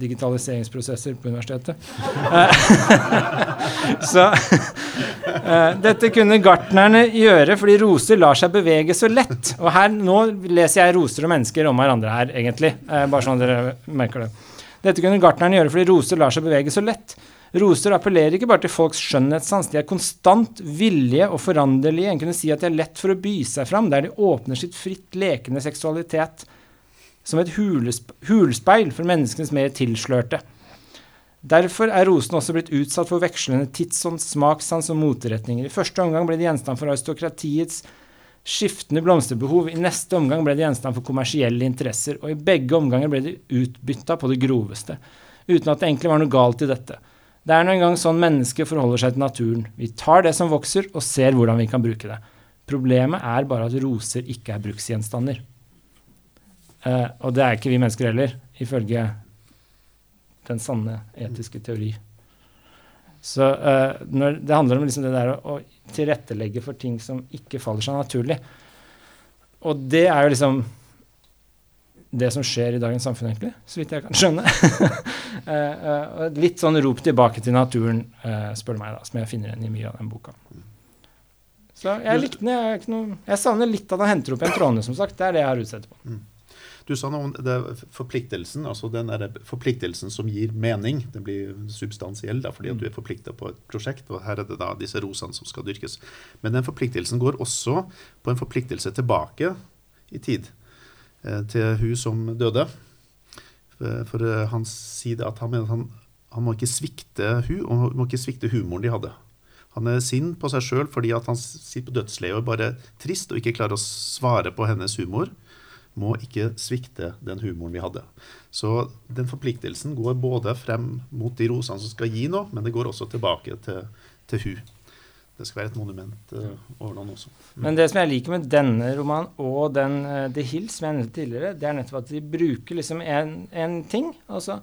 digitaliseringsprosesser 0.00 1.14
på 1.14 1.28
universitetet. 1.28 1.76
så 4.12 4.20
eh, 5.44 5.70
dette 5.82 6.12
kunne 6.14 6.38
gartnerne 6.40 7.02
gjøre 7.10 7.56
fordi 7.60 7.76
roser 7.82 8.20
lar 8.20 8.38
seg 8.38 8.54
bevege 8.54 8.94
så 8.96 9.10
lett. 9.10 9.56
Og 9.58 9.68
her, 9.74 9.90
nå 9.92 10.22
leser 10.46 10.86
jeg 10.86 10.96
roser 10.96 11.26
og 11.26 11.34
mennesker 11.34 11.68
om 11.68 11.82
hverandre 11.82 12.14
her, 12.14 12.32
egentlig. 12.42 12.72
Eh, 12.88 13.04
bare 13.10 13.26
sånn 13.26 13.42
dere 13.42 13.74
merker 13.90 14.24
det. 14.24 14.30
Dette 14.86 15.04
kunne 15.04 15.20
gartnerne 15.20 15.58
gjøre 15.58 15.74
fordi 15.74 15.90
roser 15.90 16.22
lar 16.22 16.32
seg 16.32 16.46
bevege 16.46 16.72
så 16.72 16.84
lett. 16.84 17.18
Roser 17.58 17.96
appellerer 17.96 18.36
ikke 18.36 18.46
bare 18.46 18.62
til 18.62 18.70
folks 18.70 19.00
skjønnhetssans, 19.02 19.72
de 19.72 19.80
er 19.80 19.88
konstant 19.88 20.60
villige 20.62 21.26
og 21.26 21.40
foranderlige. 21.42 22.12
En 22.12 22.20
kunne 22.20 22.36
si 22.36 22.52
at 22.54 22.62
de 22.62 22.68
er 22.68 22.76
lett 22.78 23.00
for 23.00 23.10
å 23.10 23.18
by 23.18 23.40
seg 23.48 23.66
fram, 23.66 23.88
der 23.90 24.06
de 24.06 24.14
åpner 24.14 24.58
sitt 24.58 24.76
fritt 24.78 25.18
lekende 25.18 25.62
seksualitet 25.64 26.44
som 27.26 27.42
et 27.42 27.50
hulspeil 27.58 28.94
for 28.94 29.08
menneskenes 29.08 29.50
mer 29.56 29.74
tilslørte. 29.74 30.38
Derfor 31.40 31.90
er 31.90 32.06
rosene 32.06 32.38
også 32.38 32.54
blitt 32.54 32.70
utsatt 32.76 33.08
for 33.08 33.22
vekslende 33.22 33.70
tidsånd, 33.74 34.20
smakssans 34.22 34.90
og 34.92 35.00
moteretninger. 35.00 35.66
I 35.66 35.72
første 35.72 36.04
omgang 36.04 36.28
ble 36.28 36.36
de 36.38 36.46
gjenstand 36.46 36.78
for 36.78 36.92
aristokratiets 36.92 37.82
skiftende 38.46 39.02
blomsterbehov, 39.04 39.68
i 39.68 39.80
neste 39.80 40.16
omgang 40.16 40.44
ble 40.44 40.54
de 40.56 40.64
gjenstand 40.64 40.96
for 40.96 41.04
kommersielle 41.04 41.66
interesser, 41.66 42.20
og 42.22 42.32
i 42.32 42.38
begge 42.38 42.76
omganger 42.76 43.10
ble 43.12 43.20
de 43.24 43.34
utbytta 43.60 44.16
på 44.20 44.30
det 44.30 44.38
groveste, 44.40 44.96
uten 45.48 45.72
at 45.72 45.80
det 45.80 45.88
egentlig 45.88 46.12
var 46.12 46.22
noe 46.22 46.32
galt 46.32 46.64
i 46.64 46.70
dette. 46.70 47.00
Det 47.46 47.56
er 47.56 47.64
nå 47.64 47.72
engang 47.72 47.96
sånn 47.96 48.20
mennesket 48.20 48.68
forholder 48.68 49.00
seg 49.00 49.14
til 49.14 49.22
naturen. 49.22 49.64
Vi 49.80 49.88
tar 49.96 50.26
det 50.26 50.34
som 50.36 50.50
vokser, 50.52 50.90
og 50.92 51.04
ser 51.04 51.36
hvordan 51.36 51.60
vi 51.62 51.68
kan 51.70 51.82
bruke 51.84 52.10
det. 52.10 52.18
Problemet 52.68 53.24
er 53.26 53.48
bare 53.48 53.66
at 53.70 53.78
roser 53.82 54.28
ikke 54.30 54.54
er 54.54 54.62
bruksgjenstander. 54.66 55.40
Eh, 56.84 57.08
og 57.24 57.34
det 57.36 57.44
er 57.44 57.56
ikke 57.56 57.72
vi 57.72 57.80
mennesker 57.80 58.10
heller, 58.10 58.36
ifølge 58.60 59.08
den 60.50 60.62
sanne 60.62 61.00
etiske 61.16 61.62
teori. 61.64 61.90
Så 63.20 63.44
eh, 63.44 64.00
det 64.04 64.54
handler 64.54 64.80
om 64.80 64.86
liksom 64.86 65.04
det 65.04 65.14
der 65.16 65.34
å, 65.34 65.56
å 65.56 65.94
tilrettelegge 65.96 66.62
for 66.64 66.78
ting 66.80 67.00
som 67.02 67.24
ikke 67.36 67.60
faller 67.62 67.84
seg 67.84 67.98
naturlig. 67.98 68.38
Og 69.68 69.88
det 69.92 70.06
er 70.08 70.24
jo 70.24 70.32
liksom 70.32 70.62
det 72.10 72.30
som 72.34 72.42
skjer 72.42 72.76
i 72.76 72.82
dagens 72.82 73.04
samfunn, 73.06 73.30
egentlig, 73.30 73.52
så 73.66 73.80
vidt 73.80 73.92
jeg 73.94 74.04
kan 74.06 74.16
skjønne. 74.18 74.42
eh, 75.54 75.90
eh, 75.92 76.24
litt 76.42 76.62
sånn 76.62 76.80
rop 76.82 77.02
tilbake 77.06 77.42
til 77.44 77.54
naturen, 77.54 78.02
eh, 78.26 78.50
spør 78.58 78.78
du 78.78 78.82
meg, 78.82 78.96
da, 78.96 79.06
som 79.06 79.20
jeg 79.20 79.30
finner 79.30 79.52
igjen 79.52 79.68
i 79.68 79.72
mye 79.76 79.92
av 79.92 80.00
den 80.00 80.10
boka. 80.10 80.34
Så 81.80 81.94
jeg 82.02 82.20
likte 82.20 82.42
den. 82.42 82.50
Jeg, 82.52 82.82
noe, 82.92 83.20
jeg 83.24 83.40
savner 83.40 83.70
litt 83.70 83.88
at 83.88 84.02
han 84.02 84.10
henter 84.10 84.34
opp 84.34 84.42
igjen 84.44 84.58
trådene, 84.58 84.84
som 84.84 84.96
sagt. 84.98 85.16
Det 85.16 85.30
er 85.30 85.38
det 85.38 85.40
jeg 85.44 85.48
har 85.48 85.62
utsett 85.62 85.86
på. 85.88 86.18
Du 86.90 86.96
sa 86.98 87.08
noe 87.12 87.28
om 87.28 87.32
det, 87.32 87.54
forpliktelsen, 87.94 88.64
altså 88.66 88.90
den 88.92 89.08
der 89.12 89.30
forpliktelsen 89.46 90.12
som 90.12 90.28
gir 90.28 90.52
mening. 90.52 91.04
Den 91.14 91.24
blir 91.24 91.54
substansiell 91.72 92.42
da, 92.44 92.50
fordi 92.52 92.72
at 92.72 92.80
du 92.82 92.86
er 92.88 92.92
forplikta 92.92 93.32
på 93.36 93.52
et 93.52 93.60
prosjekt, 93.70 94.10
og 94.10 94.24
her 94.26 94.42
er 94.42 94.48
det 94.48 94.58
da 94.60 94.72
disse 94.76 95.00
rosene 95.00 95.36
som 95.36 95.48
skal 95.48 95.64
dyrkes. 95.68 95.96
Men 96.42 96.58
den 96.58 96.66
forpliktelsen 96.66 97.22
går 97.22 97.38
også 97.40 97.84
på 98.20 98.32
en 98.32 98.40
forpliktelse 98.40 98.92
tilbake 98.98 99.54
i 100.10 100.20
tid, 100.20 100.50
til 101.52 101.74
hun 101.80 101.96
som 101.98 102.22
døde. 102.38 102.66
For, 103.80 104.04
for 104.12 104.28
eh, 104.28 104.46
han 104.52 104.68
sier 104.68 105.24
at 105.26 105.40
han 105.42 105.52
mener 105.52 105.66
at 105.66 105.74
han, 105.74 105.88
han 106.36 106.46
må 106.46 106.54
ikke 106.56 106.70
svikte 106.70 107.32
hun, 107.48 107.64
og 107.64 107.84
han 107.86 107.98
må 107.98 108.06
ikke 108.08 108.20
svikte 108.20 108.52
humoren 108.52 108.84
de 108.84 108.92
hadde. 108.92 109.12
Han 109.76 109.86
er 109.86 110.02
sint 110.02 110.34
på 110.40 110.50
seg 110.50 110.64
sjøl 110.66 110.88
fordi 110.90 111.12
at 111.14 111.28
han 111.30 111.38
sitter 111.38 111.86
på 111.88 111.96
dødsleiet 112.00 112.34
og 112.34 112.42
er 112.42 112.48
bare 112.48 112.70
trist 113.02 113.30
og 113.30 113.38
ikke 113.38 113.54
klarer 113.54 113.76
å 113.76 113.82
svare 113.82 114.50
på 114.54 114.66
hennes 114.66 114.96
humor 114.98 115.30
må 115.98 116.14
ikke 116.22 116.52
svikte 116.60 117.14
den 117.24 117.40
humoren 117.42 117.74
vi 117.74 117.82
hadde. 117.82 118.02
Så 118.54 118.88
den 119.10 119.28
forpliktelsen 119.30 119.96
går 119.98 120.18
både 120.22 120.54
frem 120.58 121.00
mot 121.10 121.34
de 121.38 121.48
rosene 121.50 121.82
som 121.82 121.90
skal 121.90 122.10
gi 122.14 122.28
noe, 122.30 122.48
men 122.54 122.66
det 122.66 122.74
går 122.74 122.90
også 122.90 123.08
tilbake 123.10 123.58
til, 123.64 123.82
til 124.30 124.44
hun. 124.44 124.60
Det 125.40 125.46
skal 125.48 125.62
være 125.62 125.70
et 125.70 125.78
monument 125.80 126.34
uh, 126.36 126.50
over 126.78 126.98
noen 126.98 127.14
også. 127.14 127.30
Mm. 127.54 127.62
Men 127.64 127.78
det 127.78 127.86
som 127.88 128.00
jeg 128.02 128.10
liker 128.10 128.34
med 128.34 128.50
denne 128.52 128.90
romanen 128.98 129.30
og 129.40 129.72
den 129.72 129.96
uh, 130.04 130.26
The 130.36 130.44
Hills, 130.44 130.76
som 130.76 130.90
jeg 130.90 130.98
nevnte 130.98 131.16
tidligere, 131.16 131.54
det 131.56 131.68
er 131.68 131.78
nettopp 131.78 132.02
at 132.02 132.12
de 132.12 132.20
bruker 132.34 132.76
liksom 132.76 133.00
en, 133.00 133.32
en 133.48 133.80
ting. 133.88 134.12
så 134.36 134.58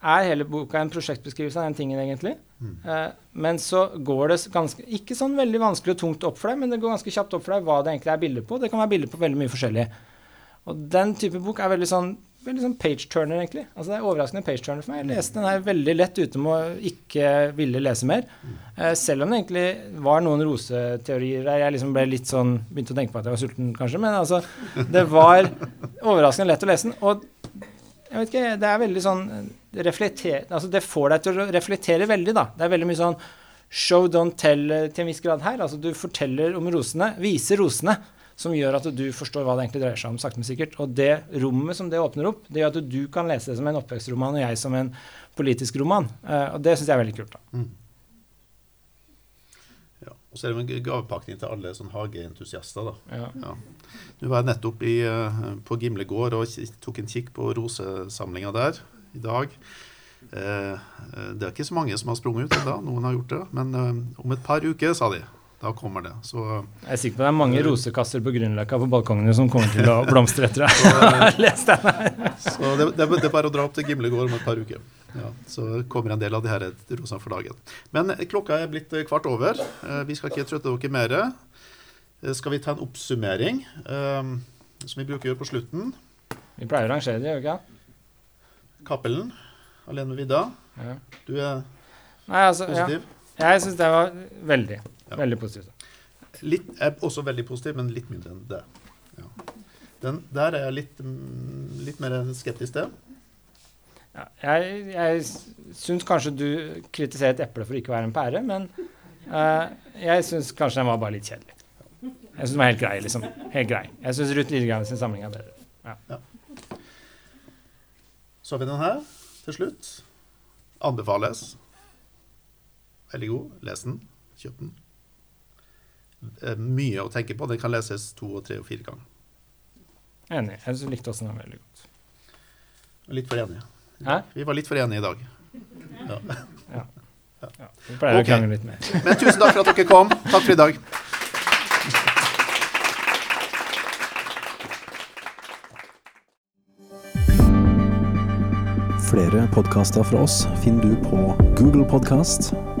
er 0.00 0.28
hele 0.30 0.46
boka 0.48 0.80
en 0.80 0.92
prosjektbeskrivelse 0.92 1.60
av 1.60 1.70
den 1.70 1.78
tingen, 1.78 2.00
egentlig. 2.00 2.34
Mm. 2.60 2.76
Uh, 2.84 3.08
men 3.32 3.60
så 3.62 3.86
går 3.96 4.34
det 4.34 4.38
ganske 4.52 4.84
Ikke 4.98 5.16
sånn 5.16 5.38
veldig 5.38 5.60
vanskelig 5.62 5.96
og 5.96 6.02
tungt 6.04 6.28
opp 6.28 6.40
for 6.40 6.52
deg, 6.52 6.60
men 6.60 6.72
det 6.72 6.80
går 6.82 6.98
ganske 6.98 7.16
kjapt 7.16 7.36
opp 7.36 7.46
for 7.46 7.56
deg 7.56 7.68
hva 7.68 7.80
det 7.80 7.94
egentlig 7.94 8.12
er 8.14 8.24
bilder 8.26 8.44
på. 8.44 8.60
Det 8.60 8.72
kan 8.72 8.82
være 8.82 8.94
bilder 8.94 9.12
på 9.12 9.20
veldig 9.24 9.40
mye 9.40 9.52
forskjellig. 9.52 9.86
Og 10.68 10.84
den 10.92 11.16
type 11.16 11.40
bok 11.40 11.64
er 11.64 11.72
veldig 11.72 11.88
sånn 11.88 12.12
veldig 12.44 12.62
sånn 12.64 12.76
page-turner, 12.80 13.40
egentlig. 13.42 13.64
Altså 13.74 13.92
Det 13.92 13.96
er 13.98 14.06
overraskende 14.06 14.44
page-turner 14.46 14.84
for 14.84 14.94
meg. 14.94 15.02
Jeg 15.02 15.08
leste 15.10 15.36
den 15.36 15.48
her 15.48 15.64
veldig 15.66 15.94
lett 15.96 16.20
uten 16.20 16.46
å 16.48 16.58
ikke 16.90 17.32
ville 17.58 17.82
lese 17.82 18.08
mer. 18.08 18.28
Eh, 18.76 18.94
selv 18.98 19.24
om 19.24 19.32
det 19.32 19.40
egentlig 19.42 19.64
var 20.06 20.22
noen 20.24 20.44
roseteorier 20.48 21.44
der 21.46 21.64
jeg 21.64 21.74
liksom 21.76 21.92
ble 21.96 22.06
litt 22.08 22.30
sånn 22.30 22.54
Begynte 22.70 22.94
å 22.94 22.98
tenke 22.98 23.12
på 23.12 23.20
at 23.20 23.28
jeg 23.28 23.36
var 23.36 23.42
sulten, 23.42 23.74
kanskje. 23.76 24.00
Men 24.02 24.16
altså, 24.16 24.40
det 24.96 25.04
var 25.10 25.50
overraskende 26.00 26.48
lett 26.52 26.64
å 26.64 26.70
lese 26.70 26.88
den. 26.88 26.96
Og 27.04 27.26
jeg 28.10 28.16
vet 28.16 28.32
ikke, 28.32 28.54
det 28.62 28.70
er 28.70 28.80
veldig 28.84 29.02
sånn 29.04 29.26
reflekter, 29.86 30.46
altså 30.50 30.70
Det 30.72 30.80
får 30.82 31.12
deg 31.12 31.26
til 31.26 31.36
å 31.44 31.50
reflektere 31.54 32.08
veldig, 32.10 32.32
da. 32.34 32.48
Det 32.56 32.64
er 32.66 32.72
veldig 32.72 32.88
mye 32.88 32.98
sånn 32.98 33.20
show, 33.70 34.08
don't 34.10 34.34
tell 34.40 34.64
til 34.90 35.04
en 35.04 35.10
viss 35.12 35.22
grad 35.22 35.44
her. 35.46 35.60
Altså 35.62 35.78
Du 35.78 35.92
forteller 35.94 36.56
om 36.58 36.72
rosene, 36.74 37.12
viser 37.22 37.60
rosene 37.62 38.00
som 38.40 38.54
gjør 38.56 38.78
at 38.78 38.86
du 38.96 39.04
forstår 39.12 39.44
hva 39.44 39.56
det 39.56 39.66
egentlig 39.66 39.82
dreier 39.82 40.00
seg 40.00 40.14
om, 40.14 40.20
sakte, 40.20 40.40
men 40.40 40.48
sikkert. 40.48 40.78
Og 40.80 40.94
det 40.96 41.10
rommet 41.42 41.76
som 41.76 41.90
det 41.92 42.00
åpner 42.00 42.30
opp, 42.30 42.46
det 42.48 42.62
gjør 42.62 42.72
at 42.72 42.88
du 42.88 43.02
kan 43.12 43.28
lese 43.28 43.52
det 43.52 43.58
som 43.58 43.68
en 43.68 43.80
oppvekstroman, 43.82 44.38
og 44.38 44.44
jeg 44.44 44.60
som 44.60 44.76
en 44.78 44.94
politisk 45.36 45.76
roman. 45.82 46.08
Uh, 46.24 46.56
og 46.56 46.64
det 46.64 46.78
syns 46.78 46.88
jeg 46.88 46.96
er 46.96 47.02
veldig 47.02 47.16
kult. 47.18 47.36
da. 47.36 47.60
Mm. 47.60 47.68
Ja, 50.06 50.14
og 50.16 50.40
så 50.40 50.48
er 50.48 50.56
det 50.56 50.62
en 50.64 50.86
gavepakning 50.88 51.40
til 51.42 51.52
alle 51.52 51.74
sånn 51.76 51.92
hageentusiaster. 51.92 52.88
da. 52.88 53.18
Ja. 53.20 53.28
Ja. 53.44 53.52
Nå 54.22 54.32
var 54.32 54.40
jeg 54.40 54.50
nettopp 54.54 54.86
i, 54.88 54.96
uh, 55.04 55.42
på 55.68 55.76
Gimle 55.82 56.08
gård 56.08 56.38
og 56.38 56.56
tok 56.80 57.02
en 57.02 57.12
kikk 57.12 57.34
på 57.36 57.52
rosesamlinga 57.60 58.54
der 58.56 58.80
i 59.16 59.24
dag. 59.26 59.52
Eh, 60.20 60.88
det 61.32 61.46
er 61.46 61.48
ikke 61.48 61.64
så 61.64 61.74
mange 61.74 61.96
som 61.96 62.10
har 62.12 62.16
sprunget 62.18 62.50
ut 62.50 62.56
ennå, 62.58 62.74
noen 62.84 63.06
har 63.08 63.14
gjort 63.16 63.32
det. 63.32 63.42
Men 63.56 63.70
om 64.20 64.34
et 64.34 64.42
par 64.44 64.64
uker, 64.64 64.92
sa 64.94 65.08
de, 65.12 65.22
da 65.60 65.72
kommer 65.76 66.00
det. 66.06 66.12
Så, 66.24 66.40
jeg 66.40 66.92
er 66.94 67.00
sikker 67.02 67.18
på 67.18 67.24
det 67.24 67.28
er 67.28 67.36
mange 67.36 67.62
rosekasser 67.66 68.22
på 68.24 68.32
Grünerløkka 68.32 68.78
på 68.80 68.86
balkongene 68.94 69.34
som 69.36 69.50
kommer 69.52 69.68
til 69.74 69.90
å 69.92 69.98
blomstre 70.10 70.48
etter 70.48 70.64
deg. 70.64 70.78
Den 71.36 71.84
her. 71.84 72.30
så 72.40 72.70
det, 72.78 72.86
det, 72.96 73.08
det, 73.12 73.26
er 73.28 73.34
bare 73.34 73.50
å 73.50 73.52
dra 73.52 73.66
opp 73.68 73.74
til 73.76 73.84
Gimlegård 73.90 74.30
om 74.30 74.38
et 74.38 74.46
par 74.46 74.56
uker. 74.56 74.80
Ja, 75.12 75.32
så 75.50 75.66
kommer 75.92 76.14
en 76.14 76.22
del 76.22 76.32
av 76.38 76.44
de 76.44 76.48
her 76.52 76.64
rosene 76.96 77.20
for 77.20 77.34
dagen. 77.34 77.58
Men 77.92 78.14
klokka 78.30 78.56
er 78.62 78.70
blitt 78.72 78.94
kvart 79.10 79.28
over. 79.28 79.60
Eh, 79.60 80.00
vi 80.08 80.16
skal 80.16 80.32
ikke 80.32 80.46
trøtte 80.48 80.72
dere 80.72 80.92
mer. 80.94 81.16
Eh, 82.22 82.32
skal 82.38 82.54
vi 82.54 82.60
ta 82.64 82.72
en 82.72 82.80
oppsummering, 82.86 83.60
um, 83.84 84.32
som 84.84 85.02
vi 85.02 85.06
bruker 85.08 85.28
å 85.28 85.32
gjøre 85.32 85.40
på 85.42 85.48
slutten? 85.50 85.92
Vi 86.60 86.68
pleier 86.68 86.88
å 86.88 86.94
rangere 86.94 87.20
det, 87.20 87.34
gjør 87.34 87.40
vi 87.40 87.48
ikke? 87.48 87.58
Cappelen, 88.88 89.28
alene 89.88 90.14
med 90.14 90.22
vidda. 90.22 90.46
Ja. 90.80 90.96
Du 91.26 91.34
er 91.36 91.62
Nei, 92.30 92.46
altså, 92.46 92.68
positiv? 92.70 93.04
Ja. 93.36 93.52
Jeg 93.52 93.62
syns 93.64 93.76
det 93.80 93.88
var 93.92 94.10
veldig. 94.52 94.80
Ja. 95.10 95.18
Veldig 95.18 95.38
positivt. 95.42 95.86
Litt, 96.46 96.68
er 96.78 96.94
også 97.02 97.24
veldig 97.26 97.44
positiv, 97.48 97.76
men 97.78 97.90
litt 97.94 98.10
mindre 98.12 98.34
enn 98.34 98.42
det. 98.50 98.60
Ja. 99.18 99.28
Den, 100.00 100.20
der 100.32 100.56
er 100.56 100.68
jeg 100.68 100.76
litt, 100.78 101.00
mm, 101.04 101.80
litt 101.86 102.00
mer 102.02 102.14
skeptisk 102.36 102.76
til. 102.78 102.92
Ja, 104.14 104.26
jeg 104.42 104.90
jeg 104.90 105.24
syns 105.78 106.06
kanskje 106.06 106.32
du 106.34 106.48
kritiserer 106.94 107.36
et 107.36 107.44
eple 107.46 107.66
for 107.66 107.78
ikke 107.78 107.92
å 107.92 107.96
være 107.96 108.08
en 108.08 108.14
pære, 108.14 108.42
men 108.46 108.66
uh, 109.30 109.70
jeg 110.00 110.26
syns 110.26 110.50
kanskje 110.56 110.80
den 110.80 110.90
var 110.90 111.02
bare 111.02 111.18
litt 111.18 111.30
kjedelig. 111.30 111.56
Jeg 112.02 112.48
syns 112.48 112.54
den 112.54 112.62
var 112.62 112.70
helt 112.70 112.82
grei. 112.82 112.96
liksom. 113.04 113.26
Helt 113.52 113.70
grei. 113.70 113.84
Jeg 114.00 114.18
syns 114.18 114.34
Ruth 114.38 114.54
Lidegaard 114.54 114.88
sin 114.88 115.00
samling 115.00 115.26
er 115.26 115.34
bedre. 115.34 115.66
Ja. 115.84 115.96
Ja. 116.08 116.20
Så 118.42 118.56
har 118.56 118.62
vi 118.64 118.70
den 118.70 118.80
her 118.80 119.02
til 119.44 119.58
slutt. 119.58 119.90
Anbefales. 120.80 121.58
Veldig 123.12 123.28
god. 123.34 123.58
Les 123.68 123.84
den. 123.84 124.00
Kjøp 124.40 124.62
den. 124.62 124.72
Eh, 126.20 126.56
mye 126.56 127.00
å 127.02 127.10
tenke 127.12 127.34
på. 127.36 127.48
Den 127.48 127.60
kan 127.60 127.72
leses 127.72 128.12
to, 128.18 128.28
og 128.38 128.44
tre 128.46 128.60
og 128.60 128.66
fire 128.68 128.84
ganger. 128.86 129.04
Enig. 130.30 130.60
Jeg 130.66 130.92
likte 130.92 131.12
også 131.12 131.26
den 131.26 131.38
veldig 131.40 131.58
godt. 131.58 131.84
Litt 133.18 133.28
for 133.30 133.42
enige. 133.42 133.66
Hæ? 134.06 134.20
Vi 134.36 134.46
var 134.46 134.56
litt 134.56 134.68
for 134.70 134.80
enige 134.80 135.00
i 135.00 135.04
dag. 135.04 135.26
Ja. 136.08 136.18
ja. 136.76 136.84
ja. 137.40 137.68
Vi 137.88 137.96
pleier 137.98 138.20
okay. 138.20 138.22
å 138.22 138.28
krangle 138.28 138.52
litt 138.54 138.66
mer. 138.68 138.78
Men 139.04 139.18
tusen 139.18 139.40
takk 139.40 139.56
for 139.56 139.64
at 139.64 139.72
dere 139.72 139.88
kom. 139.88 140.12
Takk 140.30 140.44
for 140.44 140.54
i 140.54 140.60
dag. 140.60 140.82
Flere 149.10 149.48
podkaster 149.50 150.06
fra 150.06 150.22
oss 150.22 150.44
finner 150.62 150.92
du 150.92 151.08
på 151.10 151.24
Google 151.58 151.82
Podkast 151.90 152.52